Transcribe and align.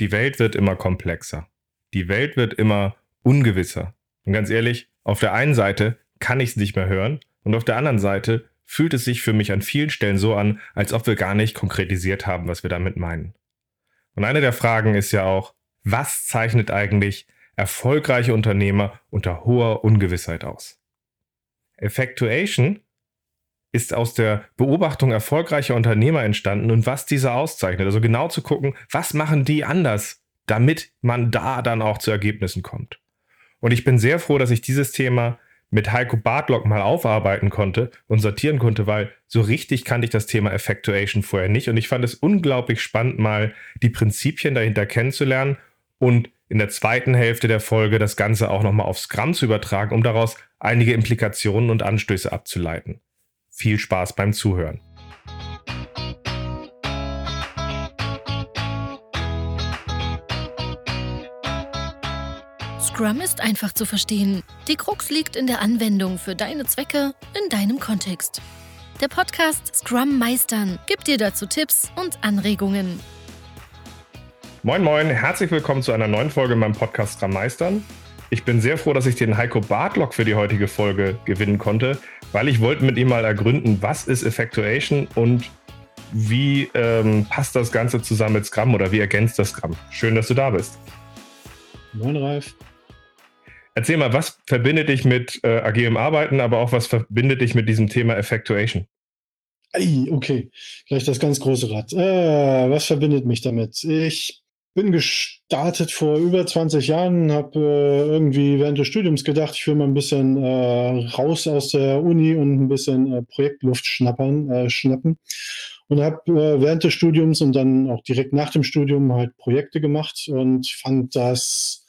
Die 0.00 0.10
Welt 0.10 0.38
wird 0.38 0.56
immer 0.56 0.76
komplexer. 0.76 1.48
Die 1.92 2.08
Welt 2.08 2.36
wird 2.36 2.54
immer 2.54 2.96
ungewisser. 3.22 3.94
Und 4.24 4.32
ganz 4.32 4.50
ehrlich, 4.50 4.88
auf 5.04 5.20
der 5.20 5.32
einen 5.32 5.54
Seite 5.54 5.98
kann 6.18 6.40
ich 6.40 6.50
es 6.50 6.56
nicht 6.56 6.74
mehr 6.74 6.88
hören 6.88 7.20
und 7.42 7.54
auf 7.54 7.64
der 7.64 7.76
anderen 7.76 7.98
Seite 7.98 8.48
fühlt 8.64 8.94
es 8.94 9.04
sich 9.04 9.22
für 9.22 9.32
mich 9.32 9.52
an 9.52 9.62
vielen 9.62 9.90
Stellen 9.90 10.18
so 10.18 10.34
an, 10.34 10.60
als 10.74 10.92
ob 10.92 11.06
wir 11.06 11.14
gar 11.14 11.34
nicht 11.34 11.54
konkretisiert 11.54 12.26
haben, 12.26 12.48
was 12.48 12.62
wir 12.62 12.70
damit 12.70 12.96
meinen. 12.96 13.34
Und 14.14 14.24
eine 14.24 14.40
der 14.40 14.52
Fragen 14.52 14.94
ist 14.94 15.12
ja 15.12 15.24
auch, 15.24 15.54
was 15.84 16.26
zeichnet 16.26 16.70
eigentlich 16.70 17.26
erfolgreiche 17.56 18.34
Unternehmer 18.34 18.98
unter 19.10 19.44
hoher 19.44 19.84
Ungewissheit 19.84 20.44
aus? 20.44 20.80
Effectuation 21.76 22.80
ist 23.74 23.92
aus 23.92 24.14
der 24.14 24.44
Beobachtung 24.56 25.10
erfolgreicher 25.10 25.74
Unternehmer 25.74 26.22
entstanden 26.22 26.70
und 26.70 26.86
was 26.86 27.06
diese 27.06 27.32
auszeichnet. 27.32 27.86
Also 27.86 28.00
genau 28.00 28.28
zu 28.28 28.40
gucken, 28.40 28.74
was 28.88 29.14
machen 29.14 29.44
die 29.44 29.64
anders, 29.64 30.22
damit 30.46 30.92
man 31.00 31.32
da 31.32 31.60
dann 31.60 31.82
auch 31.82 31.98
zu 31.98 32.12
Ergebnissen 32.12 32.62
kommt. 32.62 33.00
Und 33.58 33.72
ich 33.72 33.82
bin 33.82 33.98
sehr 33.98 34.20
froh, 34.20 34.38
dass 34.38 34.52
ich 34.52 34.60
dieses 34.60 34.92
Thema 34.92 35.38
mit 35.70 35.90
Heiko 35.90 36.16
Bartlock 36.16 36.66
mal 36.66 36.82
aufarbeiten 36.82 37.50
konnte 37.50 37.90
und 38.06 38.20
sortieren 38.20 38.60
konnte, 38.60 38.86
weil 38.86 39.12
so 39.26 39.40
richtig 39.40 39.84
kannte 39.84 40.04
ich 40.04 40.10
das 40.10 40.26
Thema 40.26 40.52
Effectuation 40.52 41.24
vorher 41.24 41.48
nicht. 41.48 41.68
Und 41.68 41.76
ich 41.76 41.88
fand 41.88 42.04
es 42.04 42.14
unglaublich 42.14 42.80
spannend, 42.80 43.18
mal 43.18 43.54
die 43.82 43.90
Prinzipien 43.90 44.54
dahinter 44.54 44.86
kennenzulernen 44.86 45.56
und 45.98 46.30
in 46.48 46.58
der 46.58 46.68
zweiten 46.68 47.14
Hälfte 47.14 47.48
der 47.48 47.58
Folge 47.58 47.98
das 47.98 48.16
Ganze 48.16 48.50
auch 48.50 48.62
nochmal 48.62 48.86
auf 48.86 49.00
Scrum 49.00 49.34
zu 49.34 49.46
übertragen, 49.46 49.94
um 49.96 50.04
daraus 50.04 50.36
einige 50.60 50.92
Implikationen 50.92 51.70
und 51.70 51.82
Anstöße 51.82 52.30
abzuleiten. 52.30 53.00
Viel 53.56 53.78
Spaß 53.78 54.16
beim 54.16 54.32
Zuhören. 54.32 54.80
Scrum 62.80 63.20
ist 63.20 63.40
einfach 63.40 63.72
zu 63.72 63.86
verstehen. 63.86 64.42
Die 64.66 64.74
Krux 64.74 65.08
liegt 65.08 65.36
in 65.36 65.46
der 65.46 65.60
Anwendung 65.60 66.18
für 66.18 66.34
deine 66.34 66.64
Zwecke 66.66 67.14
in 67.40 67.48
deinem 67.48 67.78
Kontext. 67.78 68.42
Der 69.00 69.06
Podcast 69.06 69.72
Scrum 69.76 70.18
Meistern 70.18 70.80
gibt 70.88 71.06
dir 71.06 71.16
dazu 71.16 71.46
Tipps 71.46 71.92
und 71.94 72.18
Anregungen. 72.24 72.98
Moin 74.64 74.82
Moin, 74.82 75.10
herzlich 75.10 75.52
willkommen 75.52 75.82
zu 75.82 75.92
einer 75.92 76.08
neuen 76.08 76.30
Folge 76.30 76.54
in 76.54 76.58
meinem 76.58 76.74
Podcast 76.74 77.18
Scrum 77.18 77.32
Meistern. 77.32 77.84
Ich 78.30 78.42
bin 78.42 78.60
sehr 78.60 78.78
froh, 78.78 78.92
dass 78.92 79.06
ich 79.06 79.14
den 79.14 79.36
Heiko 79.36 79.60
Bartlock 79.60 80.12
für 80.12 80.24
die 80.24 80.34
heutige 80.34 80.66
Folge 80.66 81.20
gewinnen 81.24 81.56
konnte, 81.56 81.98
weil 82.34 82.48
ich 82.48 82.60
wollte 82.60 82.84
mit 82.84 82.98
ihm 82.98 83.08
mal 83.08 83.24
ergründen, 83.24 83.78
was 83.80 84.08
ist 84.08 84.24
Effectuation 84.24 85.06
und 85.14 85.44
wie 86.12 86.68
ähm, 86.74 87.26
passt 87.30 87.54
das 87.54 87.70
Ganze 87.70 88.02
zusammen 88.02 88.34
mit 88.34 88.44
Scrum 88.44 88.74
oder 88.74 88.90
wie 88.90 88.98
ergänzt 88.98 89.38
das 89.38 89.50
Scrum? 89.50 89.76
Schön, 89.90 90.16
dass 90.16 90.26
du 90.28 90.34
da 90.34 90.50
bist. 90.50 90.78
Moin, 91.92 92.16
Ralf. 92.16 92.56
Erzähl 93.76 93.96
mal, 93.96 94.12
was 94.12 94.40
verbindet 94.46 94.88
dich 94.88 95.04
mit 95.04 95.40
äh, 95.44 95.60
agilem 95.60 95.96
Arbeiten, 95.96 96.40
aber 96.40 96.58
auch 96.58 96.72
was 96.72 96.88
verbindet 96.88 97.40
dich 97.40 97.54
mit 97.54 97.68
diesem 97.68 97.88
Thema 97.88 98.16
Effectuation? 98.16 98.86
Okay, 100.10 100.50
gleich 100.88 101.04
das 101.04 101.20
ganz 101.20 101.38
große 101.38 101.70
Rad. 101.70 101.92
Äh, 101.92 102.70
was 102.70 102.84
verbindet 102.84 103.26
mich 103.26 103.42
damit? 103.42 103.82
Ich 103.84 104.43
bin 104.74 104.90
gestartet 104.90 105.92
vor 105.92 106.18
über 106.18 106.44
20 106.44 106.88
Jahren, 106.88 107.30
habe 107.30 107.58
äh, 107.58 108.08
irgendwie 108.08 108.58
während 108.58 108.76
des 108.76 108.88
Studiums 108.88 109.22
gedacht, 109.22 109.54
ich 109.54 109.66
will 109.68 109.76
mal 109.76 109.84
ein 109.84 109.94
bisschen 109.94 110.36
äh, 110.36 111.06
raus 111.16 111.46
aus 111.46 111.68
der 111.70 112.02
Uni 112.02 112.34
und 112.34 112.60
ein 112.60 112.68
bisschen 112.68 113.12
äh, 113.12 113.22
Projektluft 113.22 113.86
schnappern, 113.86 114.50
äh, 114.50 114.70
schnappen. 114.70 115.18
Und 115.86 116.00
habe 116.00 116.18
äh, 116.26 116.60
während 116.60 116.82
des 116.82 116.92
Studiums 116.92 117.40
und 117.40 117.54
dann 117.54 117.88
auch 117.88 118.02
direkt 118.02 118.32
nach 118.32 118.50
dem 118.50 118.64
Studium 118.64 119.12
halt 119.12 119.36
Projekte 119.36 119.80
gemacht 119.80 120.28
und 120.28 120.66
fand 120.66 121.14
das 121.14 121.86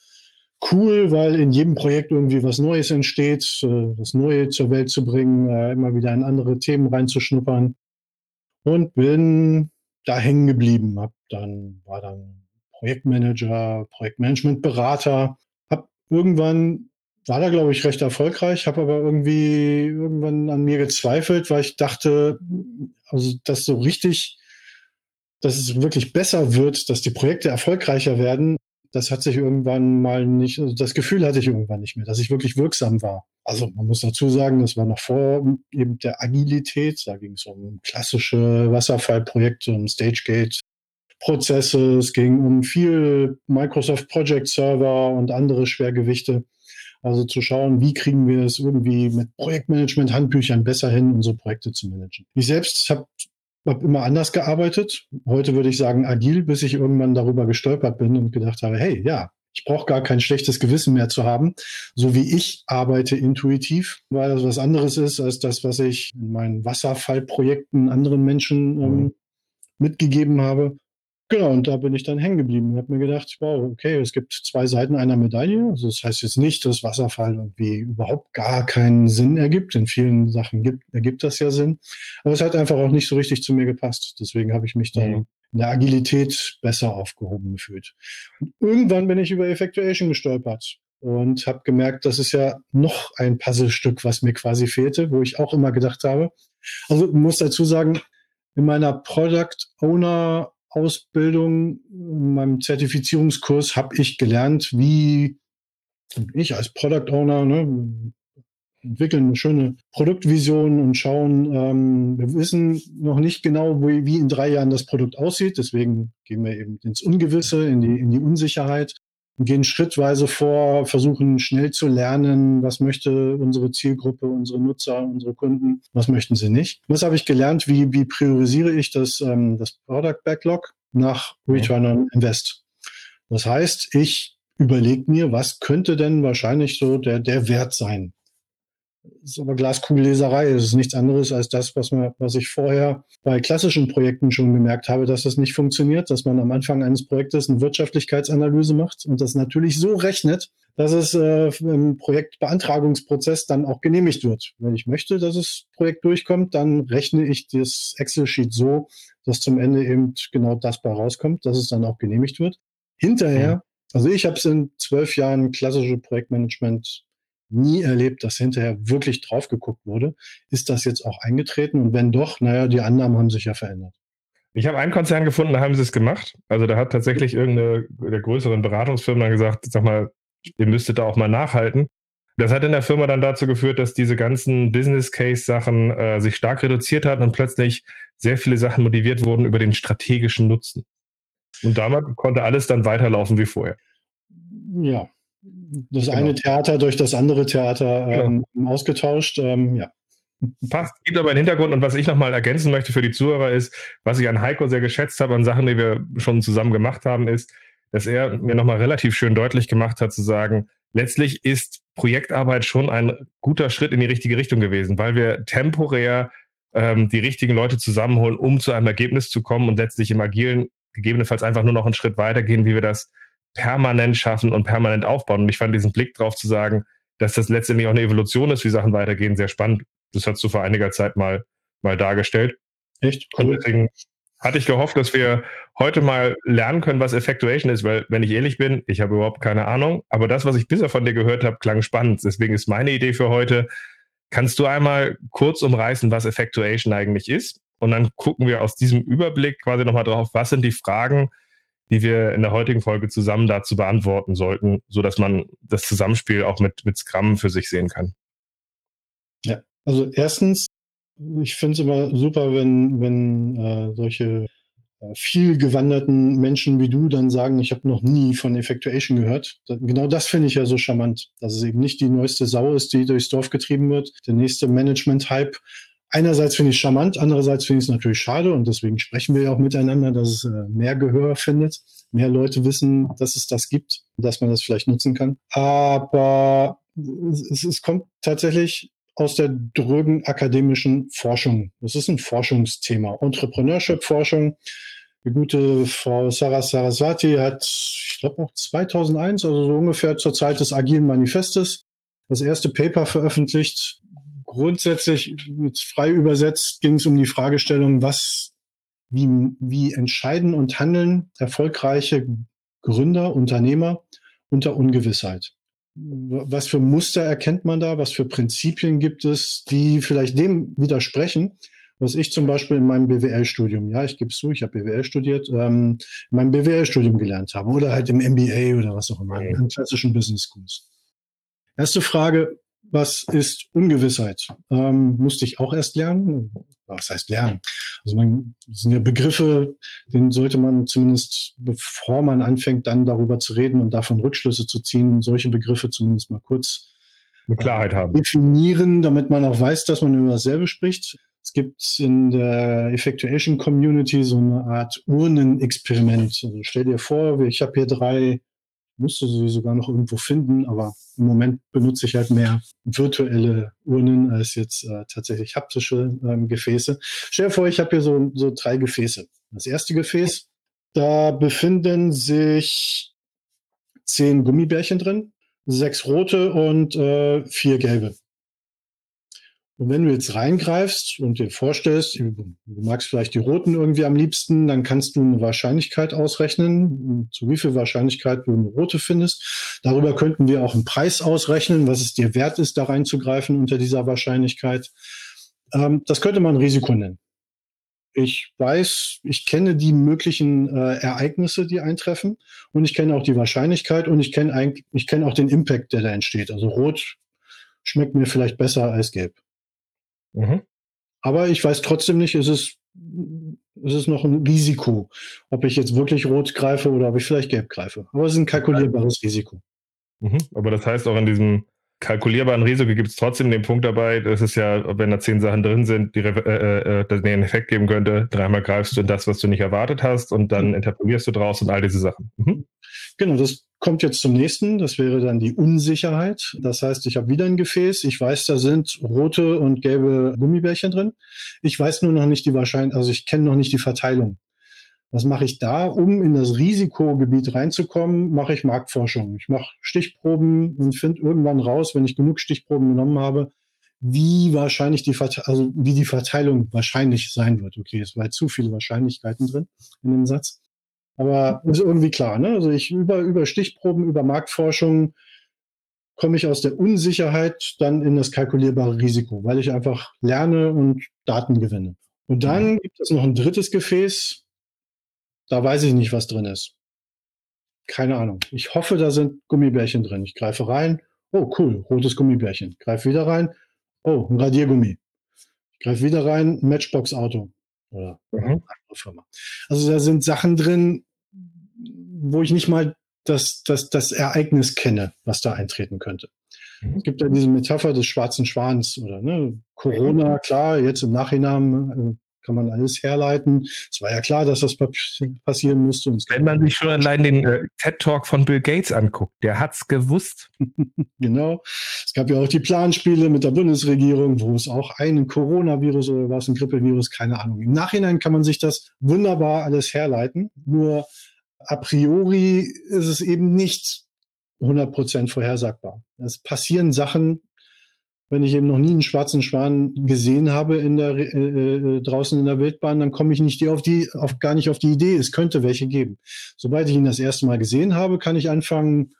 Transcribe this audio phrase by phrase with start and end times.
[0.72, 5.03] cool, weil in jedem Projekt irgendwie was Neues entsteht, äh, das Neue zur Welt zu
[5.06, 7.75] bringen, immer wieder in andere Themen reinzuschnuppern.
[8.63, 9.72] Und bin
[10.06, 11.00] da hängen geblieben.
[11.00, 12.44] Hab dann, war dann
[12.80, 15.38] Projektmanager, Projektmanagementberater.
[15.69, 16.90] Hab irgendwann,
[17.28, 21.75] war da glaube ich recht erfolgreich, habe aber irgendwie irgendwann an mir gezweifelt, weil ich
[21.75, 22.40] dachte,
[23.09, 24.38] also dass so richtig,
[25.41, 28.58] dass es wirklich besser wird, dass die Projekte erfolgreicher werden,
[28.96, 32.19] das hat sich irgendwann mal nicht, also das Gefühl hatte ich irgendwann nicht mehr, dass
[32.19, 33.25] ich wirklich wirksam war.
[33.44, 37.03] Also man muss dazu sagen, das war noch vor eben der Agilität.
[37.06, 40.62] Da ging es um klassische Wasserfallprojekte, um StageGate,
[41.19, 46.43] Prozesse, es ging um viel Microsoft Project Server und andere Schwergewichte.
[47.01, 51.71] Also zu schauen, wie kriegen wir es irgendwie mit Projektmanagement, Handbüchern besser hin, unsere Projekte
[51.71, 52.25] zu managen.
[52.33, 53.05] Ich selbst habe
[53.67, 55.05] hab immer anders gearbeitet.
[55.27, 59.03] Heute würde ich sagen agil, bis ich irgendwann darüber gestolpert bin und gedacht habe, hey,
[59.05, 61.55] ja, ich brauche gar kein schlechtes Gewissen mehr zu haben.
[61.95, 66.31] So wie ich arbeite intuitiv, weil das was anderes ist als das, was ich in
[66.31, 69.15] meinen Wasserfallprojekten anderen Menschen ähm, mhm.
[69.77, 70.77] mitgegeben habe.
[71.28, 74.12] Genau, und da bin ich dann hängen geblieben und habe mir gedacht, wow, okay, es
[74.12, 75.69] gibt zwei Seiten einer Medaille.
[75.72, 79.74] Also das heißt jetzt nicht, dass Wasserfall irgendwie überhaupt gar keinen Sinn ergibt.
[79.74, 81.80] In vielen Sachen gibt, ergibt das ja Sinn.
[82.24, 84.18] Aber es hat einfach auch nicht so richtig zu mir gepasst.
[84.19, 85.25] Deswegen habe ich mich dann mhm.
[85.52, 87.96] in der Agilität besser aufgehoben gefühlt.
[88.40, 93.40] Und irgendwann bin ich über Effectuation gestolpert und habe gemerkt, das ist ja noch ein
[93.40, 96.30] Puzzlestück, was mir quasi fehlte, wo ich auch immer gedacht habe.
[96.88, 98.00] Also muss dazu sagen,
[98.56, 105.38] in meiner Product Owner Ausbildung, in meinem Zertifizierungskurs habe ich gelernt, wie
[106.34, 108.13] ich als Product Owner ne,
[108.81, 114.30] entwickeln eine schöne Produktvision und schauen, ähm, wir wissen noch nicht genau, wie, wie in
[114.30, 115.58] drei Jahren das Produkt aussieht.
[115.58, 118.94] Deswegen gehen wir eben ins Ungewisse, in die, in die Unsicherheit
[119.38, 125.81] gehen schrittweise vor, versuchen schnell zu lernen, was möchte unsere Zielgruppe, unsere Nutzer, unsere Kunden,
[125.94, 126.81] was möchten sie nicht.
[126.88, 127.68] Was habe ich gelernt?
[127.68, 132.63] Wie, wie priorisiere ich das, ähm, das Product Backlog nach Return on Invest?
[133.29, 138.13] Das heißt, ich überlege mir, was könnte denn wahrscheinlich so der, der Wert sein
[139.24, 140.50] ist aber Glaskugelleserei.
[140.50, 144.54] Es ist nichts anderes als das, was, man, was ich vorher bei klassischen Projekten schon
[144.54, 149.06] gemerkt habe, dass das nicht funktioniert, dass man am Anfang eines Projektes eine Wirtschaftlichkeitsanalyse macht
[149.06, 154.54] und das natürlich so rechnet, dass es äh, im Projektbeantragungsprozess dann auch genehmigt wird.
[154.60, 158.88] Wenn ich möchte, dass das Projekt durchkommt, dann rechne ich das Excel-Sheet so,
[159.24, 162.60] dass zum Ende eben genau das bei rauskommt, dass es dann auch genehmigt wird.
[162.98, 163.63] Hinterher,
[163.94, 167.05] also ich habe es in zwölf Jahren klassische Projektmanagement
[167.50, 170.15] nie erlebt, dass hinterher wirklich drauf geguckt wurde.
[170.50, 171.81] Ist das jetzt auch eingetreten?
[171.81, 173.94] Und wenn doch, naja, die Annahmen haben sich ja verändert.
[174.53, 176.38] Ich habe einen Konzern gefunden, da haben sie es gemacht.
[176.47, 180.12] Also da hat tatsächlich irgendeine der größeren Beratungsfirmen dann gesagt, sag mal,
[180.57, 181.88] ihr müsstet da auch mal nachhalten.
[182.38, 186.19] Das hat in der Firma dann dazu geführt, dass diese ganzen Business Case Sachen äh,
[186.19, 187.83] sich stark reduziert hatten und plötzlich
[188.18, 190.86] sehr viele Sachen motiviert wurden über den strategischen Nutzen.
[191.63, 193.77] Und damit konnte alles dann weiterlaufen wie vorher.
[194.74, 195.09] Ja,
[195.92, 196.18] das genau.
[196.18, 198.71] eine Theater durch das andere Theater ähm, genau.
[198.71, 199.39] ausgetauscht.
[199.39, 199.92] Ähm, ja.
[200.69, 203.74] Passt, gibt aber einen Hintergrund und was ich nochmal ergänzen möchte für die Zuhörer ist,
[204.03, 207.27] was ich an Heiko sehr geschätzt habe, an Sachen, die wir schon zusammen gemacht haben,
[207.27, 207.53] ist,
[207.92, 212.89] dass er mir nochmal relativ schön deutlich gemacht hat, zu sagen, letztlich ist Projektarbeit schon
[212.89, 216.31] ein guter Schritt in die richtige Richtung gewesen, weil wir temporär
[216.74, 220.68] ähm, die richtigen Leute zusammenholen, um zu einem Ergebnis zu kommen und letztlich im Agilen
[220.94, 223.12] gegebenenfalls einfach nur noch einen Schritt weitergehen, wie wir das
[223.56, 225.42] permanent schaffen und permanent aufbauen.
[225.42, 226.84] Und ich fand diesen Blick drauf zu sagen,
[227.18, 229.84] dass das letztendlich auch eine Evolution ist, wie Sachen weitergehen, sehr spannend.
[230.13, 231.44] Das hast du vor einiger Zeit mal,
[231.81, 232.57] mal dargestellt.
[233.02, 233.28] Echt?
[233.38, 233.46] Cool.
[233.46, 233.90] Und deswegen
[234.40, 235.44] hatte ich gehofft, dass wir
[235.80, 239.42] heute mal lernen können, was Effectuation ist, weil, wenn ich ehrlich bin, ich habe überhaupt
[239.42, 240.04] keine Ahnung.
[240.10, 242.22] Aber das, was ich bisher von dir gehört habe, klang spannend.
[242.24, 243.68] Deswegen ist meine Idee für heute,
[244.30, 247.62] kannst du einmal kurz umreißen, was Effectuation eigentlich ist?
[247.80, 251.30] Und dann gucken wir aus diesem Überblick quasi nochmal drauf, was sind die Fragen,
[251.89, 256.43] die wir in der heutigen Folge zusammen dazu beantworten sollten, so dass man das Zusammenspiel
[256.43, 258.13] auch mit, mit Scrum für sich sehen kann.
[259.45, 260.67] Ja, also erstens,
[261.41, 264.47] ich finde es immer super, wenn, wenn äh, solche
[264.99, 269.59] äh, viel gewanderten Menschen wie du dann sagen, ich habe noch nie von Effectuation gehört.
[269.67, 272.93] Genau das finde ich ja so charmant, dass es eben nicht die neueste Sau ist,
[272.93, 275.57] die durchs Dorf getrieben wird, der nächste Management-Hype.
[276.10, 279.44] Einerseits finde ich es charmant, andererseits finde ich es natürlich schade und deswegen sprechen wir
[279.44, 281.81] ja auch miteinander, dass es äh, mehr Gehör findet,
[282.12, 285.38] mehr Leute wissen, dass es das gibt, dass man das vielleicht nutzen kann.
[285.52, 286.80] Aber
[287.52, 291.72] es, es kommt tatsächlich aus der drögen akademischen Forschung.
[291.80, 293.18] Das ist ein Forschungsthema.
[293.22, 294.57] Entrepreneurship-Forschung.
[295.25, 300.60] Die gute Frau Sarah Saraswati hat, ich glaube auch 2001, also so ungefähr zur Zeit
[300.60, 301.86] des Agilen Manifestes,
[302.30, 304.02] das erste Paper veröffentlicht.
[304.56, 305.36] Grundsätzlich,
[305.94, 308.54] frei übersetzt, ging es um die Fragestellung, was,
[309.10, 309.28] wie,
[309.60, 312.25] wie entscheiden und handeln erfolgreiche
[312.81, 314.04] Gründer, Unternehmer
[314.50, 315.56] unter Ungewissheit
[315.96, 317.98] was für Muster erkennt man da?
[317.98, 321.57] Was für Prinzipien gibt es, die vielleicht dem widersprechen?
[321.98, 325.06] Was ich zum Beispiel in meinem BWL-Studium, ja, ich gebe es zu, ich habe BWL
[325.06, 325.98] studiert, ähm,
[326.30, 330.12] in meinem BWL-Studium gelernt habe oder halt im MBA oder was auch immer, in klassischen
[330.12, 330.90] Business Schools.
[331.78, 332.60] Erste Frage,
[332.91, 334.47] was ist Ungewissheit?
[334.69, 336.51] Ähm, musste ich auch erst lernen.
[336.87, 337.61] Was heißt lernen?
[338.03, 339.75] Also man, das sind ja Begriffe,
[340.07, 344.79] den sollte man zumindest, bevor man anfängt, dann darüber zu reden und davon Rückschlüsse zu
[344.81, 346.93] ziehen, solche Begriffe zumindest mal kurz
[347.47, 348.13] Mit Klarheit haben.
[348.13, 351.17] definieren, damit man auch weiß, dass man über dasselbe spricht.
[351.41, 356.41] Es gibt in der Effectuation Community so eine Art Urnenexperiment.
[356.43, 358.41] Also stell dir vor, ich habe hier drei
[358.97, 364.31] müsste sie sogar noch irgendwo finden, aber im Moment benutze ich halt mehr virtuelle Urnen
[364.31, 367.00] als jetzt äh, tatsächlich haptische ähm, Gefäße.
[367.01, 369.27] Stell dir vor, ich habe hier so, so drei Gefäße.
[369.51, 370.47] Das erste Gefäß,
[370.94, 373.13] da befinden sich
[374.06, 375.33] zehn Gummibärchen drin,
[375.65, 378.15] sechs rote und äh, vier gelbe.
[379.77, 384.16] Und wenn du jetzt reingreifst und dir vorstellst, du magst vielleicht die roten irgendwie am
[384.16, 389.80] liebsten, dann kannst du eine Wahrscheinlichkeit ausrechnen, zu wie viel Wahrscheinlichkeit du eine rote findest.
[389.83, 393.78] Darüber könnten wir auch einen Preis ausrechnen, was es dir wert ist, da reinzugreifen unter
[393.78, 394.92] dieser Wahrscheinlichkeit.
[395.73, 397.19] Ähm, das könnte man Risiko nennen.
[398.14, 402.38] Ich weiß, ich kenne die möglichen äh, Ereignisse, die eintreffen
[402.71, 406.02] und ich kenne auch die Wahrscheinlichkeit und ich kenne ich kenne auch den Impact, der
[406.02, 406.49] da entsteht.
[406.49, 407.18] Also rot
[407.83, 409.35] schmeckt mir vielleicht besser als gelb.
[410.35, 410.61] Mhm.
[411.21, 412.75] Aber ich weiß trotzdem nicht, ist es,
[413.83, 415.09] ist es noch ein Risiko,
[415.49, 418.07] ob ich jetzt wirklich rot greife oder ob ich vielleicht gelb greife.
[418.13, 419.61] Aber es ist ein kalkulierbares Risiko.
[420.19, 420.37] Mhm.
[420.54, 421.65] Aber das heißt auch in diesem
[421.99, 425.63] kalkulierbaren Risiko gibt es trotzdem den Punkt dabei, dass es ja, wenn da zehn Sachen
[425.63, 429.39] drin sind, die äh, äh, den Effekt geben könnte, dreimal greifst du in das, was
[429.39, 430.75] du nicht erwartet hast und dann mhm.
[430.75, 432.31] interpolierst du draus und all diese Sachen.
[432.37, 432.65] Mhm.
[433.18, 434.80] Genau, das kommt jetzt zum nächsten.
[434.80, 436.57] Das wäre dann die Unsicherheit.
[436.59, 438.04] Das heißt, ich habe wieder ein Gefäß.
[438.06, 441.13] Ich weiß, da sind rote und gelbe Gummibärchen drin.
[441.61, 444.37] Ich weiß nur noch nicht die Wahrscheinlichkeit, also ich kenne noch nicht die Verteilung.
[445.11, 448.31] Was mache ich da, um in das Risikogebiet reinzukommen?
[448.31, 449.37] Mache ich Marktforschung.
[449.39, 453.51] Ich mache Stichproben und finde irgendwann raus, wenn ich genug Stichproben genommen habe,
[453.99, 457.77] wie wahrscheinlich die, also wie die Verteilung wahrscheinlich sein wird.
[457.77, 459.68] Okay, es war zu viele Wahrscheinlichkeiten drin
[460.01, 460.59] in dem Satz.
[461.18, 462.50] Aber ist irgendwie klar, ne?
[462.50, 465.14] Also ich über, über Stichproben, über Marktforschung
[466.16, 471.06] komme ich aus der Unsicherheit dann in das kalkulierbare Risiko, weil ich einfach lerne und
[471.26, 471.95] Daten gewinne.
[472.28, 472.80] Und dann mhm.
[472.80, 474.44] gibt es noch ein drittes Gefäß,
[475.50, 476.76] da weiß ich nicht, was drin ist.
[477.88, 478.40] Keine Ahnung.
[478.52, 480.24] Ich hoffe, da sind Gummibärchen drin.
[480.24, 481.02] Ich greife rein.
[481.31, 482.76] Oh, cool, rotes Gummibärchen.
[482.80, 483.54] Greife wieder rein.
[484.04, 484.98] Oh, ein Radiergummi.
[485.74, 487.52] Ich greife wieder rein, Matchbox-Auto.
[487.92, 488.42] Oder mhm.
[488.44, 489.26] andere Firma.
[489.69, 491.05] Also da sind Sachen drin,
[491.77, 496.29] wo ich nicht mal das, das, das Ereignis kenne, was da eintreten könnte.
[496.95, 501.91] Es gibt ja diese Metapher des schwarzen Schwans oder ne, Corona, klar, jetzt im Nachhinein
[501.91, 503.63] äh, kann man alles herleiten.
[503.91, 504.77] Es war ja klar, dass das
[505.45, 506.15] passieren musste.
[506.29, 509.87] Wenn man sich schon allein den äh, TED-Talk von Bill Gates anguckt, der hat es
[509.87, 510.51] gewusst.
[511.19, 511.63] genau.
[512.05, 516.29] Es gab ja auch die Planspiele mit der Bundesregierung, wo es auch einen Coronavirus oder
[516.29, 517.62] war es ein Grippevirus, keine Ahnung.
[517.62, 520.51] Im Nachhinein kann man sich das wunderbar alles herleiten.
[520.65, 521.05] Nur
[521.67, 524.06] a priori ist es eben nicht
[524.62, 526.02] 100% vorhersagbar.
[526.17, 527.41] Es passieren Sachen,
[528.30, 532.39] wenn ich eben noch nie einen schwarzen Schwan gesehen habe in der, äh, äh, draußen
[532.39, 535.15] in der Wildbahn, dann komme ich nicht auf die, auf, gar nicht auf die Idee,
[535.15, 536.17] es könnte welche geben.
[536.58, 539.13] Sobald ich ihn das erste Mal gesehen habe, kann ich anfangen,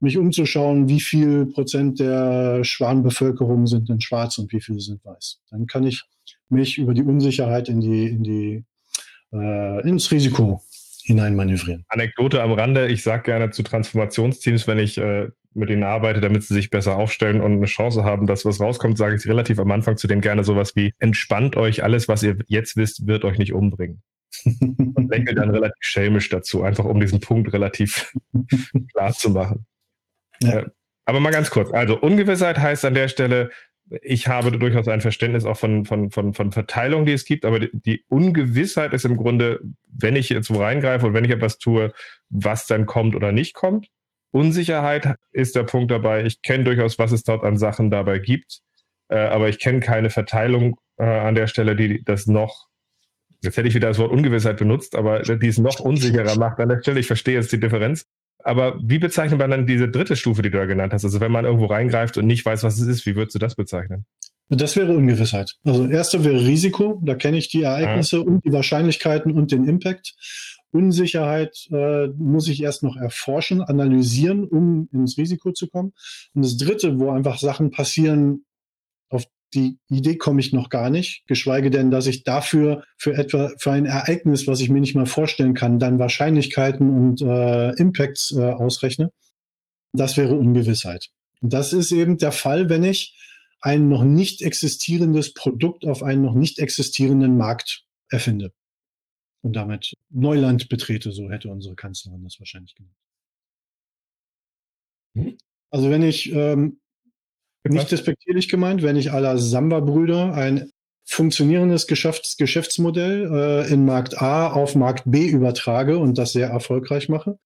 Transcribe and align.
mich 0.00 0.18
umzuschauen, 0.18 0.88
wie 0.88 1.00
viel 1.00 1.46
Prozent 1.46 1.98
der 1.98 2.62
Schwanbevölkerung 2.62 3.66
sind 3.66 3.88
denn 3.88 4.00
schwarz 4.00 4.38
und 4.38 4.52
wie 4.52 4.60
viele 4.60 4.80
sind 4.80 5.04
weiß. 5.04 5.40
Dann 5.50 5.66
kann 5.66 5.84
ich 5.84 6.04
mich 6.48 6.78
über 6.78 6.94
die 6.94 7.02
Unsicherheit 7.02 7.68
in 7.68 7.80
die, 7.80 8.06
in 8.06 8.22
die, 8.22 8.64
äh, 9.32 9.88
ins 9.88 10.10
Risiko 10.10 10.62
hineinmanövrieren. 11.04 11.84
Anekdote 11.88 12.42
am 12.42 12.52
Rande, 12.52 12.88
ich 12.88 13.02
sage 13.02 13.24
gerne 13.24 13.50
zu 13.50 13.62
Transformationsteams, 13.62 14.66
wenn 14.66 14.78
ich 14.78 14.98
äh, 14.98 15.28
mit 15.54 15.68
denen 15.68 15.84
arbeite, 15.84 16.20
damit 16.20 16.42
sie 16.42 16.54
sich 16.54 16.70
besser 16.70 16.96
aufstellen 16.96 17.40
und 17.40 17.52
eine 17.52 17.66
Chance 17.66 18.04
haben, 18.04 18.26
dass 18.26 18.44
was 18.44 18.60
rauskommt, 18.60 18.98
sage 18.98 19.16
ich 19.16 19.26
relativ 19.26 19.58
am 19.58 19.70
Anfang 19.70 19.96
zu 19.96 20.06
denen 20.06 20.20
gerne 20.20 20.44
sowas 20.44 20.74
wie, 20.76 20.92
entspannt 20.98 21.56
euch, 21.56 21.84
alles, 21.84 22.08
was 22.08 22.22
ihr 22.22 22.38
jetzt 22.48 22.76
wisst, 22.76 23.06
wird 23.06 23.24
euch 23.24 23.38
nicht 23.38 23.52
umbringen. 23.52 24.02
und 24.44 25.10
lächelt 25.10 25.38
dann 25.38 25.50
relativ 25.50 25.76
schelmisch 25.80 26.28
dazu, 26.28 26.64
einfach 26.64 26.84
um 26.84 26.98
diesen 26.98 27.20
Punkt 27.20 27.52
relativ 27.52 28.12
klar 28.92 29.12
zu 29.12 29.30
machen. 29.30 29.66
Ja. 30.42 30.60
Äh, 30.60 30.66
aber 31.06 31.20
mal 31.20 31.30
ganz 31.30 31.50
kurz, 31.50 31.70
also 31.70 32.00
Ungewissheit 32.00 32.58
heißt 32.58 32.84
an 32.86 32.94
der 32.94 33.08
Stelle, 33.08 33.50
ich 34.02 34.28
habe 34.28 34.56
durchaus 34.58 34.88
ein 34.88 35.00
Verständnis 35.00 35.44
auch 35.44 35.56
von, 35.56 35.84
von, 35.84 36.10
von, 36.10 36.32
von 36.32 36.52
Verteilungen, 36.52 37.06
die 37.06 37.12
es 37.12 37.24
gibt, 37.24 37.44
aber 37.44 37.60
die, 37.60 37.70
die 37.72 38.04
Ungewissheit 38.08 38.92
ist 38.92 39.04
im 39.04 39.16
Grunde, 39.16 39.60
wenn 39.86 40.16
ich 40.16 40.30
jetzt 40.30 40.52
wo 40.52 40.58
reingreife 40.58 41.06
und 41.06 41.14
wenn 41.14 41.24
ich 41.24 41.30
etwas 41.30 41.58
tue, 41.58 41.92
was 42.30 42.66
dann 42.66 42.86
kommt 42.86 43.14
oder 43.14 43.32
nicht 43.32 43.54
kommt. 43.54 43.88
Unsicherheit 44.30 45.16
ist 45.32 45.54
der 45.54 45.64
Punkt 45.64 45.90
dabei. 45.90 46.24
Ich 46.24 46.42
kenne 46.42 46.64
durchaus, 46.64 46.98
was 46.98 47.12
es 47.12 47.22
dort 47.22 47.44
an 47.44 47.56
Sachen 47.56 47.90
dabei 47.90 48.18
gibt, 48.18 48.60
äh, 49.08 49.16
aber 49.16 49.48
ich 49.48 49.58
kenne 49.58 49.80
keine 49.80 50.10
Verteilung 50.10 50.78
äh, 50.96 51.04
an 51.04 51.34
der 51.34 51.46
Stelle, 51.46 51.76
die 51.76 52.02
das 52.02 52.26
noch, 52.26 52.68
jetzt 53.42 53.56
hätte 53.56 53.68
ich 53.68 53.74
wieder 53.74 53.88
das 53.88 53.98
Wort 53.98 54.10
Ungewissheit 54.10 54.56
benutzt, 54.56 54.96
aber 54.96 55.20
die 55.20 55.46
es 55.46 55.58
noch 55.58 55.78
unsicherer 55.78 56.36
macht 56.38 56.58
an 56.58 56.70
der 56.70 56.80
Stelle. 56.80 57.00
Ich 57.00 57.06
verstehe 57.06 57.34
jetzt 57.34 57.52
die 57.52 57.60
Differenz. 57.60 58.06
Aber 58.44 58.78
wie 58.82 58.98
bezeichnet 58.98 59.40
man 59.40 59.50
dann 59.50 59.66
diese 59.66 59.88
dritte 59.88 60.16
Stufe, 60.16 60.42
die 60.42 60.50
du 60.50 60.58
da 60.58 60.66
genannt 60.66 60.92
hast? 60.92 61.04
Also 61.04 61.20
wenn 61.20 61.32
man 61.32 61.46
irgendwo 61.46 61.66
reingreift 61.66 62.18
und 62.18 62.26
nicht 62.26 62.44
weiß, 62.44 62.62
was 62.62 62.78
es 62.78 62.86
ist, 62.86 63.06
wie 63.06 63.16
würdest 63.16 63.34
du 63.34 63.38
das 63.38 63.54
bezeichnen? 63.54 64.04
Das 64.50 64.76
wäre 64.76 64.92
Ungewissheit. 64.92 65.54
Also 65.64 65.88
erste 65.88 66.22
wäre 66.24 66.44
Risiko, 66.44 67.00
da 67.02 67.14
kenne 67.14 67.38
ich 67.38 67.48
die 67.48 67.62
Ereignisse 67.62 68.18
ja. 68.18 68.22
und 68.22 68.44
die 68.44 68.52
Wahrscheinlichkeiten 68.52 69.32
und 69.32 69.50
den 69.50 69.64
Impact. 69.64 70.14
Unsicherheit 70.70 71.68
äh, 71.70 72.08
muss 72.08 72.48
ich 72.48 72.62
erst 72.62 72.82
noch 72.82 72.96
erforschen, 72.96 73.62
analysieren, 73.62 74.44
um 74.44 74.88
ins 74.92 75.16
Risiko 75.16 75.52
zu 75.52 75.68
kommen. 75.68 75.92
Und 76.34 76.44
das 76.44 76.58
dritte, 76.58 76.98
wo 76.98 77.10
einfach 77.10 77.38
Sachen 77.38 77.70
passieren, 77.70 78.44
die 79.52 79.78
Idee 79.88 80.16
komme 80.16 80.40
ich 80.40 80.52
noch 80.52 80.68
gar 80.68 80.90
nicht, 80.90 81.24
geschweige 81.26 81.70
denn, 81.70 81.90
dass 81.90 82.06
ich 82.06 82.24
dafür 82.24 82.84
für 82.96 83.14
etwa 83.14 83.52
für 83.58 83.72
ein 83.72 83.86
Ereignis, 83.86 84.46
was 84.46 84.60
ich 84.60 84.68
mir 84.68 84.80
nicht 84.80 84.94
mal 84.94 85.06
vorstellen 85.06 85.54
kann, 85.54 85.78
dann 85.78 85.98
Wahrscheinlichkeiten 85.98 86.90
und 86.90 87.22
äh, 87.22 87.70
Impacts 87.76 88.32
äh, 88.32 88.40
ausrechne. 88.40 89.12
Das 89.92 90.16
wäre 90.16 90.34
Ungewissheit. 90.34 91.10
Und 91.40 91.52
das 91.52 91.72
ist 91.72 91.92
eben 91.92 92.18
der 92.18 92.32
Fall, 92.32 92.68
wenn 92.68 92.82
ich 92.82 93.16
ein 93.60 93.88
noch 93.88 94.04
nicht 94.04 94.42
existierendes 94.42 95.34
Produkt 95.34 95.86
auf 95.86 96.02
einen 96.02 96.22
noch 96.22 96.34
nicht 96.34 96.58
existierenden 96.58 97.36
Markt 97.36 97.84
erfinde 98.10 98.52
und 99.42 99.54
damit 99.54 99.94
Neuland 100.10 100.68
betrete, 100.68 101.12
so 101.12 101.30
hätte 101.30 101.48
unsere 101.48 101.74
Kanzlerin 101.74 102.24
das 102.24 102.38
wahrscheinlich 102.38 102.74
genannt. 102.74 102.96
Hm? 105.14 105.38
Also 105.70 105.90
wenn 105.90 106.02
ich 106.02 106.32
ähm, 106.32 106.80
nicht 107.72 107.90
despektierlich 107.90 108.48
gemeint, 108.48 108.82
wenn 108.82 108.96
ich 108.96 109.12
aller 109.12 109.38
Samba-Brüder 109.38 110.34
ein 110.34 110.70
funktionierendes 111.06 111.86
Geschäfts 111.86 112.36
Geschäftsmodell 112.36 113.30
äh, 113.30 113.72
in 113.72 113.84
Markt 113.84 114.20
A 114.20 114.52
auf 114.52 114.74
Markt 114.74 115.04
B 115.06 115.26
übertrage 115.26 115.98
und 115.98 116.18
das 116.18 116.32
sehr 116.32 116.48
erfolgreich 116.48 117.08
mache, 117.08 117.38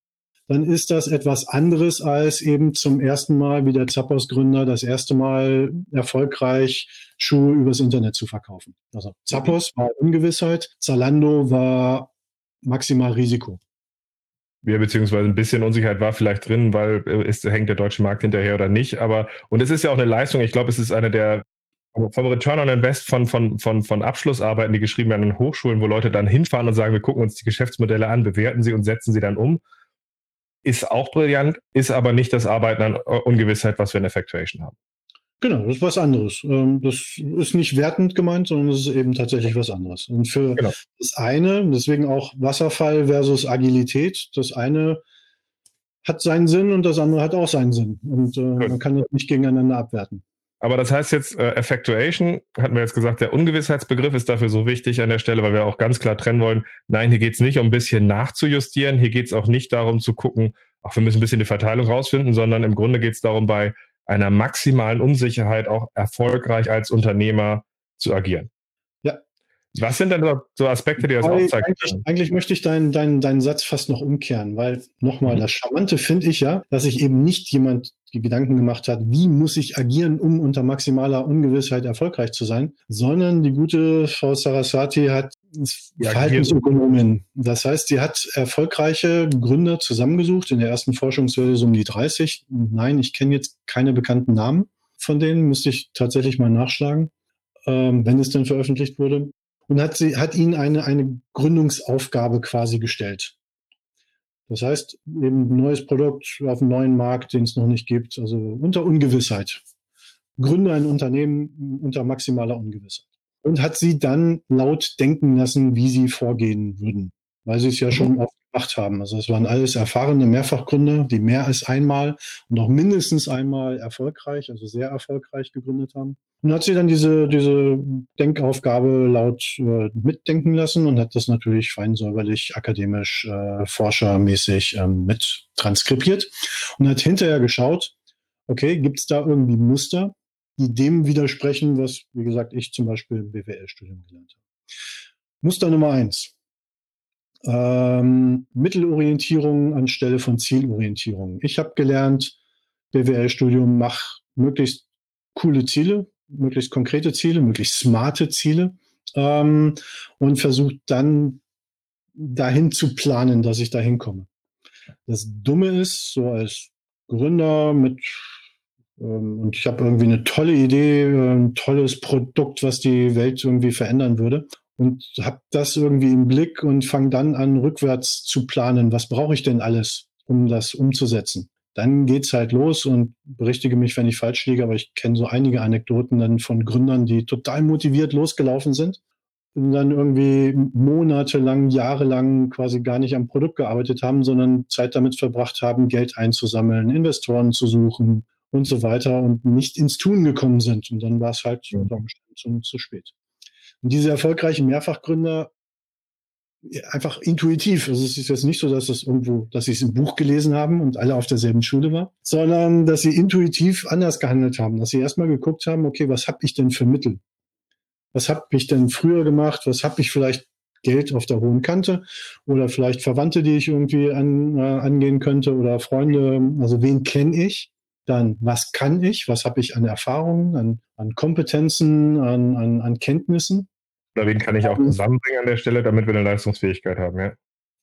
dann 0.49 0.65
ist 0.65 0.91
das 0.91 1.09
etwas 1.09 1.47
anderes 1.47 2.01
als 2.01 2.41
eben 2.41 2.75
zum 2.75 3.01
ersten 3.01 3.37
Mal 3.37 3.67
wie 3.67 3.73
der 3.73 3.87
Zappos-Gründer 3.87 4.65
das 4.65 4.83
erste 4.83 5.15
Mal 5.15 5.73
erfolgreich 5.93 6.89
Schuhe 7.19 7.53
übers 7.55 7.81
Internet 7.81 8.15
zu 8.15 8.27
verkaufen. 8.27 8.75
Also 8.95 9.13
Zappos 9.25 9.73
war 9.77 9.91
Ungewissheit, 9.99 10.71
Zalando 10.79 11.51
war 11.51 12.13
maximal 12.63 13.13
Risiko. 13.13 13.59
Ja, 14.69 14.77
beziehungsweise 14.77 15.27
ein 15.27 15.35
bisschen 15.35 15.63
Unsicherheit 15.63 15.99
war 15.99 16.13
vielleicht 16.13 16.47
drin, 16.47 16.75
weil 16.75 17.03
äh, 17.07 17.51
hängt 17.51 17.71
der 17.71 17.77
deutsche 17.77 18.03
Markt 18.03 18.21
hinterher 18.21 18.55
oder 18.55 18.69
nicht. 18.69 18.99
Aber, 18.99 19.29
und 19.49 19.63
es 19.63 19.71
ist 19.71 19.83
ja 19.83 19.91
auch 19.91 19.95
eine 19.95 20.05
Leistung, 20.05 20.43
ich 20.43 20.53
glaube, 20.53 20.69
es 20.69 20.79
ist 20.79 20.93
eine 20.93 21.11
der 21.11 21.43
vom 22.13 22.27
Return 22.27 22.59
on 22.59 22.69
Invest 22.69 23.09
von, 23.09 23.27
von, 23.27 23.59
von, 23.59 23.83
von 23.83 24.03
Abschlussarbeiten, 24.03 24.73
die 24.73 24.79
geschrieben 24.79 25.11
werden 25.11 25.33
an 25.33 25.39
Hochschulen, 25.39 25.81
wo 25.81 25.87
Leute 25.87 26.11
dann 26.11 26.27
hinfahren 26.27 26.69
und 26.69 26.75
sagen, 26.75 26.93
wir 26.93 27.01
gucken 27.01 27.23
uns 27.23 27.35
die 27.35 27.47
Geschäftsmodelle 27.47 28.07
an, 28.07 28.23
bewerten 28.23 28.63
sie 28.63 28.75
und 28.75 28.85
setzen 28.85 29.13
sie 29.13 29.21
dann 29.21 29.39
um, 29.39 29.59
ist 30.63 30.89
auch 30.89 31.11
brillant, 31.11 31.59
ist 31.73 31.91
aber 31.91 32.13
nicht 32.13 32.33
das 32.35 32.47
Arbeiten 32.47 32.83
an 32.83 32.97
Ungewissheit, 32.97 33.79
was 33.79 33.95
wir 33.95 34.01
in 34.01 34.05
Effectuation 34.05 34.63
haben. 34.63 34.77
Genau, 35.41 35.65
das 35.67 35.77
ist 35.77 35.83
was 35.83 35.99
anderes. 35.99 36.43
Ähm, 36.43 36.81
das 36.81 37.17
ist 37.17 37.55
nicht 37.55 37.77
wertend 37.77 38.15
gemeint, 38.15 38.49
sondern 38.49 38.71
es 38.71 38.81
ist 38.81 38.95
eben 38.95 39.13
tatsächlich 39.15 39.55
was 39.55 39.71
anderes. 39.71 40.09
Und 40.09 40.27
für 40.27 40.57
genau. 40.57 40.73
das 40.99 41.15
eine, 41.15 41.65
deswegen 41.71 42.07
auch 42.07 42.35
Wasserfall 42.37 43.07
versus 43.07 43.47
Agilität, 43.47 44.31
das 44.35 44.53
eine 44.53 45.01
hat 46.07 46.23
seinen 46.23 46.49
Sinn 46.49 46.73
und 46.73 46.85
das 46.85 46.99
andere 46.99 47.21
hat 47.21 47.35
auch 47.35 47.47
seinen 47.47 47.73
Sinn. 47.73 48.01
Und 48.03 48.37
äh, 48.37 48.41
man 48.41 48.79
kann 48.79 48.97
das 48.97 49.07
nicht 49.11 49.29
gegeneinander 49.29 49.77
abwerten. 49.77 50.23
Aber 50.61 50.77
das 50.77 50.91
heißt 50.91 51.13
jetzt, 51.13 51.39
äh, 51.39 51.53
Effectuation, 51.53 52.41
hatten 52.57 52.75
wir 52.75 52.81
jetzt 52.81 52.95
gesagt, 52.95 53.21
der 53.21 53.33
Ungewissheitsbegriff 53.33 54.15
ist 54.15 54.29
dafür 54.29 54.49
so 54.49 54.67
wichtig 54.67 55.01
an 55.01 55.09
der 55.09 55.21
Stelle, 55.21 55.43
weil 55.43 55.53
wir 55.53 55.65
auch 55.65 55.79
ganz 55.79 56.01
klar 56.01 56.17
trennen 56.17 56.41
wollen, 56.41 56.65
nein, 56.89 57.11
hier 57.11 57.21
geht 57.21 57.35
es 57.35 57.41
nicht 57.41 57.59
um 57.59 57.69
ein 57.69 57.71
bisschen 57.71 58.09
nachzujustieren, 58.09 58.99
hier 58.99 59.11
geht 59.11 59.27
es 59.27 59.33
auch 59.33 59.47
nicht 59.47 59.73
darum 59.73 60.01
zu 60.01 60.15
gucken, 60.15 60.55
auch 60.83 60.97
wir 60.97 61.03
müssen 61.03 61.19
ein 61.19 61.21
bisschen 61.21 61.39
die 61.39 61.45
Verteilung 61.45 61.87
rausfinden, 61.87 62.35
sondern 62.35 62.65
im 62.65 62.75
Grunde 62.75 62.99
geht 62.99 63.13
es 63.13 63.21
darum, 63.21 63.47
bei 63.47 63.75
einer 64.09 64.31
maximalen 64.31 65.01
Unsicherheit 65.01 65.69
auch 65.69 65.89
erfolgreich 65.95 66.71
als 66.71 66.91
Unternehmer 66.91 67.63
zu 67.99 68.15
agieren. 68.15 68.51
Ja. 69.03 69.19
Was 69.81 69.99
sind 69.99 70.11
denn 70.11 70.25
so 70.55 70.67
Aspekte, 70.67 71.07
die 71.07 71.15
das 71.15 71.27
weil 71.27 71.45
aufzeigen? 71.45 71.67
Eigentlich, 71.67 71.95
eigentlich, 72.07 72.31
möchte 72.33 72.53
ich 72.53 72.63
deinen, 72.63 72.91
deinen, 72.91 73.21
deinen 73.21 73.41
Satz 73.41 73.63
fast 73.63 73.91
noch 73.91 74.01
umkehren, 74.01 74.57
weil 74.57 74.83
nochmal, 75.01 75.37
mhm. 75.37 75.41
das 75.41 75.53
Charmante 75.53 75.99
finde 75.99 76.29
ich 76.29 76.41
ja, 76.41 76.63
dass 76.71 76.85
sich 76.85 77.01
eben 77.03 77.23
nicht 77.23 77.53
jemand 77.53 77.93
die 78.15 78.23
Gedanken 78.23 78.57
gemacht 78.57 78.89
hat, 78.89 79.01
wie 79.05 79.29
muss 79.29 79.59
ich 79.59 79.77
agieren, 79.77 80.19
um 80.19 80.41
unter 80.41 80.63
maximaler 80.63 81.27
Ungewissheit 81.27 81.85
erfolgreich 81.85 82.33
zu 82.33 82.47
sein, 82.47 82.73
sondern 82.89 83.43
die 83.43 83.53
gute 83.53 84.09
Frau 84.09 84.35
Saraswati 84.35 85.09
hat 85.09 85.35
ja, 85.99 86.11
Verhaltensökonomin. 86.11 87.25
Das 87.35 87.65
heißt, 87.65 87.89
sie 87.89 88.01
hat 88.01 88.29
erfolgreiche 88.35 89.29
Gründer 89.29 89.79
zusammengesucht. 89.81 90.51
In 90.51 90.61
der 90.61 90.69
ersten 90.69 90.93
Forschungswelle 90.93 91.57
so 91.57 91.67
um 91.67 91.73
die 91.73 91.85
30. 91.85 92.47
Nein, 92.49 92.99
ich 92.99 93.13
kenne 93.13 93.35
jetzt 93.35 93.59
keine 93.67 93.93
bekannten 93.93 94.35
Namen 94.35 94.69
von 94.97 95.21
denen, 95.21 95.43
müsste 95.43 95.71
ich 95.71 95.91
tatsächlich 95.95 96.39
mal 96.39 96.51
nachschlagen, 96.51 97.11
ähm, 97.67 98.05
wenn 98.05 98.19
es 98.19 98.31
denn 98.31 98.47
veröffentlicht 98.47 98.99
wurde. 98.99 99.31
Und 99.69 99.81
hat, 99.81 99.97
sie, 99.97 100.17
hat 100.17 100.35
ihnen 100.35 100.55
eine, 100.55 100.85
eine 100.85 101.21
Gründungsaufgabe 101.35 102.41
quasi 102.41 102.79
gestellt. 102.79 103.37
Das 104.49 104.63
heißt, 104.63 104.99
eben 105.07 105.43
ein 105.43 105.57
neues 105.57 105.87
Produkt 105.87 106.41
auf 106.47 106.63
einem 106.63 106.71
neuen 106.71 106.97
Markt, 106.97 107.35
den 107.35 107.45
es 107.45 107.55
noch 107.55 107.67
nicht 107.67 107.87
gibt, 107.87 108.19
also 108.19 108.37
unter 108.37 108.83
Ungewissheit. 108.83 109.63
Gründe 110.41 110.73
ein 110.73 110.87
Unternehmen 110.87 111.81
unter 111.83 112.03
maximaler 112.03 112.57
Ungewissheit 112.57 113.18
und 113.43 113.61
hat 113.63 113.77
sie 113.77 113.99
dann 113.99 114.43
laut 114.49 114.95
denken 115.01 115.37
lassen, 115.37 115.75
wie 115.77 115.89
sie 115.89 116.09
vorgehen 116.09 116.79
würden. 116.81 117.13
weil 117.45 117.61
sie 117.61 117.69
es 117.69 117.81
ja 117.81 117.91
schon 117.91 118.19
oft 118.19 118.35
gemacht 118.53 118.77
haben. 118.77 119.01
Also 119.01 119.17
es 119.17 119.29
waren 119.29 119.47
alles 119.47 119.75
erfahrene 119.75 120.27
Mehrfachgründer, 120.27 121.05
die 121.05 121.19
mehr 121.19 121.47
als 121.47 121.65
einmal 121.65 122.17
und 122.49 122.59
auch 122.59 122.69
mindestens 122.69 123.29
einmal 123.29 123.79
erfolgreich, 123.79 124.51
also 124.51 124.67
sehr 124.67 124.89
erfolgreich 124.89 125.53
gegründet 125.53 125.93
haben. 125.95 126.17
Und 126.43 126.53
hat 126.53 126.63
sie 126.63 126.75
dann 126.75 126.87
diese, 126.87 127.27
diese 127.27 127.79
Denkaufgabe 128.19 129.07
laut 129.07 129.43
äh, 129.59 129.91
mitdenken 129.95 130.55
lassen 130.55 130.87
und 130.87 131.01
hat 131.01 131.15
das 131.15 131.27
natürlich 131.27 131.73
fein 131.73 131.97
säuberlich, 131.97 132.53
akademisch, 132.55 133.27
äh, 133.27 133.67
forschermäßig 133.67 134.77
ähm, 134.77 135.05
mit 135.05 135.47
transkribiert 135.57 136.31
und 136.79 136.89
hat 136.89 137.01
hinterher 137.01 137.41
geschaut, 137.41 137.95
okay, 138.47 138.79
gibt 138.79 139.01
es 139.01 139.07
da 139.07 139.21
irgendwie 139.21 139.57
Muster, 139.57 140.15
dem 140.59 141.07
widersprechen, 141.07 141.79
was, 141.79 142.03
wie 142.13 142.25
gesagt, 142.25 142.53
ich 142.53 142.73
zum 142.73 142.87
Beispiel 142.87 143.19
im 143.19 143.31
BWL-Studium 143.31 144.05
gelernt 144.09 144.33
habe. 144.33 144.43
Muster 145.41 145.71
Nummer 145.71 145.93
eins. 145.93 146.35
Ähm, 147.45 148.47
Mittelorientierung 148.53 149.75
anstelle 149.75 150.19
von 150.19 150.39
Zielorientierung. 150.39 151.39
Ich 151.43 151.59
habe 151.59 151.73
gelernt, 151.77 152.37
BWL-Studium, 152.91 153.79
mach 153.79 154.19
möglichst 154.35 154.89
coole 155.35 155.65
Ziele, 155.65 156.11
möglichst 156.27 156.71
konkrete 156.71 157.13
Ziele, 157.13 157.41
möglichst 157.41 157.79
smarte 157.79 158.29
Ziele 158.29 158.77
ähm, 159.15 159.75
und 160.19 160.37
versucht 160.37 160.77
dann 160.87 161.41
dahin 162.15 162.73
zu 162.73 162.97
planen, 162.97 163.43
dass 163.43 163.61
ich 163.61 163.71
dahin 163.71 163.99
komme. 163.99 164.27
Das 165.07 165.29
Dumme 165.43 165.81
ist, 165.81 166.13
so 166.13 166.31
als 166.31 166.71
Gründer 167.07 167.73
mit 167.73 168.01
und 168.99 169.55
ich 169.55 169.67
habe 169.67 169.85
irgendwie 169.85 170.07
eine 170.07 170.25
tolle 170.25 170.53
Idee, 170.53 171.05
ein 171.05 171.55
tolles 171.55 172.01
Produkt, 172.01 172.63
was 172.63 172.81
die 172.81 173.15
Welt 173.15 173.43
irgendwie 173.45 173.71
verändern 173.71 174.19
würde 174.19 174.49
und 174.77 175.05
habe 175.21 175.41
das 175.51 175.77
irgendwie 175.77 176.11
im 176.13 176.27
Blick 176.27 176.63
und 176.63 176.85
fange 176.85 177.11
dann 177.11 177.35
an, 177.35 177.59
rückwärts 177.59 178.25
zu 178.25 178.47
planen. 178.47 178.93
Was 178.93 179.09
brauche 179.09 179.35
ich 179.35 179.43
denn 179.43 179.61
alles, 179.61 180.09
um 180.27 180.49
das 180.49 180.75
umzusetzen? 180.75 181.49
Dann 181.75 182.07
geht's 182.07 182.33
halt 182.33 182.51
los 182.51 182.87
und 182.87 183.15
berichtige 183.25 183.77
mich, 183.77 183.97
wenn 183.97 184.09
ich 184.09 184.17
falsch 184.17 184.47
liege, 184.47 184.65
aber 184.65 184.75
ich 184.75 184.95
kenne 184.95 185.17
so 185.17 185.27
einige 185.27 185.63
Anekdoten 185.63 186.19
dann 186.19 186.41
von 186.41 186.65
Gründern, 186.65 187.07
die 187.07 187.25
total 187.25 187.63
motiviert 187.63 188.13
losgelaufen 188.13 188.75
sind 188.75 189.01
und 189.55 189.71
dann 189.73 189.93
irgendwie 189.93 190.55
monatelang, 190.55 191.71
jahrelang 191.71 192.51
quasi 192.51 192.81
gar 192.81 192.99
nicht 192.99 193.15
am 193.15 193.29
Produkt 193.29 193.57
gearbeitet 193.57 194.03
haben, 194.03 194.25
sondern 194.25 194.65
Zeit 194.69 194.97
damit 194.97 195.17
verbracht 195.17 195.63
haben, 195.63 195.87
Geld 195.87 196.17
einzusammeln, 196.17 196.91
Investoren 196.91 197.53
zu 197.53 197.69
suchen 197.69 198.25
und 198.51 198.67
so 198.67 198.83
weiter 198.83 199.23
und 199.23 199.45
nicht 199.45 199.77
ins 199.79 199.99
Tun 199.99 200.25
gekommen 200.25 200.61
sind. 200.61 200.91
Und 200.91 201.03
dann 201.03 201.21
war 201.21 201.31
es 201.31 201.45
halt 201.45 201.67
unter 201.73 201.97
Umständen 201.97 202.63
zu 202.63 202.79
spät. 202.79 203.11
Und 203.83 203.93
diese 203.93 204.11
erfolgreichen 204.11 204.67
Mehrfachgründer 204.67 205.51
einfach 206.91 207.21
intuitiv. 207.21 207.89
Also 207.89 208.05
es 208.05 208.19
ist 208.19 208.29
jetzt 208.29 208.45
nicht 208.45 208.59
so, 208.59 208.69
dass 208.69 208.89
es 208.89 209.05
irgendwo, 209.05 209.49
dass 209.53 209.67
sie 209.67 209.73
es 209.73 209.83
im 209.83 209.95
Buch 209.95 210.17
gelesen 210.17 210.55
haben 210.55 210.81
und 210.81 210.97
alle 210.97 211.15
auf 211.15 211.27
derselben 211.27 211.63
Schule 211.63 211.93
war, 211.93 212.13
sondern 212.23 212.85
dass 212.85 213.03
sie 213.03 213.15
intuitiv 213.15 213.87
anders 213.87 214.19
gehandelt 214.19 214.59
haben, 214.59 214.79
dass 214.79 214.91
sie 214.91 215.01
erstmal 215.01 215.29
geguckt 215.29 215.67
haben, 215.67 215.87
okay, 215.87 216.09
was 216.09 216.27
habe 216.27 216.39
ich 216.43 216.55
denn 216.55 216.71
für 216.71 216.85
Mittel? 216.85 217.21
Was 218.13 218.29
habe 218.29 218.47
ich 218.51 218.67
denn 218.67 218.89
früher 218.89 219.23
gemacht? 219.23 219.63
Was 219.67 219.85
habe 219.85 220.01
ich 220.01 220.11
vielleicht 220.11 220.49
Geld 220.83 221.15
auf 221.15 221.27
der 221.27 221.41
hohen 221.41 221.63
Kante 221.63 222.05
oder 222.47 222.69
vielleicht 222.69 223.03
Verwandte, 223.03 223.43
die 223.43 223.57
ich 223.57 223.69
irgendwie 223.69 224.13
an, 224.13 224.57
äh, 224.57 224.61
angehen 224.61 225.19
könnte 225.19 225.55
oder 225.55 225.81
Freunde. 225.81 226.41
Also 226.61 226.83
wen 226.83 227.03
kenne 227.03 227.37
ich? 227.37 227.73
Dann, 228.09 228.39
was 228.41 228.73
kann 228.73 229.03
ich? 229.03 229.29
Was 229.29 229.45
habe 229.45 229.61
ich 229.61 229.77
an 229.77 229.85
Erfahrungen, 229.85 230.57
an, 230.57 230.81
an 230.97 231.15
Kompetenzen, 231.15 232.19
an, 232.19 232.57
an, 232.57 232.81
an 232.81 232.99
Kenntnissen? 232.99 233.69
Oder 234.17 234.27
wen 234.27 234.39
kann 234.39 234.57
ich 234.57 234.67
auch 234.67 234.79
zusammenbringen 234.79 235.41
an 235.41 235.47
der 235.47 235.59
Stelle, 235.59 235.83
damit 235.83 236.07
wir 236.07 236.15
eine 236.15 236.23
Leistungsfähigkeit 236.23 236.97
haben, 236.99 237.19
ja? 237.19 237.33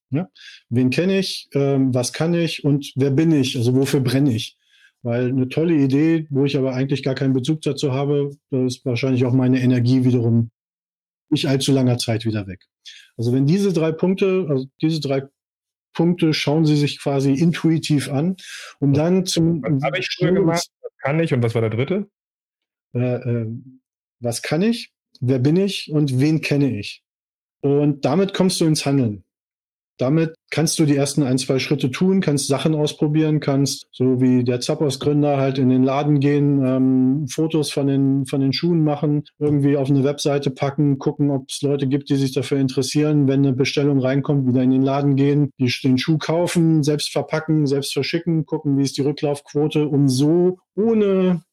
Ja, 0.10 0.27
wen 0.70 0.89
kenne 0.89 1.20
ich, 1.20 1.48
ähm, 1.53 1.94
was 1.94 2.12
kann 2.12 2.34
ich 2.34 2.63
und 2.63 2.91
wer 2.96 3.12
bin 3.12 3.32
ich? 3.32 3.55
Also 3.55 3.75
wofür 3.75 4.00
brenne 4.00 4.34
ich? 4.34 4.58
Weil 5.03 5.29
eine 5.29 5.50
tolle 5.50 5.75
Idee, 5.75 6.25
wo 6.32 6.46
ich 6.46 6.58
aber 6.58 6.74
eigentlich 6.74 7.03
gar 7.03 7.14
keinen 7.14 7.33
Bezug 7.33 7.61
dazu 7.61 7.94
habe, 7.94 8.31
da 8.50 8.66
ist 8.66 8.83
wahrscheinlich 8.85 9.25
auch 9.25 9.33
meine 9.33 9.61
Energie 9.61 10.03
wiederum 10.03 10.50
nicht 11.29 11.48
allzu 11.48 11.72
langer 11.72 11.98
Zeit 11.98 12.25
wieder 12.25 12.48
weg. 12.48 12.66
Also 13.18 13.31
wenn 13.31 13.46
diese 13.46 13.74
drei 13.74 13.92
Punkte, 13.92 14.48
also 14.50 14.66
diese 14.81 15.00
drei 15.00 15.24
Punkte 15.96 16.34
schauen 16.34 16.66
Sie 16.66 16.77
sich 16.77 17.01
quasi 17.01 17.34
intuitiv 17.34 18.12
an, 18.12 18.36
um 18.79 18.94
dann 18.94 19.25
zum. 19.25 19.64
Was 19.64 19.84
habe 19.84 19.98
ich 19.98 20.10
früher 20.10 20.34
gemacht? 20.34 20.70
Was 20.81 20.92
kann 21.00 21.20
ich? 21.20 21.34
Und 21.34 21.42
was 21.42 21.55
war 21.55 21.62
der 21.62 21.72
dritte? 21.72 22.08
Äh, 22.94 23.16
äh, 23.16 23.48
was 24.20 24.44
kann 24.44 24.62
ich? 24.62 24.92
Wer 25.20 25.40
bin 25.40 25.58
ich? 25.58 25.90
Und 25.92 26.20
wen 26.20 26.42
kenne 26.42 26.77
ich? 26.77 27.03
Und 27.62 28.05
damit 28.05 28.36
kommst 28.36 28.62
du 28.62 28.66
ins 28.66 28.86
Handeln. 28.86 29.25
Damit 29.98 30.36
kannst 30.50 30.77
du 30.77 30.86
die 30.86 30.96
ersten 30.96 31.24
ein, 31.24 31.38
zwei 31.38 31.58
Schritte 31.60 31.90
tun, 31.90 32.20
kannst 32.20 32.48
Sachen 32.48 32.75
ausprobieren, 32.75 33.40
kannst, 33.40 33.88
so 33.94 34.20
wie 34.20 34.44
der 34.44 34.60
Zappos-Gründer, 34.60 35.38
halt 35.38 35.58
in 35.58 35.70
den 35.70 35.84
Laden 35.84 36.20
gehen, 36.20 36.66
ähm, 36.66 37.27
Fotos 37.27 37.72
von 37.72 37.88
den, 37.88 38.25
von 38.25 38.42
den 38.42 38.51
Schuhen 38.51 38.84
machen, 38.84 39.24
irgendwie 39.40 39.77
auf 39.77 39.90
eine 39.90 40.03
Webseite 40.03 40.51
packen, 40.51 41.00
gucken, 41.00 41.31
ob 41.31 41.50
es 41.50 41.62
Leute 41.62 41.88
gibt, 41.88 42.10
die 42.10 42.18
sich 42.18 42.34
dafür 42.34 42.60
interessieren. 42.60 43.27
Wenn 43.29 43.40
eine 43.40 43.53
Bestellung 43.53 44.00
reinkommt, 44.00 44.48
wieder 44.48 44.64
in 44.64 44.72
den 44.72 44.81
Laden 44.81 45.16
gehen, 45.16 45.51
die, 45.60 45.72
den 45.84 45.98
Schuh 45.98 46.18
kaufen, 46.18 46.84
selbst 46.84 47.12
verpacken, 47.12 47.66
selbst 47.66 47.94
verschicken, 47.94 48.46
gucken, 48.46 48.77
wie 48.77 48.84
ist 48.84 48.98
die 48.98 49.01
Rücklaufquote, 49.01 49.88
um 49.88 50.10
so 50.10 50.60
ohne 50.75 51.44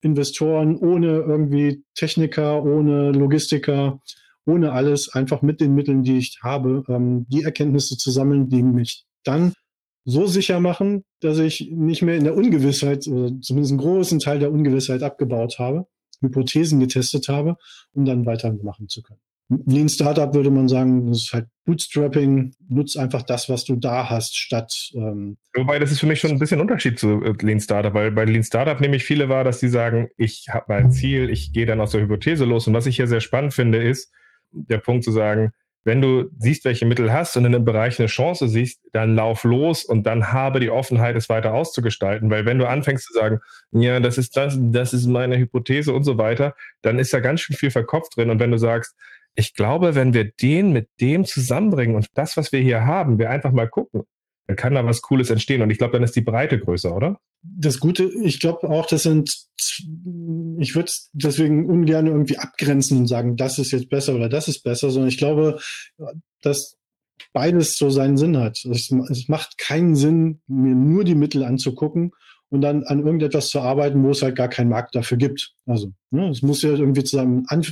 Investoren, 0.00 0.76
ohne 0.76 1.20
irgendwie 1.20 1.84
Techniker, 1.94 2.64
ohne 2.64 3.12
Logistiker, 3.12 4.00
ohne 4.46 4.72
alles, 4.72 5.08
einfach 5.14 5.42
mit 5.42 5.60
den 5.60 5.74
Mitteln, 5.74 6.02
die 6.02 6.18
ich 6.18 6.38
habe, 6.42 6.84
ähm, 6.88 7.26
die 7.28 7.42
Erkenntnisse 7.42 7.96
zu 7.96 8.10
sammeln, 8.10 8.48
die 8.48 8.62
mich 8.62 9.04
dann 9.24 9.52
so 10.04 10.26
sicher 10.26 10.58
machen, 10.60 11.04
dass 11.20 11.38
ich 11.38 11.70
nicht 11.70 12.02
mehr 12.02 12.16
in 12.16 12.24
der 12.24 12.36
Ungewissheit, 12.36 13.06
oder 13.06 13.40
zumindest 13.40 13.72
einen 13.72 13.80
großen 13.80 14.18
Teil 14.18 14.40
der 14.40 14.52
Ungewissheit 14.52 15.02
abgebaut 15.02 15.58
habe, 15.58 15.86
Hypothesen 16.20 16.80
getestet 16.80 17.28
habe, 17.28 17.56
um 17.92 18.04
dann 18.04 18.26
weitermachen 18.26 18.88
zu 18.88 19.02
können. 19.02 19.20
Lean 19.66 19.88
Startup 19.88 20.32
würde 20.34 20.50
man 20.50 20.68
sagen, 20.68 21.08
das 21.08 21.24
ist 21.24 21.32
halt 21.32 21.46
Bootstrapping, 21.66 22.54
nutzt 22.68 22.96
einfach 22.96 23.22
das, 23.22 23.48
was 23.48 23.64
du 23.64 23.76
da 23.76 24.08
hast, 24.08 24.36
statt. 24.36 24.90
Ähm 24.94 25.36
Wobei, 25.54 25.78
das 25.78 25.92
ist 25.92 26.00
für 26.00 26.06
mich 26.06 26.20
schon 26.20 26.30
ein 26.30 26.38
bisschen 26.38 26.60
Unterschied 26.60 26.98
zu 26.98 27.22
äh, 27.22 27.34
Lean 27.42 27.60
Startup, 27.60 27.92
weil 27.92 28.10
bei 28.12 28.24
Lean 28.24 28.44
Startup 28.44 28.80
nämlich 28.80 29.04
viele 29.04 29.28
war, 29.28 29.44
dass 29.44 29.60
die 29.60 29.68
sagen, 29.68 30.08
ich 30.16 30.46
habe 30.48 30.66
mein 30.68 30.90
Ziel, 30.90 31.28
ich 31.30 31.52
gehe 31.52 31.66
dann 31.66 31.80
aus 31.80 31.90
der 31.90 32.00
Hypothese 32.00 32.44
los. 32.44 32.66
Und 32.66 32.74
was 32.74 32.86
ich 32.86 32.96
hier 32.96 33.06
sehr 33.06 33.20
spannend 33.20 33.52
finde, 33.52 33.82
ist, 33.82 34.12
der 34.52 34.78
Punkt 34.78 35.04
zu 35.04 35.10
sagen, 35.10 35.52
wenn 35.84 36.00
du 36.00 36.30
siehst, 36.38 36.64
welche 36.64 36.86
Mittel 36.86 37.12
hast 37.12 37.36
und 37.36 37.44
in 37.44 37.54
einem 37.54 37.64
Bereich 37.64 37.98
eine 37.98 38.06
Chance 38.06 38.46
siehst, 38.46 38.80
dann 38.92 39.16
lauf 39.16 39.42
los 39.42 39.84
und 39.84 40.04
dann 40.04 40.32
habe 40.32 40.60
die 40.60 40.70
Offenheit, 40.70 41.16
es 41.16 41.28
weiter 41.28 41.54
auszugestalten. 41.54 42.30
Weil 42.30 42.46
wenn 42.46 42.58
du 42.58 42.68
anfängst 42.68 43.06
zu 43.06 43.12
sagen, 43.12 43.40
ja, 43.72 43.98
das 43.98 44.16
ist 44.16 44.36
das, 44.36 44.56
das 44.58 44.92
ist 44.92 45.06
meine 45.06 45.36
Hypothese 45.38 45.92
und 45.92 46.04
so 46.04 46.18
weiter, 46.18 46.54
dann 46.82 46.98
ist 46.98 47.12
da 47.12 47.20
ganz 47.20 47.40
schön 47.40 47.56
viel 47.56 47.72
verkopft 47.72 48.16
drin. 48.16 48.30
Und 48.30 48.38
wenn 48.38 48.52
du 48.52 48.58
sagst, 48.58 48.94
ich 49.34 49.54
glaube, 49.54 49.94
wenn 49.94 50.14
wir 50.14 50.30
den 50.30 50.72
mit 50.72 50.88
dem 51.00 51.24
zusammenbringen 51.24 51.96
und 51.96 52.06
das, 52.14 52.36
was 52.36 52.52
wir 52.52 52.60
hier 52.60 52.84
haben, 52.86 53.18
wir 53.18 53.30
einfach 53.30 53.50
mal 53.50 53.68
gucken, 53.68 54.02
dann 54.46 54.56
kann 54.56 54.74
da 54.74 54.84
was 54.84 55.02
Cooles 55.02 55.30
entstehen. 55.30 55.62
Und 55.62 55.70
ich 55.70 55.78
glaube, 55.78 55.92
dann 55.92 56.02
ist 56.02 56.16
die 56.16 56.20
Breite 56.20 56.58
größer, 56.58 56.94
oder? 56.94 57.18
Das 57.42 57.80
Gute, 57.80 58.04
ich 58.22 58.40
glaube 58.40 58.68
auch, 58.68 58.86
das 58.86 59.02
sind, 59.02 59.36
ich 60.58 60.74
würde 60.74 60.92
deswegen 61.12 61.66
ungern 61.66 62.06
irgendwie 62.06 62.38
abgrenzen 62.38 62.98
und 62.98 63.06
sagen, 63.06 63.36
das 63.36 63.58
ist 63.58 63.72
jetzt 63.72 63.88
besser 63.88 64.14
oder 64.14 64.28
das 64.28 64.48
ist 64.48 64.62
besser, 64.62 64.90
sondern 64.90 65.08
ich 65.08 65.18
glaube, 65.18 65.60
dass 66.40 66.76
beides 67.32 67.76
so 67.76 67.90
seinen 67.90 68.16
Sinn 68.16 68.36
hat. 68.36 68.64
Es, 68.64 68.90
es 69.10 69.28
macht 69.28 69.58
keinen 69.58 69.94
Sinn, 69.94 70.40
mir 70.46 70.74
nur 70.74 71.04
die 71.04 71.14
Mittel 71.14 71.44
anzugucken 71.44 72.12
und 72.52 72.60
dann 72.60 72.84
an 72.84 73.04
irgendetwas 73.04 73.48
zu 73.48 73.60
arbeiten, 73.60 74.04
wo 74.04 74.10
es 74.10 74.22
halt 74.22 74.36
gar 74.36 74.48
keinen 74.48 74.68
Markt 74.68 74.94
dafür 74.94 75.16
gibt. 75.16 75.54
Also 75.66 75.92
ne, 76.10 76.28
es 76.28 76.42
muss 76.42 76.62
ja 76.62 76.70
irgendwie 76.70 77.02
zusammen 77.02 77.44
An 77.48 77.64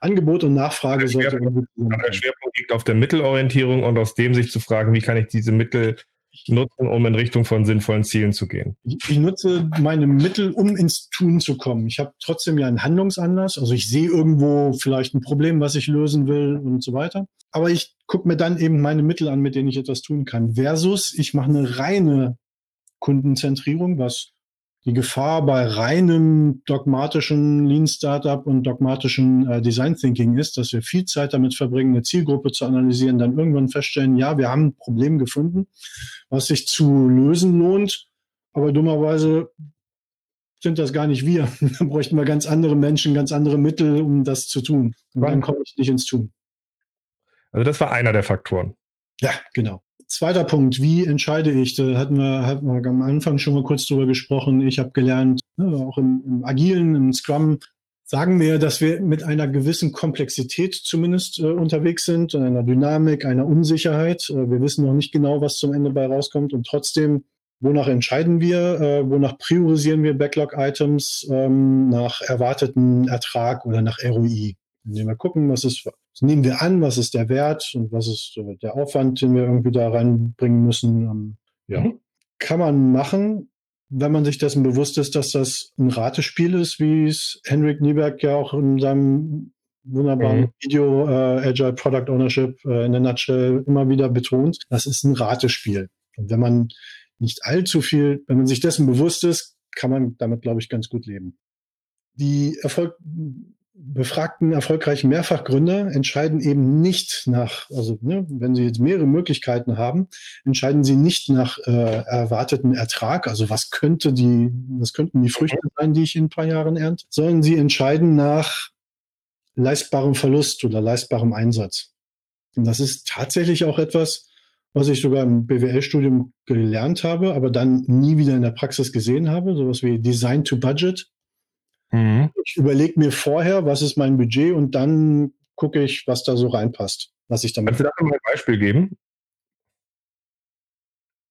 Angebot 0.00 0.44
und 0.44 0.54
Nachfrage 0.54 1.06
der 1.06 1.10
Schwerpunkt, 1.10 1.68
Der 1.76 2.12
Schwerpunkt 2.12 2.58
liegt 2.58 2.72
auf 2.72 2.84
der 2.84 2.94
Mittelorientierung 2.94 3.82
und 3.82 3.98
aus 3.98 4.14
dem 4.14 4.34
sich 4.34 4.52
zu 4.52 4.60
fragen, 4.60 4.92
wie 4.92 5.00
kann 5.00 5.16
ich 5.16 5.28
diese 5.28 5.52
Mittel 5.52 5.96
nutzen, 6.48 6.88
um 6.88 7.06
in 7.06 7.14
Richtung 7.14 7.44
von 7.44 7.64
sinnvollen 7.64 8.04
Zielen 8.04 8.32
zu 8.32 8.46
gehen? 8.46 8.76
Ich, 8.84 9.18
nutze 9.18 9.68
meine 9.78 10.06
Mittel, 10.06 10.52
um 10.52 10.76
ins 10.76 11.08
Tun 11.10 11.40
zu 11.40 11.56
kommen. 11.56 11.86
Ich 11.86 11.98
habe 11.98 12.12
trotzdem 12.22 12.58
ja 12.58 12.66
einen 12.66 12.82
Handlungsanlass. 12.82 13.58
Also 13.58 13.72
ich 13.72 13.88
sehe 13.88 14.08
irgendwo 14.08 14.72
vielleicht 14.72 15.14
ein 15.14 15.20
Problem, 15.20 15.60
was 15.60 15.74
ich 15.74 15.86
lösen 15.86 16.26
will 16.26 16.60
und 16.62 16.82
so 16.82 16.92
weiter. 16.92 17.26
Aber 17.50 17.70
ich 17.70 17.94
gucke 18.06 18.28
mir 18.28 18.36
dann 18.36 18.58
eben 18.58 18.80
meine 18.80 19.02
Mittel 19.02 19.28
an, 19.28 19.40
mit 19.40 19.54
denen 19.54 19.68
ich 19.68 19.76
etwas 19.76 20.02
tun 20.02 20.24
kann. 20.24 20.54
Versus 20.54 21.14
ich 21.16 21.34
mache 21.34 21.48
eine 21.48 21.78
reine 21.78 22.36
Kundenzentrierung, 22.98 23.98
was 23.98 24.32
die 24.86 24.92
Gefahr 24.92 25.44
bei 25.44 25.66
reinem 25.66 26.62
dogmatischen 26.64 27.66
Lean 27.66 27.88
Startup 27.88 28.46
und 28.46 28.62
dogmatischen 28.62 29.50
äh, 29.50 29.60
Design 29.60 29.96
Thinking 29.96 30.38
ist, 30.38 30.56
dass 30.56 30.72
wir 30.72 30.80
viel 30.80 31.04
Zeit 31.04 31.34
damit 31.34 31.56
verbringen, 31.56 31.92
eine 31.92 32.02
Zielgruppe 32.02 32.52
zu 32.52 32.64
analysieren, 32.64 33.18
dann 33.18 33.36
irgendwann 33.36 33.68
feststellen, 33.68 34.16
ja, 34.16 34.38
wir 34.38 34.48
haben 34.48 34.66
ein 34.66 34.76
Problem 34.76 35.18
gefunden, 35.18 35.66
was 36.30 36.46
sich 36.46 36.68
zu 36.68 37.08
lösen 37.08 37.58
lohnt, 37.58 38.08
aber 38.52 38.72
dummerweise 38.72 39.50
sind 40.60 40.78
das 40.78 40.92
gar 40.92 41.08
nicht 41.08 41.26
wir. 41.26 41.48
Da 41.78 41.84
bräuchten 41.84 42.16
wir 42.16 42.24
ganz 42.24 42.46
andere 42.46 42.76
Menschen, 42.76 43.12
ganz 43.12 43.32
andere 43.32 43.58
Mittel, 43.58 44.00
um 44.00 44.22
das 44.22 44.46
zu 44.46 44.62
tun. 44.62 44.94
Und 45.14 45.22
dann 45.22 45.40
komme 45.40 45.58
ich 45.64 45.74
nicht 45.76 45.88
ins 45.88 46.06
Tun. 46.06 46.32
Also 47.50 47.64
das 47.64 47.80
war 47.80 47.90
einer 47.90 48.12
der 48.12 48.22
Faktoren. 48.22 48.76
Ja, 49.20 49.32
genau. 49.52 49.82
Zweiter 50.08 50.44
Punkt, 50.44 50.80
wie 50.80 51.04
entscheide 51.04 51.50
ich? 51.50 51.74
Da 51.74 51.98
hatten 51.98 52.16
wir, 52.16 52.46
hatten 52.46 52.66
wir 52.66 52.88
am 52.88 53.02
Anfang 53.02 53.38
schon 53.38 53.54
mal 53.54 53.64
kurz 53.64 53.86
drüber 53.86 54.06
gesprochen. 54.06 54.60
Ich 54.60 54.78
habe 54.78 54.92
gelernt, 54.92 55.40
ne, 55.56 55.66
auch 55.66 55.98
im, 55.98 56.22
im 56.24 56.44
Agilen, 56.44 56.94
im 56.94 57.12
Scrum, 57.12 57.58
sagen 58.04 58.38
wir, 58.38 58.60
dass 58.60 58.80
wir 58.80 59.00
mit 59.00 59.24
einer 59.24 59.48
gewissen 59.48 59.90
Komplexität 59.90 60.74
zumindest 60.74 61.40
äh, 61.40 61.46
unterwegs 61.46 62.04
sind, 62.04 62.36
einer 62.36 62.62
Dynamik, 62.62 63.24
einer 63.24 63.46
Unsicherheit. 63.46 64.30
Äh, 64.30 64.48
wir 64.48 64.60
wissen 64.60 64.86
noch 64.86 64.94
nicht 64.94 65.12
genau, 65.12 65.40
was 65.40 65.56
zum 65.56 65.74
Ende 65.74 65.90
bei 65.90 66.06
rauskommt 66.06 66.52
und 66.52 66.64
trotzdem, 66.64 67.24
wonach 67.58 67.88
entscheiden 67.88 68.40
wir, 68.40 68.80
äh, 68.80 69.10
wonach 69.10 69.38
priorisieren 69.38 70.04
wir 70.04 70.16
Backlog-Items 70.16 71.26
ähm, 71.32 71.88
nach 71.88 72.20
erwarteten 72.20 73.08
Ertrag 73.08 73.66
oder 73.66 73.82
nach 73.82 73.98
ROI. 74.04 74.54
Indem 74.84 75.08
wir 75.08 75.16
gucken, 75.16 75.50
was 75.50 75.64
ist, 75.64 75.84
nehmen 76.20 76.44
wir 76.44 76.62
an, 76.62 76.80
was 76.80 76.98
ist 76.98 77.14
der 77.14 77.28
Wert 77.28 77.72
und 77.74 77.92
was 77.92 78.06
ist 78.08 78.36
äh, 78.36 78.56
der 78.56 78.74
Aufwand, 78.74 79.20
den 79.20 79.34
wir 79.34 79.42
irgendwie 79.42 79.72
da 79.72 79.88
reinbringen 79.88 80.64
müssen. 80.64 81.02
Ähm, 81.02 81.36
ja, 81.66 81.80
mhm. 81.80 82.00
kann 82.38 82.58
man 82.58 82.92
machen 82.92 83.48
wenn 83.88 84.12
man 84.12 84.24
sich 84.24 84.38
dessen 84.38 84.62
bewusst 84.62 84.98
ist, 84.98 85.14
dass 85.14 85.30
das 85.30 85.72
ein 85.78 85.90
Ratespiel 85.90 86.54
ist, 86.54 86.80
wie 86.80 87.04
es 87.04 87.40
Henrik 87.44 87.80
Nieberg 87.80 88.22
ja 88.22 88.34
auch 88.34 88.52
in 88.52 88.78
seinem 88.78 89.52
wunderbaren 89.84 90.40
mhm. 90.40 90.52
Video 90.60 91.08
äh, 91.08 91.48
Agile 91.48 91.72
Product 91.72 92.10
Ownership 92.10 92.58
äh, 92.64 92.84
in 92.84 92.92
der 92.92 93.00
Nutshell 93.00 93.62
immer 93.66 93.88
wieder 93.88 94.08
betont, 94.08 94.64
das 94.68 94.86
ist 94.86 95.04
ein 95.04 95.14
Ratespiel. 95.14 95.88
Und 96.16 96.30
wenn 96.30 96.40
man 96.40 96.68
nicht 97.18 97.44
allzu 97.44 97.80
viel, 97.80 98.24
wenn 98.26 98.38
man 98.38 98.46
sich 98.46 98.60
dessen 98.60 98.86
bewusst 98.86 99.22
ist, 99.22 99.56
kann 99.74 99.90
man 99.90 100.16
damit, 100.18 100.42
glaube 100.42 100.60
ich, 100.60 100.68
ganz 100.68 100.88
gut 100.88 101.06
leben. 101.06 101.38
Die 102.14 102.58
Erfolg 102.62 102.96
befragten 103.78 104.52
erfolgreichen 104.52 105.08
Mehrfachgründer 105.08 105.92
entscheiden 105.92 106.40
eben 106.40 106.80
nicht 106.80 107.24
nach, 107.26 107.68
also 107.70 107.98
ne, 108.00 108.26
wenn 108.28 108.54
sie 108.54 108.64
jetzt 108.64 108.80
mehrere 108.80 109.06
Möglichkeiten 109.06 109.76
haben, 109.76 110.08
entscheiden 110.44 110.82
sie 110.82 110.96
nicht 110.96 111.28
nach 111.28 111.58
äh, 111.66 111.70
erwarteten 111.70 112.74
Ertrag, 112.74 113.28
also 113.28 113.50
was 113.50 113.70
könnte 113.70 114.12
die, 114.12 114.50
was 114.78 114.92
könnten 114.92 115.22
die 115.22 115.28
Früchte 115.28 115.58
sein, 115.76 115.92
die 115.92 116.02
ich 116.02 116.16
in 116.16 116.24
ein 116.24 116.28
paar 116.30 116.46
Jahren 116.46 116.76
ernte, 116.76 117.04
sondern 117.10 117.42
sie 117.42 117.56
entscheiden 117.56 118.16
nach 118.16 118.70
leistbarem 119.54 120.14
Verlust 120.14 120.64
oder 120.64 120.80
leistbarem 120.80 121.32
Einsatz. 121.32 121.92
Und 122.56 122.66
das 122.66 122.80
ist 122.80 123.06
tatsächlich 123.06 123.64
auch 123.64 123.78
etwas, 123.78 124.30
was 124.72 124.88
ich 124.88 125.00
sogar 125.00 125.22
im 125.22 125.46
BWL-Studium 125.46 126.32
gelernt 126.44 127.04
habe, 127.04 127.34
aber 127.34 127.50
dann 127.50 127.84
nie 127.86 128.16
wieder 128.16 128.34
in 128.34 128.42
der 128.42 128.50
Praxis 128.50 128.92
gesehen 128.92 129.30
habe, 129.30 129.56
sowas 129.56 129.82
wie 129.82 129.98
Design 129.98 130.44
to 130.44 130.58
Budget. 130.58 131.08
Mhm. 131.90 132.30
Ich 132.44 132.56
überlege 132.56 132.98
mir 132.98 133.12
vorher, 133.12 133.64
was 133.64 133.82
ist 133.82 133.96
mein 133.96 134.16
Budget 134.16 134.52
und 134.52 134.74
dann 134.74 135.32
gucke 135.54 135.82
ich, 135.82 136.06
was 136.06 136.24
da 136.24 136.36
so 136.36 136.48
reinpasst. 136.48 137.12
Was 137.28 137.44
ich 137.44 137.52
damit 137.52 137.76
Kannst 137.76 137.80
du 137.80 137.84
da 137.84 138.04
mal 138.04 138.14
ein 138.14 138.32
Beispiel 138.32 138.58
geben? 138.58 138.96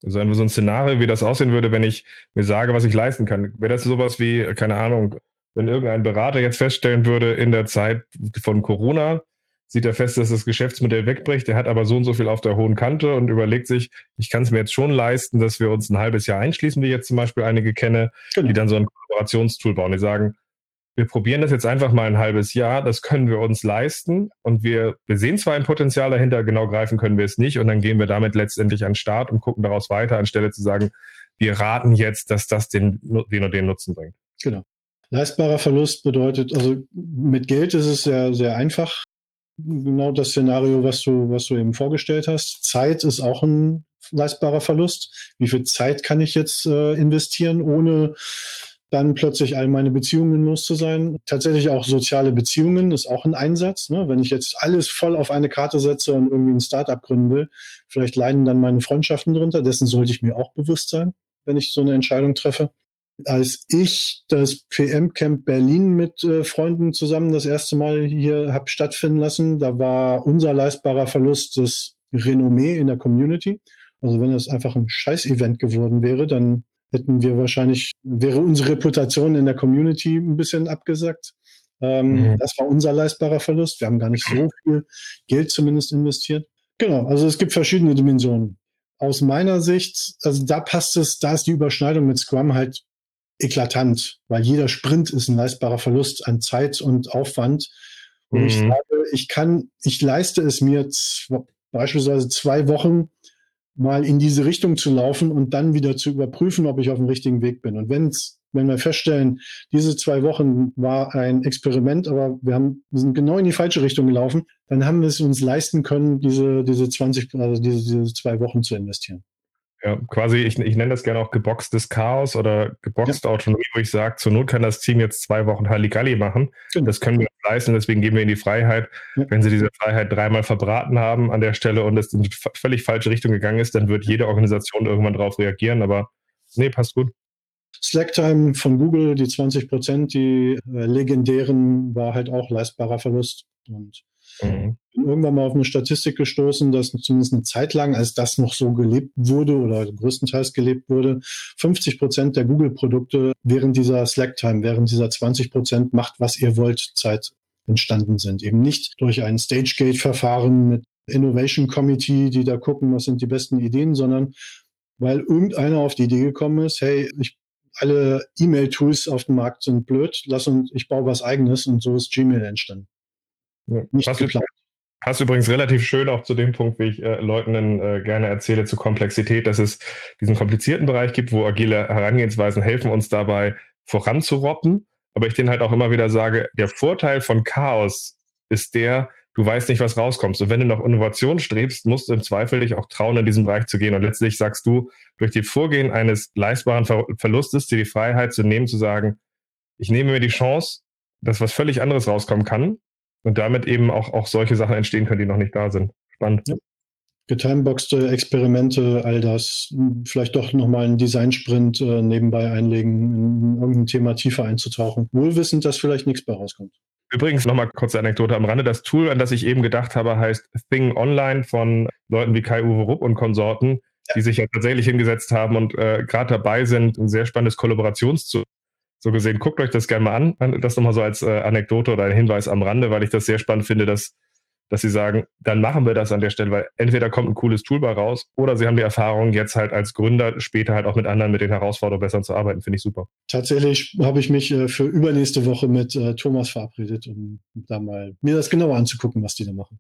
Also 0.04 0.34
so 0.34 0.44
ein 0.44 0.50
Szenario, 0.50 1.00
wie 1.00 1.08
das 1.08 1.24
aussehen 1.24 1.52
würde, 1.52 1.72
wenn 1.72 1.84
ich 1.84 2.06
mir 2.34 2.44
sage, 2.44 2.74
was 2.74 2.84
ich 2.84 2.94
leisten 2.94 3.26
kann. 3.26 3.54
Wäre 3.58 3.74
das 3.74 3.84
sowas 3.84 4.20
wie, 4.20 4.44
keine 4.54 4.76
Ahnung, 4.76 5.16
wenn 5.56 5.68
irgendein 5.68 6.04
Berater 6.04 6.40
jetzt 6.40 6.58
feststellen 6.58 7.06
würde, 7.06 7.34
in 7.34 7.52
der 7.52 7.66
Zeit 7.66 8.06
von 8.42 8.62
Corona 8.62 9.22
sieht 9.68 9.86
er 9.86 9.94
fest, 9.94 10.18
dass 10.18 10.30
das 10.30 10.46
Geschäftsmodell 10.46 11.06
wegbricht, 11.06 11.48
der 11.48 11.56
hat 11.56 11.68
aber 11.68 11.86
so 11.86 11.98
und 11.98 12.04
so 12.04 12.14
viel 12.14 12.28
auf 12.28 12.42
der 12.42 12.56
hohen 12.56 12.76
Kante 12.76 13.16
und 13.16 13.30
überlegt 13.30 13.68
sich, 13.68 13.90
ich 14.18 14.30
kann 14.30 14.44
es 14.44 14.52
mir 14.52 14.60
jetzt 14.60 14.74
schon 14.74 14.92
leisten, 14.92 15.40
dass 15.40 15.60
wir 15.60 15.72
uns 15.72 15.90
ein 15.90 15.98
halbes 15.98 16.28
Jahr 16.28 16.40
einschließen, 16.40 16.82
wie 16.84 16.88
jetzt 16.88 17.08
zum 17.08 17.18
Beispiel 17.18 17.44
einige 17.44 17.74
kenne, 17.74 18.12
genau. 18.34 18.48
die 18.48 18.54
dann 18.54 18.70
so 18.70 18.76
ein 18.76 18.86
Kollaborationstool 18.86 19.74
bauen. 19.74 19.92
Die 19.92 19.98
sagen, 19.98 20.36
wir 20.96 21.06
probieren 21.08 21.42
das 21.42 21.52
jetzt 21.52 21.66
einfach 21.66 21.92
mal 21.92 22.08
ein 22.08 22.18
halbes 22.18 22.54
Jahr, 22.54 22.82
das 22.82 23.02
können 23.02 23.28
wir 23.28 23.40
uns 23.40 23.64
leisten 23.64 24.30
und 24.44 24.64
wir, 24.64 24.96
wir 25.06 25.18
sehen 25.18 25.38
zwar 25.38 25.56
ein 25.56 25.64
Potenzial 25.64 26.10
dahinter, 26.10 26.44
genau 26.44 26.68
greifen 26.68 26.98
können 26.98 27.18
wir 27.18 27.26
es 27.26 27.38
nicht 27.38 27.60
und 27.60 27.68
dann 27.68 27.82
gehen 27.82 28.00
wir 28.00 28.06
damit 28.06 28.34
letztendlich 28.36 28.86
an 28.86 28.92
den 28.92 28.96
Start 28.96 29.32
und 29.32 29.42
gucken 29.42 29.64
daraus 29.64 29.90
weiter, 29.90 30.18
anstelle 30.18 30.52
zu 30.52 30.62
sagen, 30.62 30.92
wir 31.38 31.60
raten 31.60 31.94
jetzt, 31.94 32.32
dass 32.32 32.48
das 32.48 32.70
den, 32.70 33.00
den 33.04 33.52
den 33.52 33.66
Nutzen 33.66 33.94
bringt. 33.94 34.16
Genau. 34.42 34.64
Leistbarer 35.10 35.60
Verlust 35.60 36.04
bedeutet, 36.04 36.54
also 36.54 36.78
mit 36.94 37.48
Geld 37.48 37.74
ist 37.74 37.86
es 37.86 38.04
sehr, 38.04 38.34
sehr 38.34 38.56
einfach. 38.56 39.04
Genau 39.58 40.12
das 40.12 40.30
Szenario, 40.30 40.84
was 40.84 41.02
du, 41.02 41.30
was 41.30 41.46
du 41.46 41.58
eben 41.58 41.74
vorgestellt 41.74 42.28
hast. 42.28 42.66
Zeit 42.66 43.04
ist 43.04 43.20
auch 43.20 43.44
ein 43.44 43.86
leistbarer 44.12 44.62
Verlust. 44.62 45.34
Wie 45.38 45.48
viel 45.48 45.64
Zeit 45.64 46.04
kann 46.04 46.22
ich 46.22 46.36
jetzt 46.36 46.66
äh, 46.66 46.94
investieren, 46.94 47.62
ohne 47.62 48.16
dann 48.92 49.16
plötzlich 49.16 49.58
all 49.58 49.68
meine 49.68 49.92
Beziehungen 49.92 50.44
los 50.46 50.64
zu 50.66 50.76
sein. 50.76 51.18
Tatsächlich 51.26 51.70
auch 51.70 51.84
soziale 51.84 52.32
Beziehungen 52.32 52.92
ist 52.92 53.08
auch 53.08 53.26
ein 53.26 53.34
Einsatz. 53.34 53.90
Ne? 53.90 54.08
Wenn 54.08 54.20
ich 54.20 54.30
jetzt 54.30 54.56
alles 54.60 54.88
voll 54.88 55.16
auf 55.16 55.32
eine 55.32 55.50
Karte 55.50 55.80
setze 55.80 56.14
und 56.14 56.30
irgendwie 56.30 56.54
ein 56.54 56.60
Startup 56.60 57.02
gründen 57.02 57.30
will, 57.32 57.50
vielleicht 57.88 58.16
leiden 58.16 58.46
dann 58.46 58.60
meine 58.60 58.82
Freundschaften 58.82 59.34
drunter. 59.34 59.62
Dessen 59.62 59.88
sollte 59.88 60.12
ich 60.12 60.22
mir 60.22 60.36
auch 60.36 60.54
bewusst 60.54 60.90
sein, 60.90 61.14
wenn 61.46 61.58
ich 61.58 61.74
so 61.74 61.82
eine 61.82 61.94
Entscheidung 61.94 62.36
treffe. 62.36 62.72
Als 63.26 63.66
ich 63.70 64.24
das 64.28 64.66
PM-Camp 64.70 65.46
Berlin 65.46 65.96
mit 65.96 66.24
äh, 66.24 66.44
Freunden 66.44 66.94
zusammen 66.94 67.32
das 67.32 67.46
erste 67.46 67.78
Mal 67.78 68.06
hier 68.06 68.54
habe 68.54 68.70
stattfinden 68.70 69.20
lassen, 69.20 69.58
da 69.58 69.80
war 69.80 70.26
unser 70.26 70.54
leistbarer 70.54 71.08
Verlust 71.08 71.58
das 71.58 71.96
Renommee 72.14 72.78
in 72.78 72.88
der 72.88 72.98
Community. 72.98 73.62
Also 74.02 74.20
wenn 74.20 74.34
es 74.34 74.50
einfach 74.50 74.76
ein 74.76 74.90
Scheiß-Event 74.90 75.60
geworden 75.60 76.02
wäre, 76.02 76.28
dann 76.28 76.66
hätten 76.92 77.22
wir 77.22 77.38
wahrscheinlich, 77.38 77.92
wäre 78.04 78.40
unsere 78.40 78.70
Reputation 78.70 79.36
in 79.36 79.46
der 79.46 79.56
Community 79.56 80.18
ein 80.18 80.38
bisschen 80.38 80.68
abgesackt. 80.68 81.34
Ähm, 81.82 82.32
mhm. 82.32 82.38
Das 82.38 82.58
war 82.58 82.68
unser 82.68 82.94
leistbarer 82.94 83.40
Verlust. 83.40 83.82
Wir 83.82 83.88
haben 83.88 84.00
gar 84.00 84.10
nicht 84.10 84.26
so 84.26 84.50
viel 84.64 84.86
Geld 85.28 85.52
zumindest 85.52 85.92
investiert. 85.92 86.48
Genau, 86.78 87.06
also 87.06 87.28
es 87.28 87.38
gibt 87.38 87.54
verschiedene 87.54 87.96
Dimensionen. 87.96 88.58
Aus 88.98 89.22
meiner 89.22 89.62
Sicht, 89.62 90.16
also 90.24 90.46
da 90.46 90.62
passt 90.62 90.98
es, 90.98 91.20
da 91.20 91.34
ist 91.34 91.48
die 91.48 91.52
Überschneidung 91.52 92.08
mit 92.08 92.18
Scrum 92.18 92.54
halt 92.54 92.84
eklatant, 93.40 94.20
weil 94.30 94.44
jeder 94.44 94.68
Sprint 94.68 95.10
ist 95.10 95.28
ein 95.28 95.36
leistbarer 95.36 95.78
Verlust 95.78 96.28
an 96.28 96.42
Zeit 96.42 96.82
und 96.82 97.12
Aufwand. 97.12 97.70
Und 98.30 98.42
mhm. 98.42 98.48
ich 98.48 98.60
sage, 98.60 99.06
ich 99.12 99.28
kann, 99.28 99.70
ich 99.84 100.02
leiste 100.02 100.42
es 100.42 100.62
mir 100.62 100.90
beispielsweise 101.72 102.30
zwei 102.30 102.68
Wochen 102.68 103.10
mal 103.76 104.06
in 104.06 104.20
diese 104.20 104.46
Richtung 104.46 104.78
zu 104.78 104.94
laufen 104.94 105.32
und 105.32 105.54
dann 105.54 105.74
wieder 105.74 105.98
zu 105.98 106.12
überprüfen, 106.12 106.66
ob 106.66 106.80
ich 106.80 106.90
auf 106.90 106.98
dem 106.98 107.08
richtigen 107.08 107.42
Weg 107.42 107.62
bin. 107.62 107.78
Und 107.78 107.90
wenn's, 107.90 108.40
wenn 108.54 108.68
wir 108.68 108.78
feststellen, 108.78 109.40
diese 109.72 109.96
zwei 109.98 110.24
Wochen 110.24 110.72
war 110.76 111.14
ein 111.14 111.44
Experiment, 111.44 112.08
aber 112.08 112.40
wir, 112.42 112.56
haben, 112.56 112.84
wir 112.90 113.00
sind 113.02 113.14
genau 113.14 113.38
in 113.38 113.46
die 113.46 113.52
falsche 113.52 113.82
Richtung 113.82 114.08
gelaufen, 114.08 114.44
dann 114.68 114.86
haben 114.86 115.02
wir 115.02 115.10
es 115.10 115.20
uns 115.20 115.42
leisten 115.42 115.84
können, 115.84 116.20
diese, 116.20 116.64
diese 116.64 116.90
20, 116.90 117.36
also 117.36 117.62
diese, 117.62 117.78
diese 117.78 118.14
zwei 118.14 118.40
Wochen 118.40 118.64
zu 118.64 118.76
investieren. 118.76 119.24
Ja, 119.86 120.00
quasi, 120.08 120.38
ich, 120.38 120.58
ich 120.58 120.76
nenne 120.76 120.90
das 120.90 121.04
gerne 121.04 121.20
auch 121.20 121.30
geboxtes 121.30 121.90
Chaos 121.90 122.36
oder 122.36 122.76
geboxte 122.82 123.28
ja. 123.28 123.34
Autonomie, 123.36 123.66
wo 123.76 123.80
ich 123.80 123.92
sage, 123.92 124.16
zur 124.16 124.32
Not 124.32 124.48
kann 124.48 124.64
das 124.64 124.80
Team 124.80 125.00
jetzt 125.00 125.22
zwei 125.22 125.46
Wochen 125.46 125.70
Halligalli 125.70 126.16
machen. 126.16 126.50
Genau. 126.74 126.88
Das 126.88 127.00
können 127.00 127.20
wir 127.20 127.28
leisten, 127.44 127.74
deswegen 127.74 128.02
geben 128.02 128.16
wir 128.16 128.24
ihnen 128.24 128.30
die 128.30 128.36
Freiheit. 128.36 128.90
Ja. 129.16 129.26
Wenn 129.30 129.44
sie 129.44 129.52
diese 129.52 129.70
Freiheit 129.80 130.12
dreimal 130.12 130.42
verbraten 130.42 130.98
haben 130.98 131.32
an 131.32 131.40
der 131.40 131.54
Stelle 131.54 131.84
und 131.84 131.98
es 132.00 132.12
in 132.14 132.24
die 132.24 132.32
völlig 132.56 132.82
falsche 132.82 133.12
Richtung 133.12 133.32
gegangen 133.32 133.60
ist, 133.60 133.76
dann 133.76 133.88
wird 133.88 134.06
jede 134.06 134.28
Organisation 134.28 134.88
irgendwann 134.88 135.14
darauf 135.14 135.38
reagieren. 135.38 135.84
Aber 135.84 136.10
nee, 136.56 136.72
passt 136.72 136.96
gut. 136.96 137.12
Slacktime 137.84 138.56
von 138.56 138.80
Google, 138.80 139.14
die 139.14 139.28
20 139.28 139.70
Prozent, 139.70 140.16
die 140.16 140.58
äh, 140.68 140.86
legendären, 140.86 141.94
war 141.94 142.16
halt 142.16 142.32
auch 142.32 142.50
leistbarer 142.50 142.98
Verlust. 142.98 143.46
Und 143.68 144.04
Mhm. 144.42 144.78
Bin 144.94 145.08
irgendwann 145.08 145.36
mal 145.36 145.46
auf 145.46 145.54
eine 145.54 145.66
Statistik 145.66 146.18
gestoßen, 146.18 146.72
dass 146.72 146.92
zumindest 146.92 147.34
eine 147.34 147.44
Zeit 147.44 147.74
lang, 147.74 147.96
als 147.96 148.14
das 148.14 148.38
noch 148.38 148.54
so 148.54 148.74
gelebt 148.74 149.12
wurde 149.16 149.56
oder 149.58 149.86
größtenteils 149.92 150.54
gelebt 150.54 150.90
wurde, 150.90 151.20
50 151.58 152.00
Prozent 152.00 152.36
der 152.36 152.46
Google-Produkte 152.46 153.34
während 153.44 153.76
dieser 153.76 154.06
Slack-Time, 154.06 154.64
während 154.64 154.90
dieser 154.90 155.10
20 155.10 155.52
Prozent 155.52 155.94
macht, 155.94 156.20
was 156.20 156.40
ihr 156.40 156.56
wollt, 156.58 156.80
Zeit 156.96 157.32
entstanden 157.68 158.18
sind. 158.20 158.44
Eben 158.44 158.62
nicht 158.62 158.96
durch 159.00 159.24
ein 159.24 159.38
Stage-Gate-Verfahren 159.38 160.70
mit 160.70 160.86
Innovation 161.08 161.68
Committee, 161.68 162.30
die 162.30 162.44
da 162.44 162.58
gucken, 162.58 162.94
was 162.94 163.06
sind 163.06 163.22
die 163.22 163.28
besten 163.28 163.60
Ideen, 163.60 163.96
sondern 163.96 164.34
weil 164.98 165.20
irgendeiner 165.20 165.80
auf 165.80 165.96
die 165.96 166.04
Idee 166.04 166.22
gekommen 166.22 166.66
ist, 166.66 166.82
hey, 166.82 167.12
ich 167.20 167.38
alle 167.78 168.26
E-Mail-Tools 168.40 169.08
auf 169.08 169.26
dem 169.26 169.36
Markt 169.36 169.64
sind 169.64 169.86
blöd, 169.86 170.24
lass 170.26 170.48
uns, 170.48 170.72
ich 170.74 170.88
baue 170.88 171.06
was 171.06 171.22
eigenes 171.22 171.68
und 171.68 171.82
so 171.82 171.96
ist 171.96 172.12
Gmail 172.12 172.44
entstanden. 172.44 172.88
Nicht 173.68 174.06
passt, 174.06 174.20
geplant. 174.20 174.46
Passt 175.02 175.22
übrigens 175.22 175.50
relativ 175.50 175.86
schön 175.86 176.10
auch 176.10 176.24
zu 176.24 176.34
dem 176.34 176.52
Punkt, 176.52 176.80
wie 176.80 176.86
ich 176.86 177.04
äh, 177.04 177.22
Leuten 177.22 177.54
dann, 177.54 177.80
äh, 177.80 178.02
gerne 178.02 178.28
erzähle, 178.28 178.66
zur 178.66 178.80
Komplexität, 178.80 179.46
dass 179.48 179.60
es 179.60 179.80
diesen 180.20 180.36
komplizierten 180.36 180.86
Bereich 180.86 181.14
gibt, 181.14 181.32
wo 181.32 181.46
agile 181.46 181.88
Herangehensweisen 181.88 182.64
helfen 182.64 182.92
uns 182.92 183.10
dabei 183.10 183.56
voranzuroppen. 183.86 184.88
Aber 185.14 185.28
ich 185.28 185.34
denen 185.34 185.50
halt 185.50 185.62
auch 185.62 185.72
immer 185.72 185.92
wieder 185.92 186.10
sage, 186.10 186.50
der 186.54 186.68
Vorteil 186.68 187.22
von 187.22 187.44
Chaos 187.44 188.18
ist 188.50 188.76
der, 188.76 189.10
du 189.36 189.46
weißt 189.46 189.70
nicht, 189.70 189.80
was 189.80 189.98
rauskommt. 189.98 190.40
Und 190.42 190.50
wenn 190.50 190.62
du 190.62 190.66
nach 190.66 190.84
Innovation 190.84 191.40
strebst, 191.40 191.86
musst 191.86 192.10
du 192.10 192.14
im 192.14 192.24
Zweifel 192.24 192.62
dich 192.62 192.74
auch 192.74 192.88
trauen, 192.88 193.18
in 193.18 193.26
diesen 193.26 193.46
Bereich 193.46 193.68
zu 193.68 193.78
gehen. 193.78 193.94
Und 193.94 194.02
letztlich 194.02 194.38
sagst 194.38 194.66
du, 194.66 194.90
durch 195.18 195.32
die 195.32 195.44
Vorgehen 195.44 195.92
eines 195.92 196.32
leistbaren 196.36 196.86
Ver 196.86 197.06
Verlustes 197.18 197.68
dir 197.68 197.78
die 197.78 197.86
Freiheit 197.86 198.34
zu 198.34 198.44
nehmen, 198.44 198.68
zu 198.68 198.78
sagen, 198.78 199.20
ich 199.78 199.90
nehme 199.90 200.14
mir 200.14 200.20
die 200.20 200.30
Chance, 200.30 200.82
dass 201.22 201.42
was 201.42 201.54
völlig 201.54 201.82
anderes 201.82 202.08
rauskommen 202.08 202.46
kann 202.46 202.80
und 203.26 203.38
damit 203.38 203.66
eben 203.68 203.92
auch, 203.92 204.14
auch 204.14 204.28
solche 204.28 204.56
Sachen 204.56 204.76
entstehen 204.76 205.06
können, 205.06 205.20
die 205.20 205.26
noch 205.26 205.38
nicht 205.38 205.56
da 205.56 205.72
sind. 205.72 205.92
Spannend. 206.12 206.48
Ja. 206.48 206.56
getimeboxte 207.28 208.10
Experimente, 208.10 209.02
all 209.04 209.20
das, 209.20 209.74
vielleicht 210.08 210.36
doch 210.36 210.54
nochmal 210.54 210.86
einen 210.86 210.98
Design-Sprint 210.98 211.82
äh, 211.82 212.02
nebenbei 212.04 212.52
einlegen, 212.52 213.14
in 213.14 213.60
irgendein 213.60 213.86
Thema 213.88 214.16
tiefer 214.16 214.46
einzutauchen, 214.46 215.10
wohlwissend, 215.12 215.66
dass 215.66 215.78
vielleicht 215.78 216.06
nichts 216.06 216.24
bei 216.24 216.34
rauskommt. 216.34 216.72
Übrigens 217.12 217.46
nochmal 217.46 217.70
kurze 217.70 218.00
Anekdote 218.00 218.36
am 218.36 218.46
Rande. 218.46 218.64
Das 218.64 218.84
Tool, 218.84 219.10
an 219.10 219.20
das 219.20 219.32
ich 219.32 219.46
eben 219.46 219.62
gedacht 219.62 219.96
habe, 219.96 220.18
heißt 220.18 220.48
Thing 220.70 220.96
Online 220.96 221.44
von 221.44 221.90
Leuten 222.10 222.34
wie 222.34 222.42
Kai-Uwe 222.42 222.84
Rupp 222.84 223.02
und 223.02 223.16
Konsorten, 223.16 223.80
ja. 224.08 224.14
die 224.16 224.22
sich 224.22 224.38
ja 224.38 224.46
tatsächlich 224.54 224.86
hingesetzt 224.86 225.32
haben 225.32 225.56
und 225.56 225.76
äh, 225.76 226.04
gerade 226.08 226.34
dabei 226.34 226.66
sind, 226.66 226.98
ein 226.98 227.08
sehr 227.08 227.26
spannendes 227.26 227.58
Kollaborationstool 227.58 228.44
so 229.06 229.12
gesehen, 229.12 229.38
guckt 229.38 229.60
euch 229.60 229.70
das 229.70 229.88
gerne 229.88 230.04
mal 230.04 230.16
an. 230.16 230.62
Das 230.62 230.76
nochmal 230.78 230.94
so 230.94 231.04
als 231.04 231.22
äh, 231.22 231.42
Anekdote 231.42 231.94
oder 231.94 232.06
ein 232.06 232.12
Hinweis 232.12 232.48
am 232.48 232.64
Rande, 232.64 232.90
weil 232.90 233.04
ich 233.04 233.12
das 233.12 233.28
sehr 233.28 233.38
spannend 233.38 233.68
finde, 233.68 233.86
dass 233.86 234.16
dass 234.70 234.82
sie 234.82 234.90
sagen, 234.90 235.26
dann 235.40 235.62
machen 235.62 235.86
wir 235.86 235.94
das 235.94 236.12
an 236.12 236.22
der 236.22 236.32
Stelle, 236.32 236.50
weil 236.50 236.68
entweder 236.76 237.12
kommt 237.12 237.30
ein 237.30 237.36
cooles 237.36 237.62
Toolbar 237.62 237.94
raus 237.94 238.32
oder 238.36 238.58
sie 238.58 238.66
haben 238.66 238.76
die 238.76 238.82
Erfahrung, 238.82 239.32
jetzt 239.32 239.56
halt 239.56 239.72
als 239.72 239.94
Gründer 239.94 240.40
später 240.40 240.74
halt 240.74 240.88
auch 240.88 240.96
mit 240.96 241.06
anderen, 241.06 241.32
mit 241.32 241.42
den 241.42 241.52
Herausforderungen 241.52 242.02
besser 242.02 242.24
zu 242.24 242.34
arbeiten. 242.34 242.64
Finde 242.64 242.78
ich 242.78 242.82
super. 242.82 243.08
Tatsächlich 243.28 243.96
habe 244.02 244.20
ich 244.20 244.32
mich 244.32 244.50
äh, 244.50 244.68
für 244.68 244.86
übernächste 244.86 245.46
Woche 245.46 245.68
mit 245.68 245.96
äh, 245.96 246.16
Thomas 246.16 246.50
verabredet, 246.50 247.06
um 247.06 247.40
da 247.54 247.80
mal 247.80 248.16
mir 248.22 248.36
das 248.36 248.50
genauer 248.50 248.76
anzugucken, 248.76 249.22
was 249.22 249.36
die 249.36 249.46
da 249.46 249.54
machen. 249.54 249.80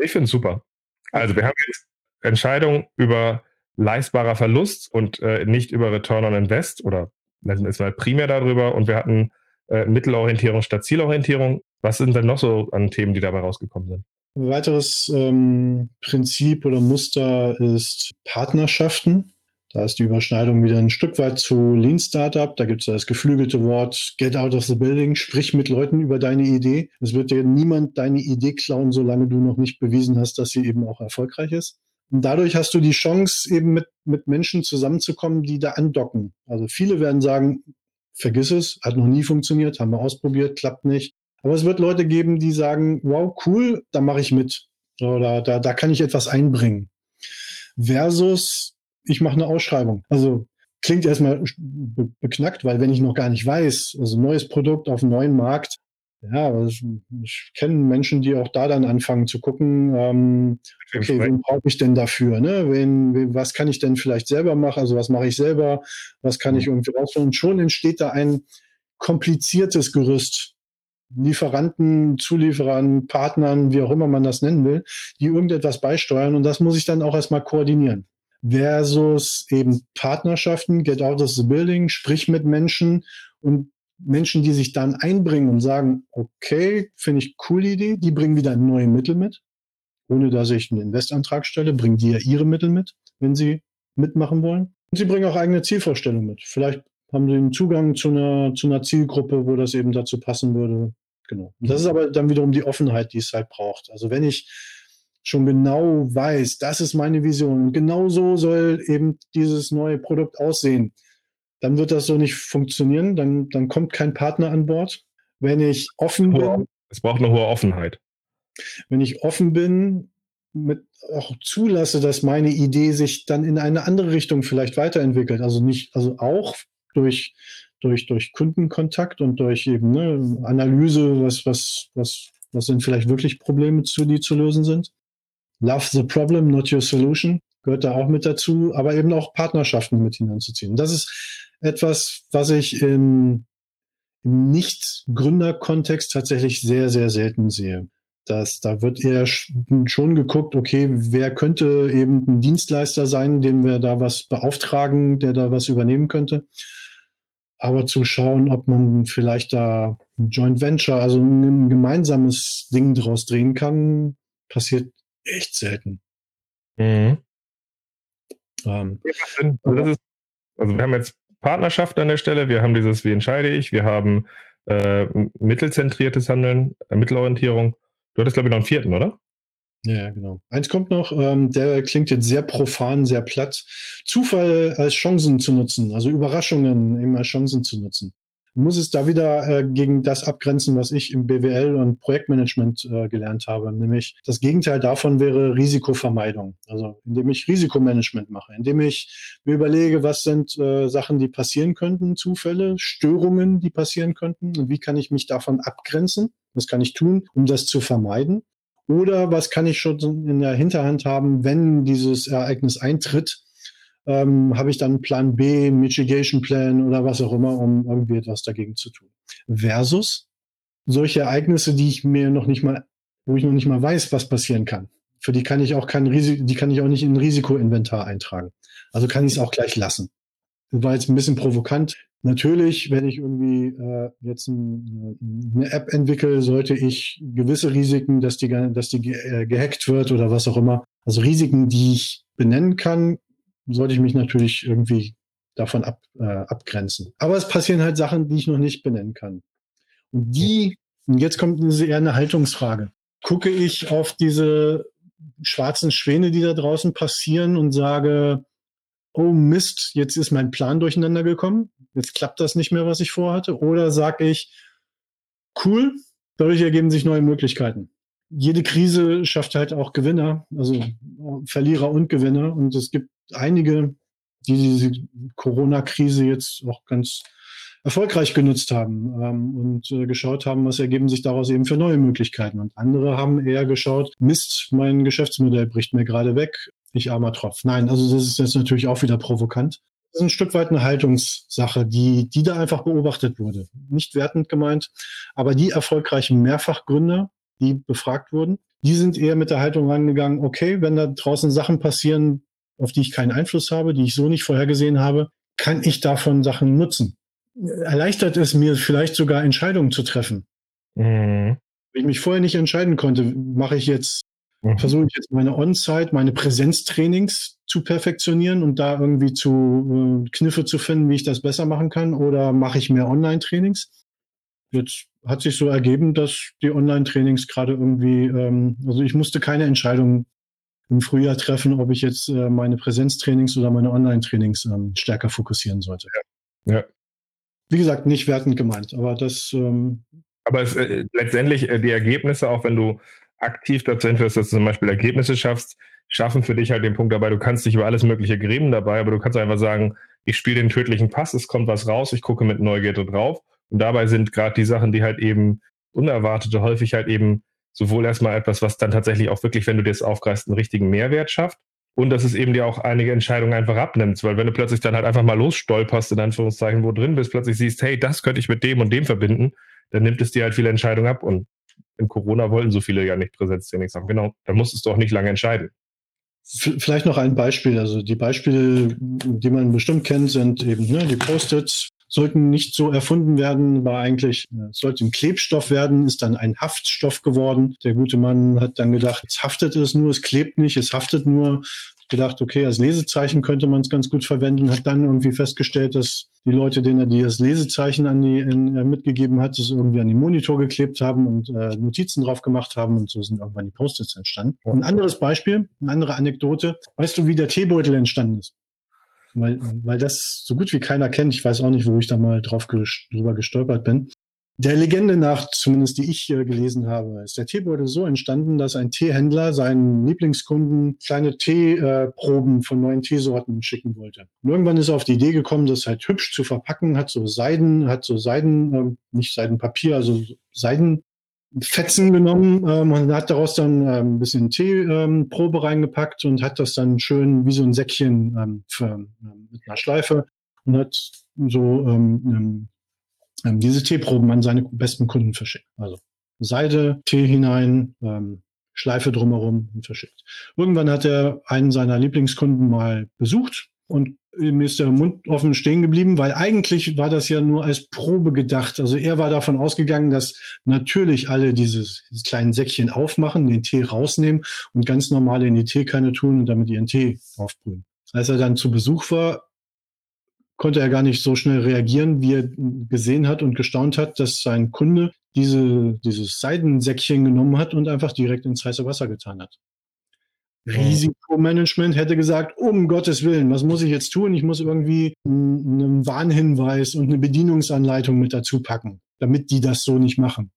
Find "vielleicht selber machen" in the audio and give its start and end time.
63.96-64.80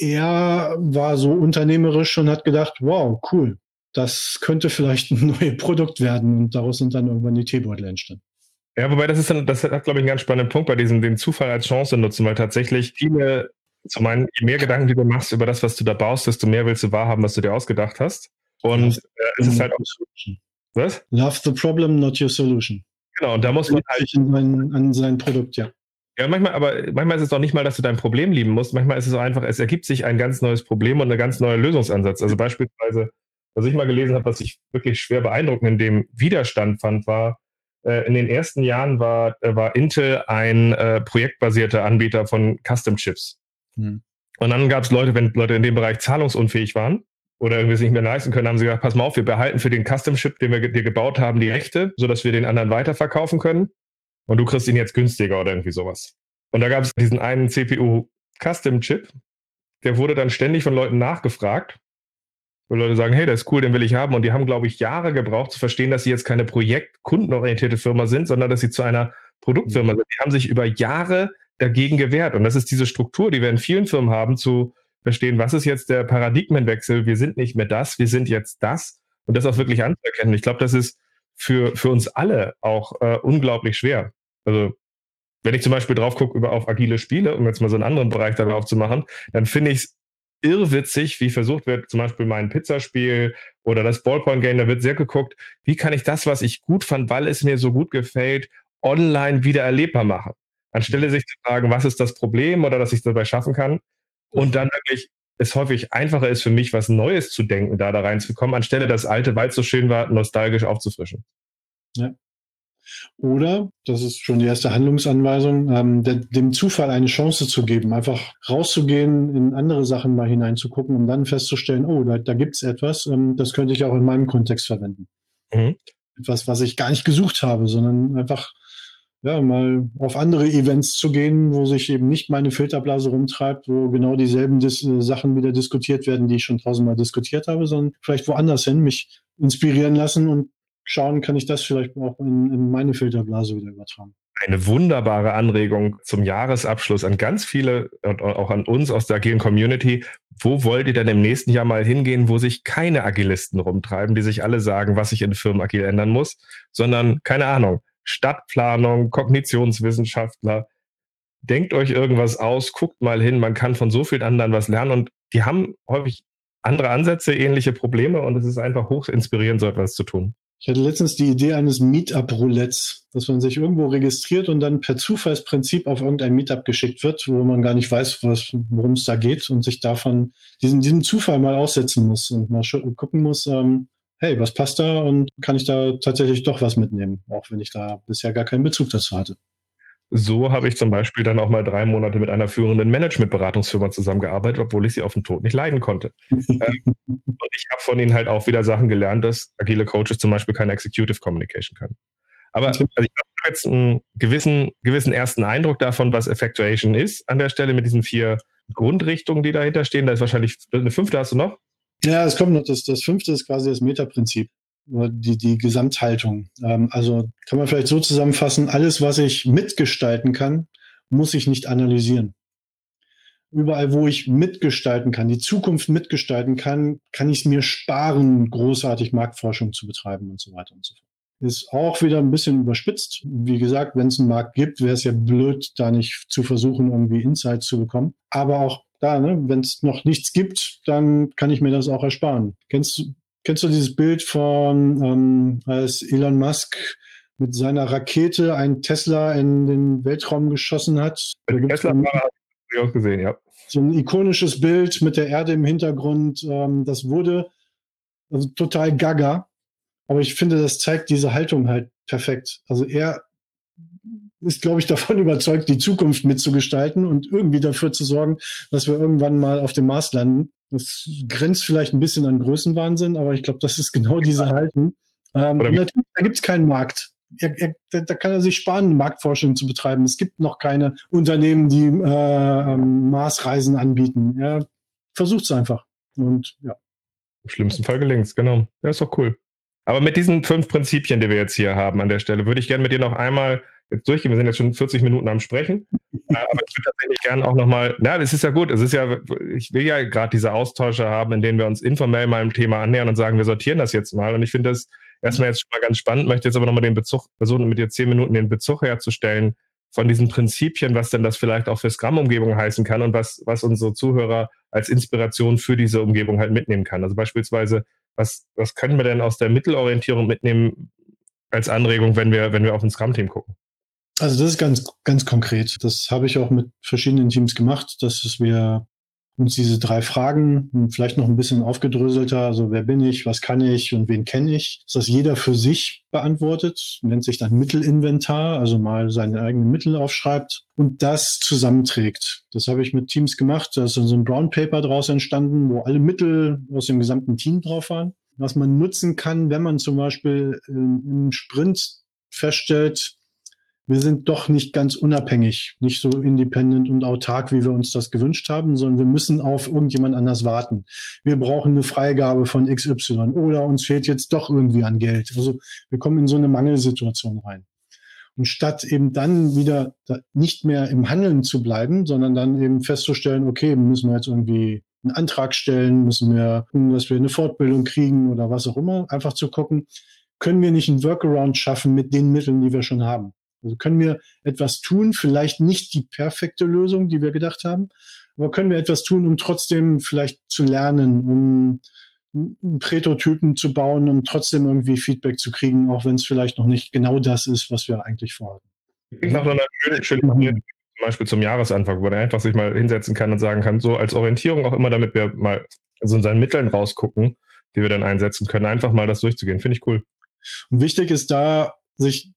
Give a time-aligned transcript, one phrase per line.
[0.00, 3.58] Er war so unternehmerisch und hat gedacht, wow, cool,
[3.92, 8.22] das könnte vielleicht ein neues Produkt werden und daraus sind dann irgendwann die Teebeutel entstanden.
[8.76, 11.02] Ja, wobei das ist dann, das hat, glaube ich, einen ganz spannenden Punkt bei diesem,
[11.02, 13.50] den Zufall als Chance nutzen, weil tatsächlich viele,
[13.86, 16.64] zu meinen, je mehr Gedanken du machst über das, was du da baust, desto mehr
[16.64, 18.30] willst du wahrhaben, was du dir ausgedacht hast.
[18.62, 19.78] Und äh, es ist halt auch.
[20.74, 21.04] Was?
[21.10, 22.84] Love the problem, not your solution.
[23.16, 24.08] Genau, und da muss man halt.
[24.16, 25.70] An, an sein Produkt, ja.
[26.18, 28.74] Ja, manchmal, aber manchmal ist es doch nicht mal, dass du dein Problem lieben musst.
[28.74, 31.40] Manchmal ist es so einfach, es ergibt sich ein ganz neues Problem und ein ganz
[31.40, 32.22] neuer Lösungsansatz.
[32.22, 33.10] Also beispielsweise,
[33.54, 37.40] was ich mal gelesen habe, was ich wirklich schwer beeindruckend in dem Widerstand fand, war,
[37.84, 42.96] äh, in den ersten Jahren war, äh, war Intel ein äh, projektbasierter Anbieter von Custom
[42.96, 43.40] Chips.
[43.76, 44.02] Hm.
[44.38, 47.04] Und dann gab es Leute, wenn Leute in dem Bereich zahlungsunfähig waren,
[47.40, 49.58] oder irgendwie es nicht mehr leisten können, haben sie gesagt, pass mal auf, wir behalten
[49.58, 52.70] für den Custom Chip, den wir dir gebaut haben, die Rechte, sodass wir den anderen
[52.70, 53.70] weiterverkaufen können.
[54.26, 56.16] Und du kriegst ihn jetzt günstiger oder irgendwie sowas.
[56.52, 58.08] Und da gab es diesen einen CPU
[58.42, 59.08] Custom Chip,
[59.84, 61.78] der wurde dann ständig von Leuten nachgefragt.
[62.68, 64.14] wo Leute sagen, hey, das ist cool, den will ich haben.
[64.14, 68.06] Und die haben, glaube ich, Jahre gebraucht zu verstehen, dass sie jetzt keine projekt-kundenorientierte Firma
[68.06, 70.04] sind, sondern dass sie zu einer Produktfirma sind.
[70.12, 72.34] Die haben sich über Jahre dagegen gewehrt.
[72.34, 75.64] Und das ist diese Struktur, die wir in vielen Firmen haben, zu verstehen, was ist
[75.64, 77.06] jetzt der Paradigmenwechsel?
[77.06, 79.00] Wir sind nicht mehr das, wir sind jetzt das.
[79.26, 80.34] Und das auch wirklich anzuerkennen.
[80.34, 80.98] Ich glaube, das ist
[81.36, 84.12] für, für uns alle auch äh, unglaublich schwer.
[84.44, 84.74] Also
[85.42, 87.84] wenn ich zum Beispiel drauf gucke über auf agile Spiele, um jetzt mal so einen
[87.84, 89.96] anderen Bereich darauf zu machen, dann finde ich es
[90.42, 95.34] irrwitzig, wie versucht wird, zum Beispiel mein Pizzaspiel oder das Ballpoint-Game, da wird sehr geguckt,
[95.64, 98.48] wie kann ich das, was ich gut fand, weil es mir so gut gefällt,
[98.82, 100.32] online wieder erlebbar machen.
[100.72, 103.80] Anstelle sich zu fragen, was ist das Problem oder dass ich dabei schaffen kann.
[104.30, 105.10] Und dann wirklich
[105.40, 109.06] es häufig einfacher ist für mich, was Neues zu denken, da da reinzukommen, anstelle das
[109.06, 111.24] Alte, weil es so schön war, nostalgisch aufzufrischen.
[111.96, 112.10] Ja.
[113.16, 117.94] Oder, das ist schon die erste Handlungsanweisung, ähm, der, dem Zufall eine Chance zu geben,
[117.94, 118.20] einfach
[118.50, 123.06] rauszugehen, in andere Sachen mal hineinzugucken, um dann festzustellen, oh, da, da gibt es etwas,
[123.06, 125.08] ähm, das könnte ich auch in meinem Kontext verwenden.
[125.54, 125.76] Mhm.
[126.18, 128.52] Etwas, was ich gar nicht gesucht habe, sondern einfach
[129.22, 133.90] ja, mal auf andere Events zu gehen, wo sich eben nicht meine Filterblase rumtreibt, wo
[133.90, 137.92] genau dieselben Dis äh, Sachen wieder diskutiert werden, die ich schon tausendmal diskutiert habe, sondern
[138.00, 140.50] vielleicht woanders hin, mich inspirieren lassen und
[140.84, 144.14] schauen, kann ich das vielleicht auch in, in meine Filterblase wieder übertragen.
[144.42, 149.38] Eine wunderbare Anregung zum Jahresabschluss an ganz viele und auch an uns aus der agilen
[149.38, 150.02] Community.
[150.40, 154.22] Wo wollt ihr denn im nächsten Jahr mal hingehen, wo sich keine Agilisten rumtreiben, die
[154.22, 156.38] sich alle sagen, was sich in Firmen agil ändern muss,
[156.72, 160.66] sondern keine Ahnung, Stadtplanung, Kognitionswissenschaftler.
[161.42, 164.90] Denkt euch irgendwas aus, guckt mal hin, man kann von so vielen anderen was lernen
[164.90, 166.22] und die haben häufig
[166.62, 170.34] andere Ansätze, ähnliche Probleme und es ist einfach hoch inspirierend, so etwas zu tun.
[170.62, 174.98] Ich hatte letztens die Idee eines Meetup-Roulettes, dass man sich irgendwo registriert und dann per
[174.98, 179.48] Zufallsprinzip auf irgendein Meetup geschickt wird, wo man gar nicht weiß, worum es da geht
[179.48, 182.62] und sich davon diesen, diesen Zufall mal aussetzen muss und mal
[182.94, 183.88] gucken muss, ähm,
[184.20, 187.70] hey, was passt da und kann ich da tatsächlich doch was mitnehmen, auch wenn ich
[187.70, 189.36] da bisher gar keinen Bezug dazu hatte.
[190.12, 194.58] So habe ich zum Beispiel dann auch mal drei Monate mit einer führenden Managementberatungsfirma zusammengearbeitet,
[194.58, 196.12] obwohl ich sie auf den Tod nicht leiden konnte.
[196.48, 200.30] Ähm, und ich habe von ihnen halt auch wieder Sachen gelernt, dass agile Coaches zum
[200.30, 201.96] Beispiel keine Executive Communication können.
[202.52, 203.08] Aber also ich habe
[203.46, 208.02] jetzt einen gewissen, gewissen ersten Eindruck davon, was Effectuation ist an der Stelle mit diesen
[208.02, 208.38] vier
[208.74, 210.06] Grundrichtungen, die dahinter stehen.
[210.06, 211.58] Da ist wahrscheinlich eine fünfte hast du noch?
[212.04, 214.50] Ja, es kommt noch, das, das fünfte ist quasi das Metaprinzip,
[214.86, 216.48] die, die Gesamthaltung.
[216.64, 220.66] Ähm, also kann man vielleicht so zusammenfassen, alles, was ich mitgestalten kann,
[221.10, 222.34] muss ich nicht analysieren.
[223.52, 229.12] Überall, wo ich mitgestalten kann, die Zukunft mitgestalten kann, kann ich es mir sparen, großartig
[229.12, 231.04] Marktforschung zu betreiben und so weiter und so fort.
[231.40, 233.22] Ist auch wieder ein bisschen überspitzt.
[233.24, 236.92] Wie gesagt, wenn es einen Markt gibt, wäre es ja blöd, da nicht zu versuchen,
[236.92, 238.14] irgendwie Insights zu bekommen.
[238.28, 242.04] Aber auch da, ne, wenn es noch nichts gibt, dann kann ich mir das auch
[242.04, 242.56] ersparen.
[242.68, 246.76] Kennst du, kennst du dieses Bild von, ähm, als Elon Musk
[247.38, 251.32] mit seiner Rakete einen Tesla in den Weltraum geschossen hat?
[251.46, 252.08] Tesla habe
[252.72, 253.36] ich auch gesehen, ja.
[253.68, 256.44] So ein ikonisches Bild mit der Erde im Hintergrund.
[256.44, 257.50] Ähm, das wurde
[258.30, 259.48] also total gaga.
[260.06, 262.62] Aber ich finde, das zeigt diese Haltung halt perfekt.
[262.68, 263.22] Also er
[264.40, 268.38] ist, glaube ich, davon überzeugt, die Zukunft mitzugestalten und irgendwie dafür zu sorgen,
[268.70, 270.52] dass wir irgendwann mal auf dem Mars landen.
[270.70, 274.94] Das grenzt vielleicht ein bisschen an Größenwahnsinn, aber ich glaube, das ist genau diese Haltung.
[275.34, 277.10] Ähm, natürlich, da gibt es keinen Markt.
[277.38, 280.04] Er, er, da kann er sich sparen, Marktforschung zu betreiben.
[280.04, 284.36] Es gibt noch keine Unternehmen, die äh, ähm, Marsreisen anbieten.
[284.40, 284.66] Er
[285.14, 285.84] versucht es einfach.
[286.16, 286.74] Und ja.
[287.44, 288.66] Im schlimmsten Fall gelingt es, genau.
[288.82, 289.38] Ja, ist doch cool.
[289.84, 292.68] Aber mit diesen fünf Prinzipien, die wir jetzt hier haben an der Stelle, würde ich
[292.68, 294.30] gerne mit dir noch einmal jetzt durchgehen.
[294.30, 295.86] Wir sind jetzt schon 40 Minuten am Sprechen.
[296.12, 298.70] Äh, aber ich würde tatsächlich gerne auch nochmal, na, das ist ja gut.
[298.70, 299.18] Es ist ja,
[299.54, 302.82] ich will ja gerade diese Austausche haben, in denen wir uns informell mal im Thema
[302.82, 304.34] annähern und sagen, wir sortieren das jetzt mal.
[304.34, 304.88] Und ich finde das
[305.22, 307.88] erstmal jetzt schon mal ganz spannend, möchte jetzt aber nochmal den Bezug, versuchen mit dir
[307.88, 309.56] zehn Minuten den Bezug herzustellen
[309.92, 313.64] von diesen Prinzipien, was denn das vielleicht auch für Scrum-Umgebung heißen kann und was, was
[313.64, 317.02] unsere Zuhörer als Inspiration für diese Umgebung halt mitnehmen kann.
[317.02, 317.84] Also beispielsweise,
[318.14, 320.92] was, was können wir denn aus der Mittelorientierung mitnehmen
[321.50, 323.56] als Anregung, wenn wir, wenn wir auf ein Scrum-Team gucken?
[324.20, 325.82] Also das ist ganz, ganz konkret.
[325.82, 328.86] Das habe ich auch mit verschiedenen Teams gemacht, dass wir
[329.38, 333.62] uns diese drei Fragen vielleicht noch ein bisschen aufgedröselter, also wer bin ich, was kann
[333.62, 338.58] ich und wen kenne ich, dass das jeder für sich beantwortet, nennt sich dann Mittelinventar,
[338.58, 342.44] also mal seine eigenen Mittel aufschreibt und das zusammenträgt.
[342.52, 345.80] Das habe ich mit Teams gemacht, da ist so ein Brown Paper draus entstanden, wo
[345.80, 349.96] alle Mittel aus dem gesamten Team drauf waren, was man nutzen kann, wenn man zum
[349.96, 353.16] Beispiel im Sprint feststellt,
[353.90, 358.12] wir sind doch nicht ganz unabhängig, nicht so independent und autark, wie wir uns das
[358.12, 360.84] gewünscht haben, sondern wir müssen auf irgendjemand anders warten.
[361.24, 365.32] Wir brauchen eine Freigabe von XY oder uns fehlt jetzt doch irgendwie an Geld.
[365.36, 365.58] Also
[365.90, 367.66] wir kommen in so eine Mangelsituation rein.
[368.36, 369.96] Und statt eben dann wieder
[370.34, 374.84] nicht mehr im Handeln zu bleiben, sondern dann eben festzustellen, okay, müssen wir jetzt irgendwie
[375.02, 379.32] einen Antrag stellen, müssen wir dass wir eine Fortbildung kriegen oder was auch immer, einfach
[379.32, 379.88] zu gucken,
[380.38, 383.32] können wir nicht einen Workaround schaffen mit den Mitteln, die wir schon haben.
[383.62, 387.90] Also können wir etwas tun, vielleicht nicht die perfekte Lösung, die wir gedacht haben,
[388.36, 391.80] aber können wir etwas tun, um trotzdem vielleicht zu lernen, um
[392.32, 396.66] einen Prototypen zu bauen, um trotzdem irgendwie Feedback zu kriegen, auch wenn es vielleicht noch
[396.66, 398.68] nicht genau das ist, was wir eigentlich vorhatten.
[399.10, 400.62] Ich nach so einer schönen, schönen
[401.00, 403.96] zum Beispiel zum Jahresanfang, wo man einfach sich mal hinsetzen kann und sagen kann, so
[403.96, 405.66] als Orientierung auch immer, damit wir mal
[406.02, 407.36] so in seinen Mitteln rausgucken,
[407.74, 409.60] die wir dann einsetzen können, einfach mal das durchzugehen.
[409.60, 410.04] Finde ich cool.
[410.70, 412.32] Und wichtig ist da, sich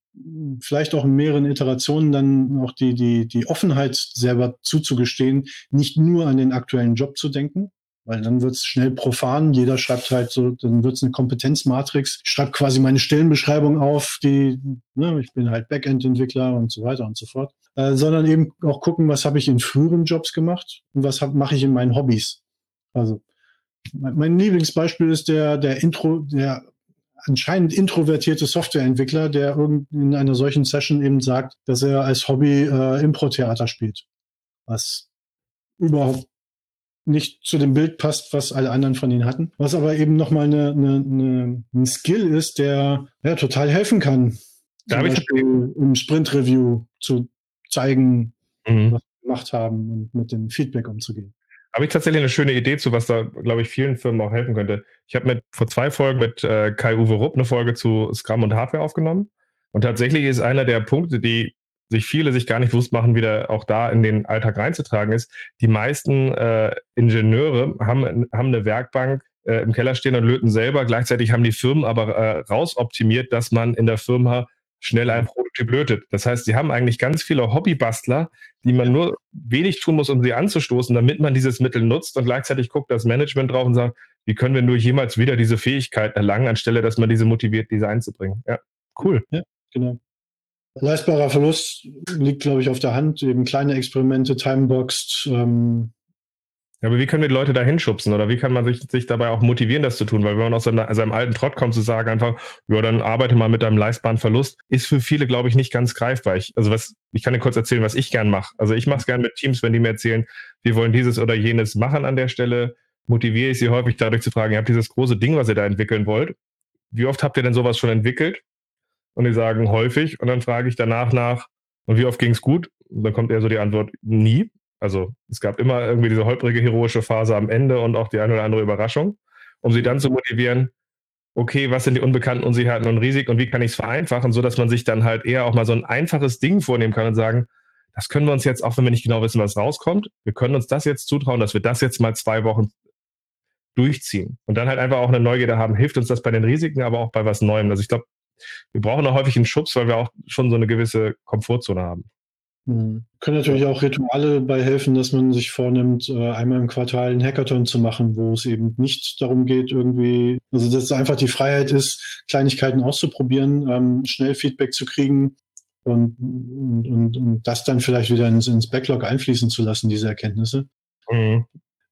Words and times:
vielleicht 0.59 0.93
auch 0.93 1.05
in 1.05 1.16
mehreren 1.16 1.45
Iterationen 1.45 2.11
dann 2.11 2.61
auch 2.61 2.72
die, 2.72 2.93
die, 2.93 3.28
die 3.28 3.47
Offenheit 3.47 3.95
selber 3.95 4.55
zuzugestehen, 4.61 5.45
nicht 5.72 5.97
nur 5.97 6.28
an 6.28 6.38
den 6.38 6.53
aktuellen 6.53 6.95
Job 6.95 7.18
zu 7.18 7.30
denken, 7.30 7.72
weil 8.05 8.22
dann 8.22 8.41
wird 8.41 8.53
es 8.53 8.66
schnell 8.66 8.91
profan. 8.91 9.53
Jeder 9.53 9.78
schreibt 9.78 10.11
halt 10.11 10.32
so, 10.32 10.51
dann 10.51 10.84
wird 10.84 10.95
es 10.95 11.03
eine 11.03 11.11
Kompetenzmatrix, 11.11 12.20
schreibt 12.24 12.53
quasi 12.53 12.80
meine 12.80 12.99
Stellenbeschreibung 12.99 13.80
auf, 13.80 14.20
die, 14.22 14.59
ne, 14.95 15.20
ich 15.20 15.34
bin 15.34 15.49
halt 15.49 15.70
Backend-Entwickler 15.70 16.53
und 16.53 16.72
so 16.72 16.84
weiter 16.84 17.05
und 17.05 17.18
so 17.18 17.26
fort. 17.26 17.53
Äh, 17.76 17.95
sondern 17.95 18.28
eben 18.28 18.51
auch 18.61 18.82
gucken, 18.82 19.07
was 19.07 19.26
habe 19.26 19.39
ich 19.39 19.47
in 19.47 19.59
früheren 19.59 20.05
Jobs 20.05 20.34
gemacht 20.34 20.84
und 20.93 21.03
was 21.03 21.22
mache 21.22 21.55
ich 21.55 21.64
in 21.64 21.74
meinen 21.74 21.95
Hobbys. 21.95 22.41
Also 22.93 23.22
mein, 23.93 24.16
mein 24.16 24.39
Lieblingsbeispiel 24.39 25.09
ist 25.09 25.28
der, 25.28 25.57
der 25.57 25.82
Intro, 25.82 26.20
der 26.20 26.64
anscheinend 27.26 27.74
introvertierte 27.74 28.45
Softwareentwickler, 28.45 29.30
der 29.30 29.57
in 29.91 30.15
einer 30.15 30.36
solchen 30.36 30.65
Session 30.65 31.03
eben 31.03 31.21
sagt, 31.21 31.55
dass 31.65 31.82
er 31.82 32.03
als 32.03 32.28
Hobby 32.28 32.63
äh, 32.63 33.01
Impro-Theater 33.01 33.67
spielt. 33.67 34.05
Was 34.65 35.09
überhaupt 35.78 36.28
nicht 37.05 37.45
zu 37.45 37.57
dem 37.57 37.74
Bild 37.74 37.97
passt, 37.97 38.34
was 38.34 38.51
alle 38.51 38.71
anderen 38.71 38.95
von 38.95 39.11
ihnen 39.11 39.26
hatten. 39.26 39.51
Was 39.57 39.76
aber 39.76 39.95
eben 39.95 40.15
nochmal 40.15 40.45
eine, 40.45 40.71
eine, 40.71 40.95
eine, 40.95 41.63
ein 41.74 41.86
Skill 41.86 42.34
ist, 42.34 42.59
der 42.59 43.07
ja, 43.24 43.36
total 43.36 43.69
helfen 43.69 43.99
kann. 43.99 44.38
Da 44.86 44.97
habe 44.97 45.09
ich 45.09 45.26
im 45.30 45.95
Sprint-Review 45.95 46.86
zu 46.99 47.30
zeigen, 47.69 48.34
mhm. 48.67 48.93
was 48.93 49.01
wir 49.01 49.21
gemacht 49.21 49.53
haben 49.53 49.91
und 49.91 50.15
mit 50.15 50.32
dem 50.32 50.49
Feedback 50.49 50.88
umzugehen. 50.88 51.34
Habe 51.74 51.86
ich 51.86 51.91
tatsächlich 51.91 52.21
eine 52.21 52.30
schöne 52.30 52.53
Idee 52.53 52.78
zu, 52.78 52.91
was 52.91 53.07
da, 53.07 53.24
glaube 53.24 53.63
ich, 53.63 53.69
vielen 53.69 53.97
Firmen 53.97 54.21
auch 54.21 54.32
helfen 54.32 54.53
könnte. 54.53 54.86
Ich 55.07 55.15
habe 55.15 55.26
mit 55.26 55.43
vor 55.51 55.67
zwei 55.67 55.89
Folgen 55.89 56.19
mit 56.19 56.43
äh, 56.43 56.71
Kai-Uwe 56.71 57.15
Rupp 57.15 57.34
eine 57.34 57.45
Folge 57.45 57.74
zu 57.74 58.13
Scrum 58.13 58.43
und 58.43 58.53
Hardware 58.53 58.84
aufgenommen. 58.84 59.32
Und 59.71 59.82
tatsächlich 59.82 60.26
ist 60.26 60.39
einer 60.39 60.65
der 60.65 60.82
Punkte, 60.82 61.19
die 61.19 61.55
sich 61.89 62.05
viele 62.05 62.32
sich 62.32 62.45
gar 62.45 62.59
nicht 62.59 62.71
bewusst 62.71 62.93
machen, 62.93 63.15
wieder 63.15 63.49
auch 63.49 63.63
da 63.63 63.89
in 63.89 64.03
den 64.03 64.26
Alltag 64.26 64.57
reinzutragen 64.57 65.13
ist. 65.13 65.32
Die 65.61 65.67
meisten 65.67 66.32
äh, 66.34 66.76
Ingenieure 66.95 67.76
haben, 67.80 68.26
haben 68.32 68.47
eine 68.47 68.65
Werkbank 68.65 69.24
äh, 69.45 69.61
im 69.61 69.74
Keller 69.74 69.95
stehen 69.95 70.15
und 70.15 70.24
löten 70.24 70.49
selber. 70.49 70.86
Gleichzeitig 70.86 71.32
haben 71.32 71.43
die 71.43 71.51
Firmen 71.51 71.86
aber 71.86 72.15
äh, 72.15 72.39
rausoptimiert, 72.41 73.34
dass 73.34 73.51
man 73.51 73.74
in 73.74 73.88
der 73.88 73.97
Firma 73.97 74.47
schnell 74.86 75.09
ein 75.09 75.25
Prototyp 75.25 75.71
lötet. 75.71 76.03
Das 76.11 76.25
heißt, 76.25 76.45
sie 76.45 76.55
haben 76.55 76.71
eigentlich 76.71 76.97
ganz 76.99 77.23
viele 77.23 77.53
Hobbybastler, 77.53 78.29
die 78.63 78.73
man 78.73 78.91
nur 78.91 79.17
wenig 79.31 79.79
tun 79.79 79.95
muss, 79.95 80.09
um 80.09 80.21
sie 80.21 80.34
anzustoßen, 80.34 80.93
damit 80.93 81.19
man 81.19 81.34
dieses 81.34 81.59
Mittel 81.59 81.81
nutzt 81.81 82.17
und 82.17 82.25
gleichzeitig 82.25 82.69
guckt 82.69 82.91
das 82.91 83.05
Management 83.05 83.51
drauf 83.51 83.65
und 83.65 83.75
sagt, 83.75 83.97
wie 84.25 84.36
können 84.36 84.55
wir 84.55 84.61
nur 84.61 84.75
jemals 84.75 85.17
wieder 85.17 85.36
diese 85.36 85.57
Fähigkeit 85.57 86.15
erlangen, 86.15 86.47
anstelle 86.47 86.81
dass 86.81 86.97
man 86.97 87.09
diese 87.09 87.25
motiviert, 87.25 87.71
diese 87.71 87.88
einzubringen. 87.88 88.43
Ja, 88.47 88.59
cool. 89.03 89.23
Ja, 89.31 89.41
genau. 89.73 89.99
Leistbarer 90.75 91.29
Verlust 91.29 91.88
liegt, 92.17 92.41
glaube 92.41 92.61
ich, 92.61 92.69
auf 92.69 92.79
der 92.79 92.95
Hand. 92.95 93.21
Eben 93.21 93.45
kleine 93.45 93.75
Experimente, 93.75 94.36
timeboxed, 94.36 95.27
ähm, 95.27 95.93
aber 96.86 96.97
wie 96.99 97.05
können 97.05 97.21
wir 97.21 97.29
die 97.29 97.34
Leute 97.34 97.53
da 97.53 97.63
hinschubsen 97.63 98.13
oder 98.13 98.27
wie 98.27 98.38
kann 98.38 98.51
man 98.51 98.65
sich, 98.65 98.81
sich 98.89 99.05
dabei 99.05 99.29
auch 99.29 99.41
motivieren, 99.41 99.84
das 99.84 99.97
zu 99.97 100.05
tun? 100.05 100.23
Weil 100.23 100.34
wenn 100.34 100.43
man 100.43 100.53
aus 100.53 100.65
seinem, 100.65 100.93
seinem 100.93 101.13
alten 101.13 101.34
Trott 101.34 101.55
kommt, 101.55 101.73
zu 101.73 101.81
sagen 101.81 102.09
einfach, 102.09 102.36
ja, 102.67 102.81
dann 102.81 103.01
arbeite 103.01 103.36
mal 103.36 103.47
mit 103.47 103.61
deinem 103.61 103.77
leistbaren 103.77 104.17
Verlust, 104.17 104.59
ist 104.67 104.88
für 104.88 104.99
viele, 104.99 105.25
glaube 105.25 105.47
ich, 105.47 105.55
nicht 105.55 105.71
ganz 105.71 105.93
greifbar. 105.93 106.36
Ich, 106.36 106.51
also 106.55 106.71
was, 106.71 106.95
ich 107.13 107.23
kann 107.23 107.34
dir 107.34 107.39
kurz 107.39 107.55
erzählen, 107.55 107.81
was 107.81 107.95
ich 107.95 108.11
gern 108.11 108.29
mache. 108.29 108.53
Also 108.57 108.73
ich 108.73 108.86
mache 108.86 108.99
es 108.99 109.05
gern 109.05 109.21
mit 109.21 109.36
Teams, 109.36 109.63
wenn 109.63 109.71
die 109.71 109.79
mir 109.79 109.89
erzählen, 109.89 110.25
wir 110.61 110.75
wollen 110.75 110.91
dieses 110.91 111.19
oder 111.19 111.34
jenes 111.34 111.75
machen 111.75 112.03
an 112.03 112.17
der 112.17 112.27
Stelle, 112.27 112.75
motiviere 113.07 113.51
ich 113.51 113.59
sie 113.59 113.69
häufig 113.69 113.95
dadurch 113.95 114.21
zu 114.21 114.31
fragen, 114.31 114.53
ihr 114.53 114.57
habt 114.57 114.69
dieses 114.69 114.89
große 114.89 115.15
Ding, 115.15 115.38
was 115.38 115.47
ihr 115.49 115.55
da 115.55 115.65
entwickeln 115.65 116.05
wollt. 116.05 116.36
Wie 116.91 117.05
oft 117.05 117.23
habt 117.23 117.38
ihr 117.38 117.43
denn 117.43 117.53
sowas 117.53 117.77
schon 117.77 117.89
entwickelt? 117.89 118.41
Und 119.13 119.25
die 119.25 119.34
sagen 119.34 119.69
häufig. 119.69 120.19
Und 120.19 120.27
dann 120.27 120.41
frage 120.41 120.67
ich 120.67 120.75
danach 120.75 121.13
nach, 121.13 121.47
und 121.86 121.97
wie 121.97 122.05
oft 122.05 122.19
ging 122.19 122.31
es 122.31 122.41
gut? 122.41 122.69
Und 122.89 123.03
dann 123.03 123.13
kommt 123.13 123.31
eher 123.31 123.41
so 123.41 123.47
die 123.47 123.57
Antwort, 123.57 123.91
nie. 124.01 124.51
Also 124.84 125.13
es 125.29 125.39
gab 125.39 125.61
immer 125.61 125.79
irgendwie 125.81 126.09
diese 126.09 126.25
holprige 126.25 126.59
heroische 126.59 127.01
Phase 127.01 127.38
am 127.38 127.49
Ende 127.49 127.79
und 127.79 127.95
auch 127.95 128.09
die 128.09 128.19
eine 128.19 128.34
oder 128.34 128.43
andere 128.43 128.61
Überraschung, 128.61 129.17
um 129.61 129.71
sie 129.71 129.81
dann 129.81 130.01
zu 130.01 130.09
motivieren, 130.09 130.71
okay, 131.36 131.71
was 131.71 131.86
sind 131.86 131.93
die 131.93 132.01
unbekannten 132.01 132.43
Unsicherheiten 132.43 132.89
und 132.89 132.97
Risiken 132.97 133.31
und 133.31 133.38
wie 133.38 133.49
kann 133.49 133.61
ich 133.61 133.71
es 133.71 133.75
vereinfachen, 133.75 134.34
sodass 134.34 134.57
man 134.57 134.67
sich 134.67 134.84
dann 134.84 135.05
halt 135.05 135.23
eher 135.23 135.45
auch 135.45 135.53
mal 135.53 135.65
so 135.65 135.71
ein 135.71 135.86
einfaches 135.86 136.39
Ding 136.39 136.59
vornehmen 136.59 136.91
kann 136.91 137.07
und 137.07 137.15
sagen, 137.15 137.47
das 137.95 138.09
können 138.09 138.25
wir 138.25 138.34
uns 138.34 138.43
jetzt, 138.43 138.61
auch 138.61 138.75
wenn 138.75 138.84
wir 138.84 138.91
nicht 138.91 139.05
genau 139.05 139.21
wissen, 139.21 139.39
was 139.39 139.55
rauskommt, 139.55 140.09
wir 140.25 140.34
können 140.34 140.53
uns 140.53 140.67
das 140.67 140.84
jetzt 140.84 141.07
zutrauen, 141.07 141.39
dass 141.39 141.53
wir 141.53 141.61
das 141.61 141.79
jetzt 141.79 142.01
mal 142.01 142.13
zwei 142.13 142.43
Wochen 142.43 142.69
durchziehen. 143.75 144.38
Und 144.47 144.55
dann 144.55 144.67
halt 144.67 144.79
einfach 144.79 144.97
auch 144.97 145.07
eine 145.07 145.21
Neugierde 145.21 145.57
haben, 145.57 145.77
hilft 145.77 145.97
uns 145.97 146.09
das 146.09 146.21
bei 146.21 146.31
den 146.31 146.43
Risiken, 146.43 146.81
aber 146.81 146.99
auch 146.99 147.11
bei 147.13 147.23
was 147.23 147.39
Neuem. 147.41 147.69
Also 147.71 147.79
ich 147.79 147.88
glaube, 147.88 148.03
wir 148.73 148.81
brauchen 148.81 149.07
auch 149.07 149.13
häufig 149.13 149.38
einen 149.38 149.45
Schubs, 149.45 149.77
weil 149.77 149.88
wir 149.88 149.95
auch 149.95 150.09
schon 150.27 150.49
so 150.49 150.57
eine 150.57 150.67
gewisse 150.67 151.15
Komfortzone 151.23 151.81
haben. 151.81 152.09
Mhm. 152.66 153.05
Können 153.20 153.38
natürlich 153.38 153.66
auch 153.66 153.82
Rituale 153.82 154.39
bei 154.41 154.61
helfen, 154.61 154.93
dass 154.93 155.11
man 155.11 155.34
sich 155.34 155.51
vornimmt, 155.51 156.07
äh, 156.09 156.32
einmal 156.32 156.59
im 156.59 156.68
Quartal 156.68 157.11
einen 157.11 157.24
Hackathon 157.24 157.66
zu 157.66 157.80
machen, 157.80 158.16
wo 158.16 158.34
es 158.34 158.45
eben 158.45 158.74
nicht 158.78 159.22
darum 159.22 159.45
geht, 159.45 159.72
irgendwie, 159.72 160.39
also 160.51 160.72
dass 160.72 160.84
es 160.84 160.91
einfach 160.91 161.16
die 161.16 161.28
Freiheit 161.28 161.72
ist, 161.72 162.24
Kleinigkeiten 162.30 162.82
auszuprobieren, 162.82 163.68
ähm, 163.70 164.05
schnell 164.05 164.36
Feedback 164.36 164.74
zu 164.74 164.86
kriegen 164.86 165.36
und, 165.84 166.16
und, 166.20 167.18
und 167.18 167.41
das 167.43 167.66
dann 167.66 167.82
vielleicht 167.82 168.11
wieder 168.11 168.28
ins, 168.28 168.47
ins 168.47 168.70
Backlog 168.70 169.03
einfließen 169.03 169.49
zu 169.49 169.64
lassen, 169.64 169.89
diese 169.89 170.07
Erkenntnisse. 170.07 170.68
Mhm. 171.09 171.45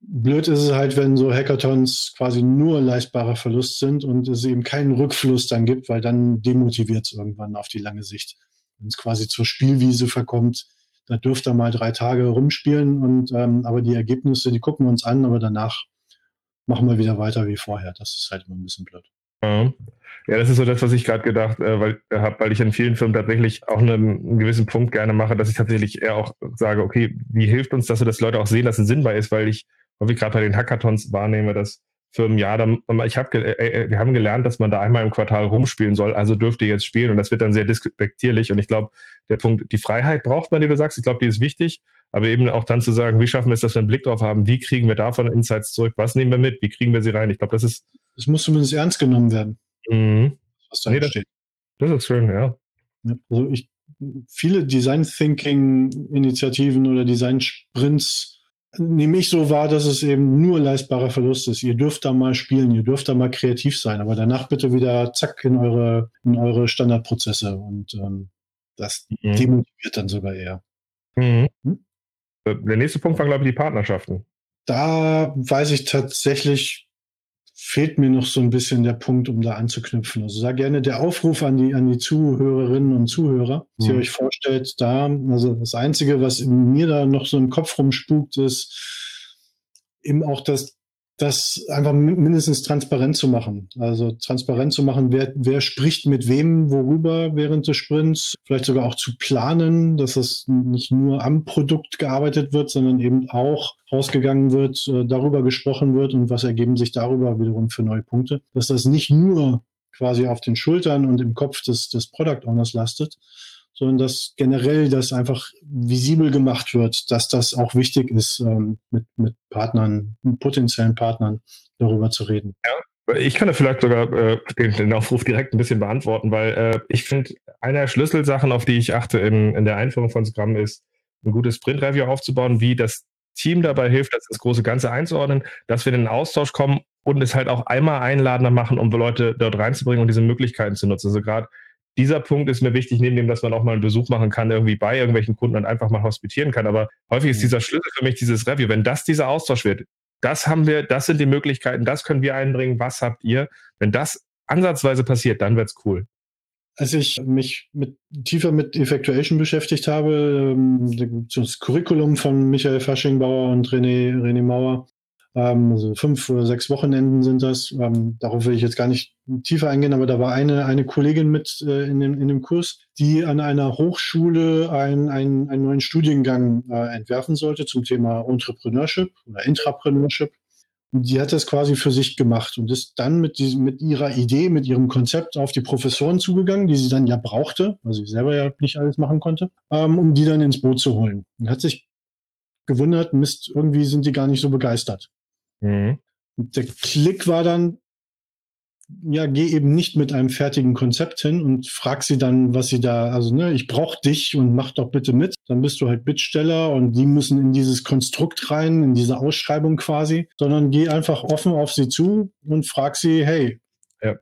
Blöd 0.03 0.47
ist 0.47 0.59
es 0.59 0.71
halt, 0.71 0.97
wenn 0.97 1.15
so 1.15 1.31
Hackathons 1.31 2.13
quasi 2.17 2.41
nur 2.41 2.81
leistbarer 2.81 3.35
Verlust 3.35 3.77
sind 3.77 4.03
und 4.03 4.27
es 4.27 4.43
eben 4.45 4.63
keinen 4.63 4.93
Rückfluss 4.93 5.47
dann 5.47 5.65
gibt, 5.65 5.89
weil 5.89 6.01
dann 6.01 6.41
demotiviert 6.41 7.05
es 7.05 7.13
irgendwann 7.13 7.55
auf 7.55 7.67
die 7.67 7.77
lange 7.77 8.03
Sicht 8.03 8.37
wenn 8.81 8.89
es 8.89 8.97
quasi 8.97 9.27
zur 9.27 9.45
Spielwiese 9.45 10.07
verkommt, 10.07 10.67
da 11.07 11.17
dürft 11.17 11.47
ihr 11.47 11.53
mal 11.53 11.71
drei 11.71 11.91
Tage 11.91 12.27
rumspielen 12.27 13.01
und 13.03 13.31
ähm, 13.33 13.65
aber 13.65 13.81
die 13.81 13.95
Ergebnisse, 13.95 14.51
die 14.51 14.59
gucken 14.59 14.85
wir 14.85 14.91
uns 14.91 15.03
an, 15.03 15.25
aber 15.25 15.39
danach 15.39 15.85
machen 16.67 16.87
wir 16.87 16.97
wieder 16.97 17.17
weiter 17.17 17.47
wie 17.47 17.57
vorher. 17.57 17.93
Das 17.97 18.17
ist 18.17 18.29
halt 18.31 18.45
immer 18.47 18.55
ein 18.55 18.63
bisschen 18.63 18.85
blöd. 18.85 19.05
Ja, 20.27 20.37
das 20.37 20.49
ist 20.49 20.57
so 20.57 20.65
das, 20.65 20.81
was 20.81 20.91
ich 20.91 21.03
gerade 21.03 21.23
gedacht 21.23 21.59
äh, 21.59 21.79
weil, 21.79 22.01
äh, 22.09 22.19
habe, 22.19 22.39
weil 22.39 22.51
ich 22.51 22.59
in 22.59 22.71
vielen 22.71 22.95
Firmen 22.95 23.13
tatsächlich 23.13 23.67
auch 23.67 23.79
einen, 23.79 24.19
einen, 24.19 24.39
gewissen 24.39 24.67
Punkt 24.67 24.91
gerne 24.91 25.13
mache, 25.13 25.35
dass 25.35 25.49
ich 25.49 25.55
tatsächlich 25.55 26.01
eher 26.01 26.15
auch 26.15 26.35
sage, 26.55 26.83
okay, 26.83 27.17
wie 27.29 27.47
hilft 27.47 27.73
uns, 27.73 27.87
dass 27.87 27.99
wir 27.99 28.05
das 28.05 28.21
Leute 28.21 28.39
auch 28.39 28.47
sehen, 28.47 28.65
dass 28.65 28.77
es 28.77 28.87
sinnbar 28.87 29.15
ist, 29.15 29.31
weil 29.31 29.47
ich 29.47 29.65
häufig 29.99 30.17
gerade 30.17 30.33
bei 30.33 30.41
den 30.41 30.55
Hackathons 30.55 31.11
wahrnehme, 31.11 31.53
dass 31.53 31.81
Firmen, 32.11 32.37
ja, 32.37 32.57
dann, 32.57 32.83
ich 33.05 33.17
hab, 33.17 33.33
äh, 33.33 33.53
äh, 33.53 33.89
wir 33.89 33.97
haben 33.97 34.13
gelernt, 34.13 34.45
dass 34.45 34.59
man 34.59 34.69
da 34.69 34.81
einmal 34.81 35.03
im 35.03 35.11
Quartal 35.11 35.45
rumspielen 35.45 35.95
soll, 35.95 36.13
also 36.13 36.35
dürft 36.35 36.61
ihr 36.61 36.67
jetzt 36.67 36.85
spielen 36.85 37.09
und 37.11 37.17
das 37.17 37.31
wird 37.31 37.41
dann 37.41 37.53
sehr 37.53 37.63
despektierlich 37.63 38.51
und 38.51 38.59
ich 38.59 38.67
glaube, 38.67 38.89
der 39.29 39.37
Punkt, 39.37 39.71
die 39.71 39.77
Freiheit 39.77 40.23
braucht 40.23 40.51
man, 40.51 40.59
die 40.59 40.67
du 40.67 40.75
sagst, 40.75 40.97
ich 40.97 41.03
glaube, 41.03 41.19
die 41.21 41.27
ist 41.27 41.39
wichtig, 41.39 41.81
aber 42.11 42.27
eben 42.27 42.49
auch 42.49 42.65
dann 42.65 42.81
zu 42.81 42.91
sagen, 42.91 43.19
wie 43.21 43.27
schaffen 43.27 43.47
wir 43.47 43.53
es, 43.53 43.61
dass 43.61 43.75
wir 43.75 43.79
einen 43.79 43.87
Blick 43.87 44.03
drauf 44.03 44.21
haben, 44.21 44.45
wie 44.45 44.59
kriegen 44.59 44.89
wir 44.89 44.95
davon 44.95 45.31
Insights 45.31 45.71
zurück, 45.71 45.93
was 45.95 46.15
nehmen 46.15 46.31
wir 46.31 46.37
mit, 46.37 46.61
wie 46.61 46.69
kriegen 46.69 46.91
wir 46.91 47.01
sie 47.01 47.11
rein, 47.11 47.29
ich 47.29 47.37
glaube, 47.37 47.55
das 47.55 47.63
ist... 47.63 47.85
Das 48.17 48.27
muss 48.27 48.43
zumindest 48.43 48.73
ernst 48.73 48.99
genommen 48.99 49.31
werden, 49.31 49.57
mhm. 49.89 50.37
was 50.69 50.81
da 50.81 50.91
nee, 50.91 51.01
steht. 51.01 51.25
Das, 51.79 51.89
das 51.89 51.97
ist 51.99 52.07
schön, 52.07 52.27
ja. 52.27 52.57
ja 53.03 53.15
also 53.29 53.49
ich, 53.49 53.69
viele 54.27 54.65
Design 54.65 55.03
Thinking 55.03 55.91
Initiativen 56.13 56.85
oder 56.87 57.05
Design 57.05 57.39
Sprints 57.39 58.40
nehme 58.77 59.17
ich 59.17 59.29
so 59.29 59.49
wahr, 59.49 59.67
dass 59.67 59.85
es 59.85 60.03
eben 60.03 60.41
nur 60.41 60.59
leistbarer 60.59 61.09
Verlust 61.09 61.47
ist. 61.47 61.63
Ihr 61.63 61.75
dürft 61.75 62.05
da 62.05 62.13
mal 62.13 62.33
spielen, 62.33 62.71
ihr 62.71 62.83
dürft 62.83 63.09
da 63.09 63.13
mal 63.13 63.31
kreativ 63.31 63.79
sein, 63.79 64.01
aber 64.01 64.15
danach 64.15 64.47
bitte 64.47 64.71
wieder 64.73 65.11
zack 65.13 65.43
in 65.43 65.57
eure, 65.57 66.11
in 66.23 66.37
eure 66.37 66.67
Standardprozesse 66.67 67.57
und 67.57 67.93
ähm, 67.95 68.29
Das 68.77 69.07
mhm. 69.09 69.35
demotiviert 69.35 69.97
dann 69.97 70.07
sogar 70.07 70.33
eher. 70.33 70.63
Mhm. 71.15 71.49
Hm? 71.63 71.85
Äh, 72.45 72.55
der 72.55 72.77
nächste 72.77 72.99
Punkt 72.99 73.19
war, 73.19 73.25
glaube 73.25 73.43
ich, 73.43 73.51
die 73.51 73.57
Partnerschaften. 73.57 74.25
Da 74.65 75.33
weiß 75.35 75.71
ich 75.71 75.85
tatsächlich, 75.85 76.87
fehlt 77.63 77.99
mir 77.99 78.09
noch 78.09 78.25
so 78.25 78.41
ein 78.41 78.49
bisschen 78.49 78.81
der 78.81 78.93
Punkt, 78.93 79.29
um 79.29 79.41
da 79.41 79.53
anzuknüpfen. 79.53 80.23
Also 80.23 80.41
da 80.41 80.51
gerne 80.51 80.81
der 80.81 80.99
Aufruf 80.99 81.43
an 81.43 81.57
die, 81.57 81.75
an 81.75 81.87
die 81.91 81.99
Zuhörerinnen 81.99 82.95
und 82.95 83.05
Zuhörer, 83.05 83.67
dass 83.77 83.87
mhm. 83.87 83.93
ihr 83.93 83.99
euch 83.99 84.09
vorstellt, 84.09 84.73
da, 84.81 85.05
also 85.29 85.53
das 85.53 85.75
Einzige, 85.75 86.19
was 86.21 86.43
mir 86.43 86.87
da 86.87 87.05
noch 87.05 87.27
so 87.27 87.37
im 87.37 87.51
Kopf 87.51 87.77
rumspukt, 87.77 88.37
ist 88.37 88.73
eben 90.01 90.23
auch 90.23 90.41
das 90.41 90.75
das 91.21 91.63
einfach 91.69 91.93
mindestens 91.93 92.63
transparent 92.63 93.15
zu 93.15 93.27
machen. 93.27 93.69
Also 93.77 94.11
transparent 94.11 94.73
zu 94.73 94.83
machen, 94.83 95.11
wer, 95.11 95.31
wer 95.35 95.61
spricht 95.61 96.07
mit 96.07 96.27
wem, 96.27 96.71
worüber 96.71 97.35
während 97.35 97.67
des 97.67 97.77
Sprints, 97.77 98.35
vielleicht 98.43 98.65
sogar 98.65 98.85
auch 98.85 98.95
zu 98.95 99.15
planen, 99.17 99.97
dass 99.97 100.15
es 100.15 100.45
nicht 100.47 100.91
nur 100.91 101.23
am 101.23 101.45
Produkt 101.45 101.99
gearbeitet 101.99 102.53
wird, 102.53 102.69
sondern 102.71 102.99
eben 102.99 103.29
auch 103.29 103.75
rausgegangen 103.91 104.51
wird, 104.51 104.87
äh, 104.87 105.05
darüber 105.05 105.43
gesprochen 105.43 105.93
wird 105.93 106.13
und 106.13 106.29
was 106.29 106.43
ergeben 106.43 106.75
sich 106.75 106.91
darüber 106.91 107.39
wiederum 107.39 107.69
für 107.69 107.83
neue 107.83 108.03
Punkte. 108.03 108.41
Dass 108.53 108.67
das 108.67 108.85
nicht 108.85 109.11
nur 109.11 109.63
quasi 109.95 110.27
auf 110.27 110.41
den 110.41 110.55
Schultern 110.55 111.05
und 111.05 111.21
im 111.21 111.35
Kopf 111.35 111.61
des, 111.61 111.89
des 111.89 112.07
Product 112.07 112.45
Owners 112.45 112.73
lastet, 112.73 113.17
sondern 113.81 113.97
dass 113.97 114.35
generell 114.37 114.89
das 114.89 115.11
einfach 115.11 115.49
visibel 115.63 116.29
gemacht 116.29 116.75
wird, 116.75 117.09
dass 117.09 117.29
das 117.29 117.55
auch 117.55 117.73
wichtig 117.73 118.11
ist, 118.11 118.39
ähm, 118.39 118.77
mit, 118.91 119.05
mit 119.15 119.35
Partnern, 119.49 120.17
mit 120.21 120.39
potenziellen 120.39 120.93
Partnern 120.93 121.41
darüber 121.79 122.11
zu 122.11 122.25
reden. 122.25 122.53
Ja, 122.63 123.15
ich 123.15 123.33
kann 123.33 123.47
da 123.47 123.55
vielleicht 123.55 123.81
sogar 123.81 124.13
äh, 124.13 124.37
den, 124.59 124.73
den, 124.73 124.93
Aufruf 124.93 125.23
direkt 125.23 125.55
ein 125.55 125.57
bisschen 125.57 125.79
beantworten, 125.79 126.29
weil 126.29 126.51
äh, 126.51 126.79
ich 126.89 127.05
finde, 127.05 127.33
eine 127.59 127.79
der 127.79 127.87
Schlüsselsachen, 127.87 128.51
auf 128.51 128.65
die 128.65 128.77
ich 128.77 128.93
achte 128.93 129.17
in, 129.17 129.55
in 129.55 129.65
der 129.65 129.77
Einführung 129.77 130.11
von 130.11 130.25
Scrum, 130.27 130.55
ist, 130.55 130.83
ein 131.25 131.31
gutes 131.31 131.55
Sprint-Review 131.55 132.03
aufzubauen, 132.03 132.61
wie 132.61 132.75
das 132.75 133.03
Team 133.33 133.63
dabei 133.63 133.89
hilft, 133.89 134.13
das, 134.13 134.27
das 134.29 134.37
große 134.37 134.61
Ganze 134.61 134.91
einzuordnen, 134.91 135.41
dass 135.65 135.87
wir 135.87 135.93
in 135.93 136.01
den 136.01 136.07
Austausch 136.07 136.51
kommen 136.51 136.81
und 137.01 137.19
es 137.23 137.33
halt 137.33 137.47
auch 137.47 137.65
einmal 137.65 138.01
einladender 138.01 138.51
machen, 138.51 138.77
um 138.77 138.91
Leute 138.91 139.33
dort 139.35 139.57
reinzubringen 139.57 140.01
und 140.01 140.07
diese 140.07 140.21
Möglichkeiten 140.21 140.75
zu 140.75 140.85
nutzen. 140.85 141.07
Also 141.07 141.21
gerade 141.21 141.47
dieser 141.97 142.19
Punkt 142.19 142.49
ist 142.49 142.61
mir 142.61 142.73
wichtig, 142.73 142.99
neben 142.99 143.15
dem, 143.15 143.27
dass 143.27 143.41
man 143.41 143.53
auch 143.53 143.63
mal 143.63 143.73
einen 143.73 143.81
Besuch 143.81 144.09
machen 144.09 144.29
kann, 144.29 144.51
irgendwie 144.51 144.75
bei 144.75 144.97
irgendwelchen 144.97 145.35
Kunden 145.35 145.57
und 145.57 145.65
einfach 145.65 145.89
mal 145.89 146.03
hospitieren 146.03 146.51
kann. 146.51 146.67
Aber 146.67 146.87
häufig 147.09 147.31
ist 147.31 147.37
mhm. 147.37 147.41
dieser 147.41 147.61
Schlüssel 147.61 147.91
für 147.93 148.03
mich 148.03 148.15
dieses 148.15 148.47
Review. 148.47 148.69
Wenn 148.69 148.83
das 148.83 149.03
dieser 149.03 149.27
Austausch 149.27 149.65
wird, 149.65 149.83
das 150.21 150.47
haben 150.47 150.67
wir, 150.67 150.83
das 150.83 151.07
sind 151.07 151.19
die 151.19 151.25
Möglichkeiten, 151.25 151.83
das 151.83 152.03
können 152.03 152.21
wir 152.21 152.35
einbringen, 152.35 152.79
was 152.79 153.01
habt 153.01 153.23
ihr? 153.23 153.49
Wenn 153.79 153.91
das 153.91 154.25
ansatzweise 154.47 155.03
passiert, 155.03 155.41
dann 155.41 155.57
wird's 155.57 155.75
cool. 155.85 156.05
Als 156.77 156.93
ich 156.93 157.21
mich 157.25 157.69
mit, 157.73 157.97
tiefer 158.23 158.51
mit 158.51 158.75
Effectuation 158.75 159.37
beschäftigt 159.37 159.87
habe, 159.87 160.53
ähm, 160.55 161.27
das 161.35 161.59
Curriculum 161.59 162.15
von 162.15 162.49
Michael 162.49 162.79
Faschingbauer 162.79 163.51
und 163.51 163.67
René, 163.69 164.15
René 164.15 164.41
Mauer, 164.41 164.87
ähm, 165.33 165.71
also 165.71 165.95
fünf 165.95 166.29
oder 166.29 166.45
sechs 166.45 166.69
Wochenenden 166.69 167.23
sind 167.23 167.41
das. 167.41 167.71
Ähm, 167.71 168.17
darauf 168.19 168.45
will 168.45 168.55
ich 168.55 168.61
jetzt 168.61 168.75
gar 168.75 168.87
nicht 168.87 169.15
tiefer 169.43 169.69
eingehen, 169.69 169.93
aber 169.93 170.05
da 170.05 170.19
war 170.19 170.33
eine, 170.33 170.65
eine 170.65 170.85
Kollegin 170.85 171.29
mit 171.29 171.63
äh, 171.65 171.85
in, 171.85 171.99
dem, 171.99 172.19
in 172.19 172.27
dem 172.27 172.41
Kurs, 172.41 172.79
die 172.99 173.23
an 173.23 173.39
einer 173.39 173.77
Hochschule 173.77 174.69
ein, 174.71 175.09
ein, 175.09 175.49
einen 175.49 175.63
neuen 175.63 175.81
Studiengang 175.81 176.63
äh, 176.69 176.95
entwerfen 176.95 177.35
sollte 177.35 177.65
zum 177.65 177.83
Thema 177.83 178.25
Entrepreneurship 178.27 179.11
oder 179.25 179.45
Intrapreneurship. 179.45 180.31
Und 180.93 181.09
die 181.09 181.21
hat 181.21 181.31
das 181.31 181.47
quasi 181.47 181.77
für 181.77 181.91
sich 181.91 182.17
gemacht 182.17 182.57
und 182.57 182.69
ist 182.69 182.99
dann 182.99 183.21
mit, 183.21 183.37
diesem, 183.39 183.63
mit 183.63 183.81
ihrer 183.81 184.13
Idee, 184.17 184.49
mit 184.49 184.65
ihrem 184.65 184.89
Konzept 184.89 185.37
auf 185.37 185.53
die 185.53 185.61
Professoren 185.61 186.19
zugegangen, 186.19 186.67
die 186.67 186.75
sie 186.75 186.89
dann 186.89 187.07
ja 187.07 187.15
brauchte, 187.15 187.79
weil 187.83 187.93
sie 187.93 188.05
selber 188.05 188.35
ja 188.35 188.51
nicht 188.59 188.75
alles 188.77 188.97
machen 188.97 189.21
konnte, 189.21 189.51
ähm, 189.71 189.97
um 189.97 190.13
die 190.13 190.25
dann 190.25 190.41
ins 190.41 190.59
Boot 190.59 190.81
zu 190.81 190.93
holen. 190.95 191.23
Und 191.39 191.49
hat 191.49 191.61
sich 191.61 191.87
gewundert, 192.65 193.13
Mist, 193.13 193.49
irgendwie 193.55 193.85
sind 193.85 194.05
die 194.05 194.11
gar 194.11 194.27
nicht 194.27 194.41
so 194.41 194.49
begeistert. 194.49 195.09
Mhm. 195.61 195.99
Der 196.37 196.65
Klick 196.65 197.27
war 197.27 197.43
dann, 197.43 197.77
ja, 199.03 199.25
geh 199.25 199.47
eben 199.47 199.73
nicht 199.73 199.95
mit 199.95 200.11
einem 200.11 200.29
fertigen 200.29 200.73
Konzept 200.73 201.21
hin 201.21 201.41
und 201.41 201.67
frag 201.67 202.03
sie 202.03 202.17
dann, 202.17 202.53
was 202.53 202.67
sie 202.67 202.79
da, 202.79 203.11
also 203.11 203.33
ne, 203.33 203.53
ich 203.53 203.67
brauche 203.67 203.97
dich 204.03 204.35
und 204.35 204.53
mach 204.53 204.71
doch 204.71 204.91
bitte 204.91 205.13
mit. 205.13 205.35
Dann 205.47 205.61
bist 205.61 205.81
du 205.81 205.87
halt 205.87 206.03
Bittsteller 206.03 206.71
und 206.71 206.93
die 206.93 207.05
müssen 207.05 207.39
in 207.39 207.53
dieses 207.53 207.83
Konstrukt 207.83 208.51
rein, 208.51 208.83
in 208.83 208.93
diese 208.93 209.17
Ausschreibung 209.17 209.77
quasi, 209.77 210.27
sondern 210.37 210.71
geh 210.71 210.89
einfach 210.89 211.23
offen 211.23 211.53
auf 211.53 211.71
sie 211.71 211.87
zu 211.87 212.31
und 212.45 212.67
frag 212.67 212.95
sie, 212.95 213.25
hey, 213.25 213.59
ja. 214.01 214.15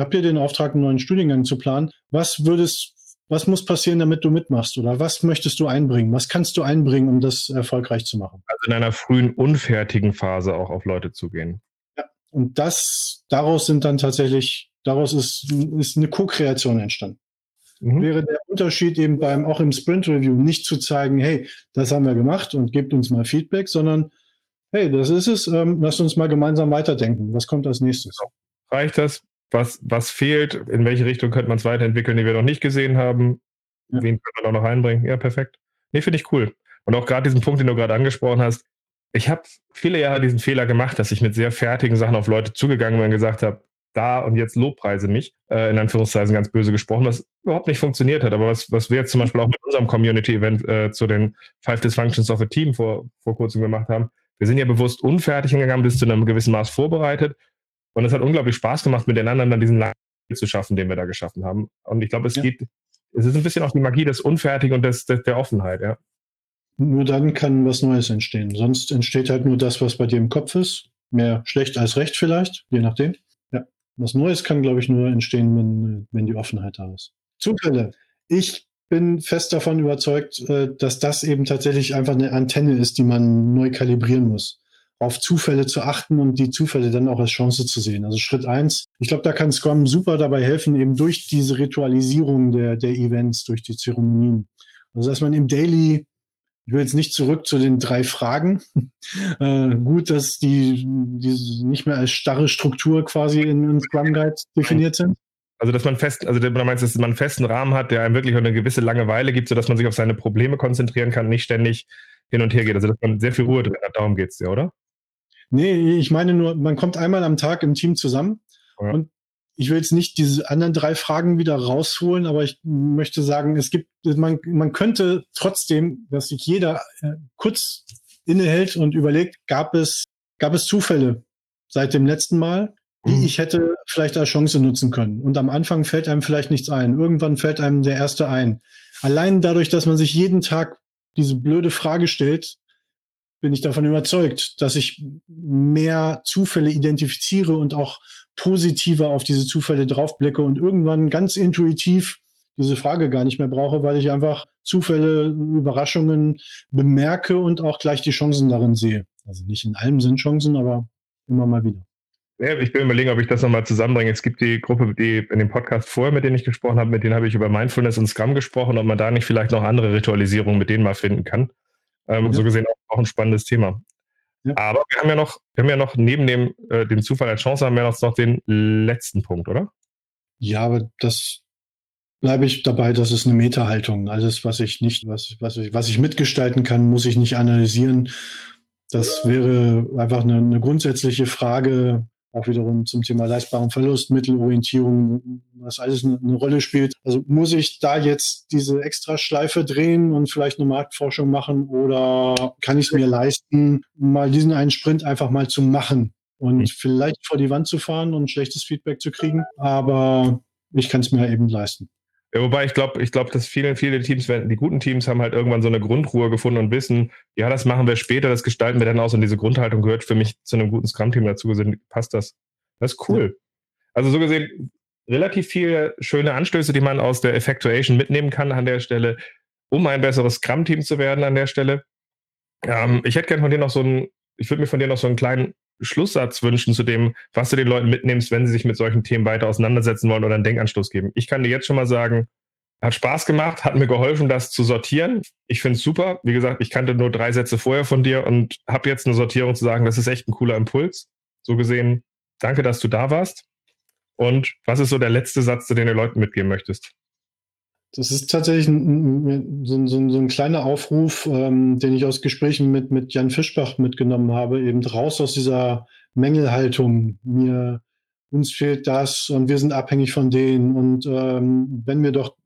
habt 0.00 0.14
ihr 0.14 0.22
den 0.22 0.38
Auftrag, 0.38 0.74
einen 0.74 0.84
neuen 0.84 0.98
Studiengang 0.98 1.44
zu 1.44 1.58
planen? 1.58 1.90
Was 2.10 2.44
würdest, 2.46 2.94
was 3.30 3.46
muss 3.46 3.64
passieren, 3.64 4.00
damit 4.00 4.24
du 4.24 4.30
mitmachst? 4.30 4.76
Oder 4.76 4.98
was 4.98 5.22
möchtest 5.22 5.60
du 5.60 5.66
einbringen? 5.66 6.12
Was 6.12 6.28
kannst 6.28 6.56
du 6.56 6.62
einbringen, 6.62 7.08
um 7.08 7.20
das 7.20 7.48
erfolgreich 7.48 8.04
zu 8.04 8.18
machen? 8.18 8.42
Also 8.46 8.66
in 8.66 8.72
einer 8.72 8.92
frühen, 8.92 9.34
unfertigen 9.34 10.12
Phase 10.12 10.54
auch 10.54 10.68
auf 10.68 10.84
Leute 10.84 11.12
zu 11.12 11.30
gehen. 11.30 11.60
Ja, 11.96 12.04
und 12.30 12.58
das, 12.58 13.24
daraus 13.28 13.66
sind 13.66 13.84
dann 13.84 13.98
tatsächlich, 13.98 14.70
daraus 14.84 15.14
ist, 15.14 15.50
ist 15.78 15.96
eine 15.96 16.08
Co-Kreation 16.08 16.80
entstanden. 16.80 17.20
Mhm. 17.80 18.02
Wäre 18.02 18.24
der 18.24 18.38
Unterschied 18.48 18.98
eben 18.98 19.18
beim, 19.18 19.46
auch 19.46 19.60
im 19.60 19.72
Sprint 19.72 20.08
Review, 20.08 20.34
nicht 20.34 20.66
zu 20.66 20.76
zeigen, 20.76 21.18
hey, 21.18 21.48
das 21.72 21.92
haben 21.92 22.04
wir 22.04 22.14
gemacht 22.14 22.54
und 22.54 22.72
gebt 22.72 22.92
uns 22.92 23.10
mal 23.10 23.24
Feedback, 23.24 23.68
sondern 23.68 24.10
hey, 24.72 24.90
das 24.90 25.10
ist 25.10 25.28
es, 25.28 25.46
ähm, 25.46 25.80
lasst 25.80 26.00
uns 26.00 26.16
mal 26.16 26.28
gemeinsam 26.28 26.70
weiterdenken. 26.70 27.32
Was 27.32 27.46
kommt 27.46 27.66
als 27.66 27.80
nächstes? 27.80 28.18
Reicht 28.70 28.98
das? 28.98 29.22
Was, 29.50 29.80
was 29.82 30.10
fehlt, 30.10 30.54
in 30.54 30.84
welche 30.84 31.04
Richtung 31.04 31.30
könnte 31.30 31.48
man 31.48 31.58
es 31.58 31.64
weiterentwickeln, 31.64 32.16
die 32.16 32.24
wir 32.24 32.34
noch 32.34 32.42
nicht 32.42 32.60
gesehen 32.60 32.96
haben, 32.96 33.40
ja. 33.88 34.02
wen 34.02 34.20
könnte 34.20 34.42
man 34.42 34.46
auch 34.46 34.60
noch 34.60 34.68
reinbringen. 34.68 35.04
Ja, 35.04 35.16
perfekt. 35.16 35.56
Nee, 35.92 36.02
finde 36.02 36.18
ich 36.18 36.32
cool. 36.32 36.54
Und 36.84 36.94
auch 36.94 37.06
gerade 37.06 37.24
diesen 37.28 37.40
Punkt, 37.40 37.60
den 37.60 37.66
du 37.66 37.74
gerade 37.74 37.94
angesprochen 37.94 38.40
hast, 38.40 38.64
ich 39.12 39.28
habe 39.28 39.42
viele 39.72 39.98
Jahre 39.98 40.20
diesen 40.20 40.38
Fehler 40.38 40.66
gemacht, 40.66 40.98
dass 40.98 41.10
ich 41.10 41.20
mit 41.20 41.34
sehr 41.34 41.50
fertigen 41.50 41.96
Sachen 41.96 42.14
auf 42.14 42.28
Leute 42.28 42.52
zugegangen 42.52 42.98
bin 42.98 43.06
und 43.06 43.10
gesagt 43.10 43.42
habe, 43.42 43.64
da 43.92 44.20
und 44.20 44.36
jetzt 44.36 44.54
Lobpreise 44.54 45.08
mich, 45.08 45.34
äh, 45.50 45.68
in 45.70 45.78
Anführungszeichen 45.78 46.32
ganz 46.32 46.50
böse 46.50 46.70
gesprochen, 46.70 47.06
was 47.06 47.26
überhaupt 47.42 47.66
nicht 47.66 47.80
funktioniert 47.80 48.22
hat. 48.22 48.32
Aber 48.32 48.46
was, 48.46 48.70
was 48.70 48.88
wir 48.88 48.98
jetzt 48.98 49.10
zum 49.10 49.20
Beispiel 49.20 49.40
auch 49.40 49.48
mit 49.48 49.58
unserem 49.64 49.88
Community-Event 49.88 50.68
äh, 50.68 50.92
zu 50.92 51.08
den 51.08 51.36
Five 51.60 51.80
Dysfunctions 51.80 52.30
of 52.30 52.40
a 52.40 52.46
Team 52.46 52.72
vor, 52.72 53.06
vor 53.24 53.36
kurzem 53.36 53.62
gemacht 53.62 53.88
haben, 53.88 54.10
wir 54.38 54.46
sind 54.46 54.58
ja 54.58 54.64
bewusst 54.64 55.02
unfertig 55.02 55.50
hingegangen, 55.50 55.82
bis 55.82 55.98
zu 55.98 56.04
einem 56.04 56.24
gewissen 56.24 56.52
Maß 56.52 56.70
vorbereitet 56.70 57.36
und 57.94 58.04
es 58.04 58.12
hat 58.12 58.20
unglaublich 58.20 58.56
Spaß 58.56 58.84
gemacht, 58.84 59.06
mit 59.06 59.16
den 59.16 59.28
anderen 59.28 59.50
dann 59.50 59.60
diesen 59.60 59.78
Lang 59.78 59.92
zu 60.32 60.46
schaffen, 60.46 60.76
den 60.76 60.88
wir 60.88 60.96
da 60.96 61.04
geschaffen 61.04 61.44
haben. 61.44 61.70
Und 61.82 62.02
ich 62.02 62.08
glaube, 62.08 62.28
es 62.28 62.36
ja. 62.36 62.42
geht, 62.42 62.62
es 63.12 63.26
ist 63.26 63.34
ein 63.34 63.42
bisschen 63.42 63.64
auch 63.64 63.72
die 63.72 63.80
Magie 63.80 64.04
des 64.04 64.20
Unfertigen 64.20 64.74
und 64.74 64.82
des, 64.82 65.04
des, 65.06 65.22
der 65.22 65.36
Offenheit, 65.36 65.80
ja. 65.80 65.98
Nur 66.76 67.04
dann 67.04 67.34
kann 67.34 67.66
was 67.66 67.82
Neues 67.82 68.08
entstehen. 68.08 68.54
Sonst 68.54 68.90
entsteht 68.90 69.28
halt 69.28 69.44
nur 69.44 69.58
das, 69.58 69.82
was 69.82 69.98
bei 69.98 70.06
dir 70.06 70.16
im 70.16 70.30
Kopf 70.30 70.54
ist. 70.54 70.88
Mehr 71.10 71.42
schlecht 71.44 71.76
als 71.76 71.96
recht 71.96 72.16
vielleicht, 72.16 72.64
je 72.70 72.78
nachdem. 72.78 73.16
Ja. 73.50 73.66
Was 73.96 74.14
Neues 74.14 74.44
kann, 74.44 74.62
glaube 74.62 74.80
ich, 74.80 74.88
nur 74.88 75.08
entstehen, 75.08 75.56
wenn, 75.56 76.08
wenn 76.12 76.26
die 76.26 76.36
Offenheit 76.36 76.78
da 76.78 76.94
ist. 76.94 77.12
Zufälle. 77.38 77.90
Ich 78.28 78.66
bin 78.88 79.20
fest 79.20 79.52
davon 79.52 79.78
überzeugt, 79.78 80.40
äh, 80.48 80.74
dass 80.74 81.00
das 81.00 81.22
eben 81.22 81.44
tatsächlich 81.44 81.94
einfach 81.94 82.14
eine 82.14 82.32
Antenne 82.32 82.78
ist, 82.78 82.96
die 82.96 83.04
man 83.04 83.52
neu 83.52 83.70
kalibrieren 83.70 84.28
muss 84.28 84.60
auf 85.00 85.18
Zufälle 85.18 85.66
zu 85.66 85.80
achten 85.80 86.20
und 86.20 86.38
die 86.38 86.50
Zufälle 86.50 86.90
dann 86.90 87.08
auch 87.08 87.18
als 87.18 87.30
Chance 87.30 87.64
zu 87.64 87.80
sehen. 87.80 88.04
Also 88.04 88.18
Schritt 88.18 88.44
eins, 88.44 88.86
ich 88.98 89.08
glaube, 89.08 89.22
da 89.22 89.32
kann 89.32 89.50
Scrum 89.50 89.86
super 89.86 90.18
dabei 90.18 90.42
helfen, 90.42 90.78
eben 90.78 90.94
durch 90.94 91.26
diese 91.26 91.58
Ritualisierung 91.58 92.52
der, 92.52 92.76
der 92.76 92.90
Events, 92.90 93.44
durch 93.44 93.62
die 93.62 93.76
Zeremonien. 93.76 94.46
Also 94.94 95.08
dass 95.08 95.22
man 95.22 95.32
im 95.32 95.48
Daily, 95.48 96.04
ich 96.66 96.72
will 96.72 96.80
jetzt 96.80 96.94
nicht 96.94 97.14
zurück 97.14 97.46
zu 97.46 97.58
den 97.58 97.78
drei 97.78 98.04
Fragen, 98.04 98.60
äh, 99.40 99.74
gut, 99.74 100.10
dass 100.10 100.38
die, 100.38 100.84
die 100.86 101.64
nicht 101.64 101.86
mehr 101.86 101.96
als 101.96 102.10
starre 102.10 102.46
Struktur 102.46 103.02
quasi 103.06 103.40
in, 103.40 103.68
in 103.70 103.80
Scrum 103.80 104.12
Guide 104.12 104.36
definiert 104.54 104.96
sind. 104.96 105.16
Also, 105.58 105.72
dass 105.72 105.84
man 105.84 105.96
fest, 105.96 106.26
also 106.26 106.40
du 106.40 106.50
meinst, 106.50 106.82
dass 106.82 106.94
man 106.96 107.04
einen 107.04 107.16
festen 107.16 107.44
Rahmen 107.44 107.74
hat, 107.74 107.90
der 107.90 108.02
einem 108.02 108.14
wirklich 108.14 108.34
eine 108.34 108.52
gewisse 108.52 108.80
Langeweile 108.80 109.32
gibt, 109.32 109.48
sodass 109.48 109.68
man 109.68 109.76
sich 109.76 109.86
auf 109.86 109.94
seine 109.94 110.14
Probleme 110.14 110.56
konzentrieren 110.56 111.10
kann, 111.10 111.28
nicht 111.28 111.42
ständig 111.42 111.86
hin 112.30 112.40
und 112.40 112.54
her 112.54 112.64
geht. 112.64 112.74
Also, 112.74 112.88
dass 112.88 112.96
man 113.02 113.20
sehr 113.20 113.32
viel 113.32 113.44
Ruhe 113.44 113.62
drin 113.62 113.76
hat, 113.82 113.94
darum 113.94 114.16
geht 114.16 114.30
es 114.30 114.38
dir, 114.38 114.50
oder? 114.50 114.72
Nee, 115.50 115.98
ich 115.98 116.10
meine 116.10 116.32
nur, 116.32 116.54
man 116.54 116.76
kommt 116.76 116.96
einmal 116.96 117.24
am 117.24 117.36
Tag 117.36 117.62
im 117.62 117.74
Team 117.74 117.96
zusammen 117.96 118.40
ja. 118.80 118.92
und 118.92 119.10
ich 119.56 119.68
will 119.68 119.76
jetzt 119.76 119.92
nicht 119.92 120.16
diese 120.16 120.48
anderen 120.48 120.72
drei 120.72 120.94
Fragen 120.94 121.36
wieder 121.38 121.54
rausholen, 121.54 122.24
aber 122.24 122.44
ich 122.44 122.60
möchte 122.62 123.22
sagen, 123.22 123.56
es 123.56 123.70
gibt, 123.70 123.90
man, 124.04 124.38
man 124.46 124.72
könnte 124.72 125.24
trotzdem, 125.34 126.06
dass 126.10 126.28
sich 126.28 126.46
jeder 126.46 126.80
äh, 127.02 127.12
kurz 127.36 127.84
innehält 128.24 128.76
und 128.76 128.94
überlegt, 128.94 129.36
gab 129.46 129.74
es, 129.74 130.04
gab 130.38 130.54
es 130.54 130.64
Zufälle 130.64 131.24
seit 131.68 131.92
dem 131.92 132.06
letzten 132.06 132.38
Mal, 132.38 132.74
die 133.06 133.12
mhm. 133.12 133.24
ich 133.24 133.38
hätte 133.38 133.74
vielleicht 133.86 134.16
als 134.16 134.28
Chance 134.28 134.60
nutzen 134.60 134.90
können. 134.90 135.20
Und 135.20 135.36
am 135.36 135.50
Anfang 135.50 135.84
fällt 135.84 136.08
einem 136.08 136.22
vielleicht 136.22 136.50
nichts 136.50 136.70
ein. 136.70 136.98
Irgendwann 136.98 137.36
fällt 137.36 137.60
einem 137.60 137.82
der 137.82 137.96
erste 137.96 138.28
ein. 138.28 138.60
Allein 139.02 139.40
dadurch, 139.40 139.68
dass 139.68 139.86
man 139.86 139.96
sich 139.96 140.14
jeden 140.14 140.40
Tag 140.40 140.78
diese 141.16 141.34
blöde 141.34 141.70
Frage 141.70 142.08
stellt, 142.08 142.56
bin 143.40 143.52
ich 143.52 143.60
davon 143.60 143.84
überzeugt, 143.84 144.60
dass 144.60 144.76
ich 144.76 145.02
mehr 145.26 146.22
Zufälle 146.24 146.70
identifiziere 146.70 147.56
und 147.56 147.74
auch 147.74 148.00
positiver 148.36 149.08
auf 149.08 149.24
diese 149.24 149.46
Zufälle 149.46 149.86
draufblicke 149.86 150.42
und 150.42 150.58
irgendwann 150.58 151.10
ganz 151.10 151.36
intuitiv 151.36 152.18
diese 152.56 152.76
Frage 152.76 153.08
gar 153.10 153.24
nicht 153.24 153.38
mehr 153.38 153.48
brauche, 153.48 153.82
weil 153.82 153.96
ich 153.96 154.10
einfach 154.10 154.46
Zufälle, 154.62 155.28
Überraschungen 155.28 156.38
bemerke 156.70 157.38
und 157.38 157.60
auch 157.60 157.78
gleich 157.78 158.02
die 158.02 158.10
Chancen 158.10 158.48
darin 158.48 158.74
sehe. 158.74 159.06
Also 159.26 159.44
nicht 159.44 159.64
in 159.64 159.76
allem 159.76 160.00
sind 160.00 160.16
Chancen, 160.16 160.56
aber 160.56 160.88
immer 161.26 161.46
mal 161.46 161.64
wieder. 161.64 161.82
Ja, 162.38 162.58
ich 162.58 162.72
will 162.72 162.82
überlegen, 162.82 163.10
ob 163.10 163.20
ich 163.20 163.26
das 163.26 163.42
nochmal 163.42 163.66
zusammenbringe. 163.66 164.10
Es 164.10 164.22
gibt 164.22 164.40
die 164.40 164.60
Gruppe, 164.60 164.94
die 164.98 165.18
in 165.30 165.38
dem 165.38 165.50
Podcast 165.50 165.88
vorher, 165.88 166.12
mit 166.12 166.24
denen 166.24 166.36
ich 166.36 166.44
gesprochen 166.44 166.78
habe, 166.78 166.90
mit 166.90 167.04
denen 167.04 167.14
habe 167.14 167.28
ich 167.28 167.34
über 167.34 167.50
Mindfulness 167.50 167.98
und 167.98 168.06
Scrum 168.06 168.34
gesprochen, 168.34 168.78
ob 168.78 168.86
man 168.86 168.96
da 168.96 169.10
nicht 169.10 169.26
vielleicht 169.26 169.50
noch 169.50 169.62
andere 169.62 169.92
Ritualisierungen 169.92 170.58
mit 170.58 170.70
denen 170.70 170.82
mal 170.82 170.94
finden 170.94 171.24
kann. 171.24 171.50
Ähm, 172.08 172.26
ja. 172.26 172.32
So 172.32 172.42
gesehen 172.44 172.66
auch, 172.88 172.98
ein 172.98 173.06
spannendes 173.06 173.44
Thema. 173.44 173.80
Ja. 174.44 174.56
Aber 174.56 174.84
wir 174.88 175.00
haben 175.00 175.08
ja 175.08 175.14
noch, 175.14 175.38
wir 175.54 175.64
haben 175.64 175.70
ja 175.70 175.76
noch 175.76 175.96
neben 175.96 176.26
dem, 176.26 176.54
äh, 176.70 176.86
dem 176.86 177.02
Zufall 177.02 177.28
als 177.28 177.42
Chance 177.42 177.66
haben 177.66 177.76
wir 177.76 177.82
noch 177.82 178.14
den 178.14 178.40
letzten 178.46 179.22
Punkt, 179.22 179.48
oder? 179.48 179.70
Ja, 180.38 180.62
aber 180.62 180.90
das 180.98 181.42
bleibe 182.20 182.46
ich 182.46 182.62
dabei, 182.62 182.92
das 182.92 183.12
ist 183.12 183.26
eine 183.26 183.34
Meta-Haltung. 183.34 184.08
Alles, 184.08 184.44
was 184.44 184.60
ich 184.60 184.80
nicht, 184.80 185.06
was, 185.06 185.36
was, 185.40 185.56
ich, 185.56 185.74
was 185.74 185.88
ich 185.88 185.98
mitgestalten 185.98 186.62
kann, 186.62 186.88
muss 186.88 187.06
ich 187.06 187.16
nicht 187.16 187.36
analysieren. 187.36 188.10
Das 188.90 189.24
wäre 189.24 189.86
einfach 189.98 190.22
eine, 190.22 190.36
eine 190.36 190.60
grundsätzliche 190.60 191.26
Frage, 191.26 192.06
auch 192.32 192.46
wiederum 192.46 192.86
zum 192.86 193.02
Thema 193.02 193.26
leistbaren 193.26 193.70
Verlust, 193.70 194.10
Mittelorientierung, 194.10 195.42
was 195.54 195.78
alles 195.78 196.04
eine, 196.04 196.34
Rolle 196.34 196.60
spielt. 196.60 196.94
Also 197.04 197.24
muss 197.26 197.52
ich 197.52 197.80
da 197.80 197.98
jetzt 197.98 198.52
diese 198.52 198.80
extra 198.82 199.18
Schleife 199.18 199.64
drehen 199.64 200.12
und 200.12 200.30
vielleicht 200.30 200.58
eine 200.58 200.68
Marktforschung 200.68 201.30
machen 201.30 201.68
oder 201.68 202.54
kann 202.60 202.78
ich 202.78 202.86
es 202.86 202.92
mir 202.92 203.06
leisten, 203.06 203.82
mal 203.96 204.30
diesen 204.30 204.52
einen 204.52 204.70
Sprint 204.70 205.04
einfach 205.04 205.30
mal 205.30 205.48
zu 205.48 205.62
machen 205.62 206.12
und 206.38 206.58
mhm. 206.58 206.66
vielleicht 206.66 207.26
vor 207.26 207.38
die 207.38 207.50
Wand 207.50 207.66
zu 207.66 207.78
fahren 207.78 208.14
und 208.14 208.30
schlechtes 208.30 208.64
Feedback 208.64 209.00
zu 209.00 209.10
kriegen, 209.10 209.44
aber 209.56 210.40
ich 210.72 210.88
kann 210.88 211.00
es 211.00 211.12
mir 211.12 211.30
eben 211.30 211.48
leisten. 211.48 211.88
Ja, 212.32 212.42
wobei 212.42 212.64
ich 212.64 212.74
glaube, 212.74 213.02
ich 213.02 213.10
glaube, 213.10 213.30
dass 213.32 213.46
viele, 213.48 213.74
viele 213.74 214.00
Teams, 214.00 214.26
die 214.28 214.56
guten 214.56 214.78
Teams 214.78 215.08
haben 215.08 215.20
halt 215.20 215.34
irgendwann 215.34 215.62
so 215.62 215.68
eine 215.68 215.80
Grundruhe 215.80 216.30
gefunden 216.30 216.58
und 216.58 216.70
wissen, 216.70 217.10
ja, 217.34 217.48
das 217.48 217.64
machen 217.64 217.88
wir 217.88 217.96
später, 217.96 218.28
das 218.28 218.44
gestalten 218.44 218.78
wir 218.78 218.86
dann 218.86 219.00
aus 219.00 219.14
und 219.14 219.20
diese 219.20 219.36
Grundhaltung 219.36 219.82
gehört 219.82 220.04
für 220.04 220.14
mich 220.14 220.40
zu 220.44 220.56
einem 220.56 220.70
guten 220.70 220.86
Scrum-Team 220.86 221.24
dazu 221.24 221.48
gesehen, 221.48 221.82
passt 221.88 222.14
das. 222.14 222.36
Das 222.78 222.92
ist 222.92 223.08
cool. 223.08 223.36
Also 223.94 224.10
so 224.10 224.20
gesehen, 224.20 224.70
relativ 225.08 225.48
viele 225.48 225.96
schöne 225.98 226.34
Anstöße, 226.34 226.72
die 226.72 226.80
man 226.80 227.00
aus 227.00 227.20
der 227.20 227.34
Effectuation 227.34 227.96
mitnehmen 227.96 228.30
kann 228.30 228.52
an 228.52 228.64
der 228.64 228.78
Stelle, 228.78 229.16
um 229.68 229.86
ein 229.88 230.00
besseres 230.00 230.36
Scrum-Team 230.36 230.82
zu 230.82 230.98
werden 230.98 231.24
an 231.24 231.34
der 231.34 231.48
Stelle. 231.48 231.84
Ähm, 232.64 233.02
ich 233.04 233.16
hätte 233.16 233.26
gerne 233.26 233.42
von 233.42 233.50
dir 233.50 233.58
noch 233.58 233.70
so 233.70 233.80
einen, 233.80 234.06
ich 234.36 234.50
würde 234.50 234.60
mir 234.60 234.68
von 234.68 234.78
dir 234.78 234.86
noch 234.86 234.98
so 234.98 235.08
einen 235.08 235.16
kleinen 235.16 235.54
Schlusssatz 235.80 236.42
wünschen 236.42 236.74
zu 236.74 236.82
dem, 236.82 237.14
was 237.32 237.50
du 237.50 237.56
den 237.56 237.68
Leuten 237.68 237.90
mitnimmst, 237.90 238.30
wenn 238.30 238.46
sie 238.46 238.52
sich 238.52 238.64
mit 238.64 238.76
solchen 238.76 239.04
Themen 239.04 239.24
weiter 239.24 239.48
auseinandersetzen 239.48 240.10
wollen 240.10 240.24
oder 240.24 240.34
einen 240.34 240.44
Denkanstoß 240.44 240.90
geben. 240.90 241.10
Ich 241.14 241.26
kann 241.26 241.42
dir 241.42 241.48
jetzt 241.48 241.66
schon 241.66 241.76
mal 241.76 241.86
sagen, 241.86 242.28
hat 242.82 242.94
Spaß 242.94 243.26
gemacht, 243.26 243.64
hat 243.64 243.74
mir 243.74 243.86
geholfen, 243.86 244.28
das 244.28 244.50
zu 244.50 244.64
sortieren. 244.64 245.22
Ich 245.48 245.60
finde 245.60 245.76
es 245.76 245.82
super. 245.82 246.20
Wie 246.22 246.32
gesagt, 246.32 246.62
ich 246.62 246.70
kannte 246.70 246.94
nur 246.94 247.10
drei 247.10 247.30
Sätze 247.32 247.58
vorher 247.58 247.84
von 247.84 248.02
dir 248.02 248.26
und 248.26 248.56
habe 248.66 248.88
jetzt 248.88 249.06
eine 249.06 249.14
Sortierung 249.14 249.54
zu 249.54 249.64
sagen, 249.64 249.84
das 249.84 249.98
ist 249.98 250.06
echt 250.06 250.28
ein 250.28 250.32
cooler 250.32 250.56
Impuls. 250.56 251.08
So 251.42 251.56
gesehen, 251.56 252.04
danke, 252.38 252.62
dass 252.62 252.80
du 252.80 252.88
da 252.88 253.10
warst. 253.10 253.44
Und 254.16 254.54
was 254.66 254.80
ist 254.80 254.90
so 254.90 254.98
der 254.98 255.10
letzte 255.10 255.42
Satz, 255.42 255.66
den 255.66 255.76
du 255.76 255.84
den 255.86 255.96
Leuten 255.96 256.20
mitgeben 256.20 256.48
möchtest? 256.48 256.92
Das 257.92 258.12
ist 258.12 258.30
tatsächlich 258.30 258.68
ein, 258.68 259.64
so, 259.64 259.74
ein, 259.74 259.88
so, 259.88 259.98
ein, 259.98 260.28
kleiner 260.28 260.64
Aufruf, 260.64 261.26
ähm, 261.26 261.78
den 261.80 261.94
ich 261.94 262.04
aus 262.04 262.22
Gesprächen 262.22 262.70
mit, 262.70 262.92
mit 262.92 263.12
Jan 263.12 263.30
Fischbach 263.30 263.78
mitgenommen 263.78 264.32
habe, 264.32 264.60
eben 264.60 264.84
raus 264.84 265.20
aus 265.20 265.34
dieser 265.34 265.86
Mängelhaltung. 266.14 267.18
Mir, 267.24 267.82
uns 268.30 268.52
fehlt 268.52 268.86
das 268.86 269.28
und 269.28 269.48
wir 269.48 269.58
sind 269.58 269.72
abhängig 269.72 270.12
von 270.12 270.30
denen. 270.30 270.76
Und 270.76 271.04
ähm, 271.06 271.82
wenn 271.84 272.02
wir 272.04 272.12
doch 272.12 272.36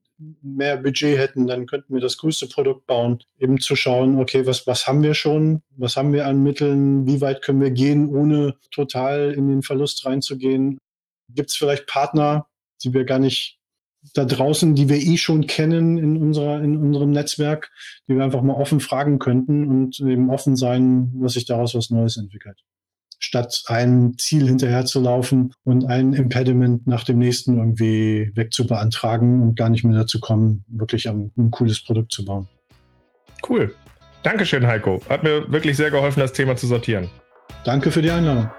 mehr 0.40 0.78
Budget 0.78 1.18
hätten, 1.18 1.46
dann 1.46 1.66
könnten 1.66 1.92
wir 1.92 2.00
das 2.00 2.16
größte 2.16 2.46
Produkt 2.46 2.86
bauen. 2.86 3.18
Eben 3.38 3.60
zu 3.60 3.76
schauen, 3.76 4.18
okay, 4.18 4.46
was, 4.46 4.66
was 4.66 4.86
haben 4.86 5.02
wir 5.02 5.12
schon? 5.12 5.62
Was 5.76 5.96
haben 5.96 6.14
wir 6.14 6.26
an 6.26 6.42
Mitteln? 6.42 7.06
Wie 7.06 7.20
weit 7.20 7.42
können 7.42 7.60
wir 7.60 7.70
gehen, 7.70 8.08
ohne 8.08 8.54
total 8.70 9.32
in 9.32 9.48
den 9.48 9.62
Verlust 9.62 10.06
reinzugehen? 10.06 10.78
Gibt 11.28 11.50
es 11.50 11.56
vielleicht 11.56 11.86
Partner, 11.86 12.46
die 12.82 12.94
wir 12.94 13.04
gar 13.04 13.18
nicht 13.18 13.58
da 14.12 14.24
draußen, 14.24 14.74
die 14.74 14.88
wir 14.88 14.96
eh 14.96 15.16
schon 15.16 15.46
kennen 15.46 15.96
in, 15.98 16.16
unserer, 16.16 16.60
in 16.62 16.76
unserem 16.76 17.10
Netzwerk, 17.10 17.70
die 18.08 18.16
wir 18.16 18.24
einfach 18.24 18.42
mal 18.42 18.54
offen 18.54 18.80
fragen 18.80 19.18
könnten 19.18 19.66
und 19.66 20.00
eben 20.00 20.30
offen 20.30 20.56
sein, 20.56 21.12
was 21.16 21.32
sich 21.32 21.46
daraus 21.46 21.74
was 21.74 21.90
Neues 21.90 22.16
entwickelt. 22.16 22.60
Statt 23.18 23.64
ein 23.68 24.16
Ziel 24.18 24.46
hinterher 24.46 24.84
zu 24.84 25.00
laufen 25.00 25.54
und 25.64 25.86
ein 25.86 26.12
Impediment 26.12 26.86
nach 26.86 27.04
dem 27.04 27.18
nächsten 27.18 27.56
irgendwie 27.56 28.30
wegzubeantragen 28.34 29.40
und 29.40 29.56
gar 29.56 29.70
nicht 29.70 29.84
mehr 29.84 29.96
dazu 29.96 30.20
kommen, 30.20 30.64
wirklich 30.68 31.08
ein, 31.08 31.32
ein 31.38 31.50
cooles 31.50 31.82
Produkt 31.82 32.12
zu 32.12 32.24
bauen. 32.24 32.48
Cool. 33.48 33.74
Dankeschön, 34.22 34.66
Heiko. 34.66 35.00
Hat 35.08 35.22
mir 35.22 35.50
wirklich 35.50 35.76
sehr 35.76 35.90
geholfen, 35.90 36.20
das 36.20 36.32
Thema 36.32 36.56
zu 36.56 36.66
sortieren. 36.66 37.08
Danke 37.64 37.90
für 37.90 38.02
die 38.02 38.10
Einladung. 38.10 38.50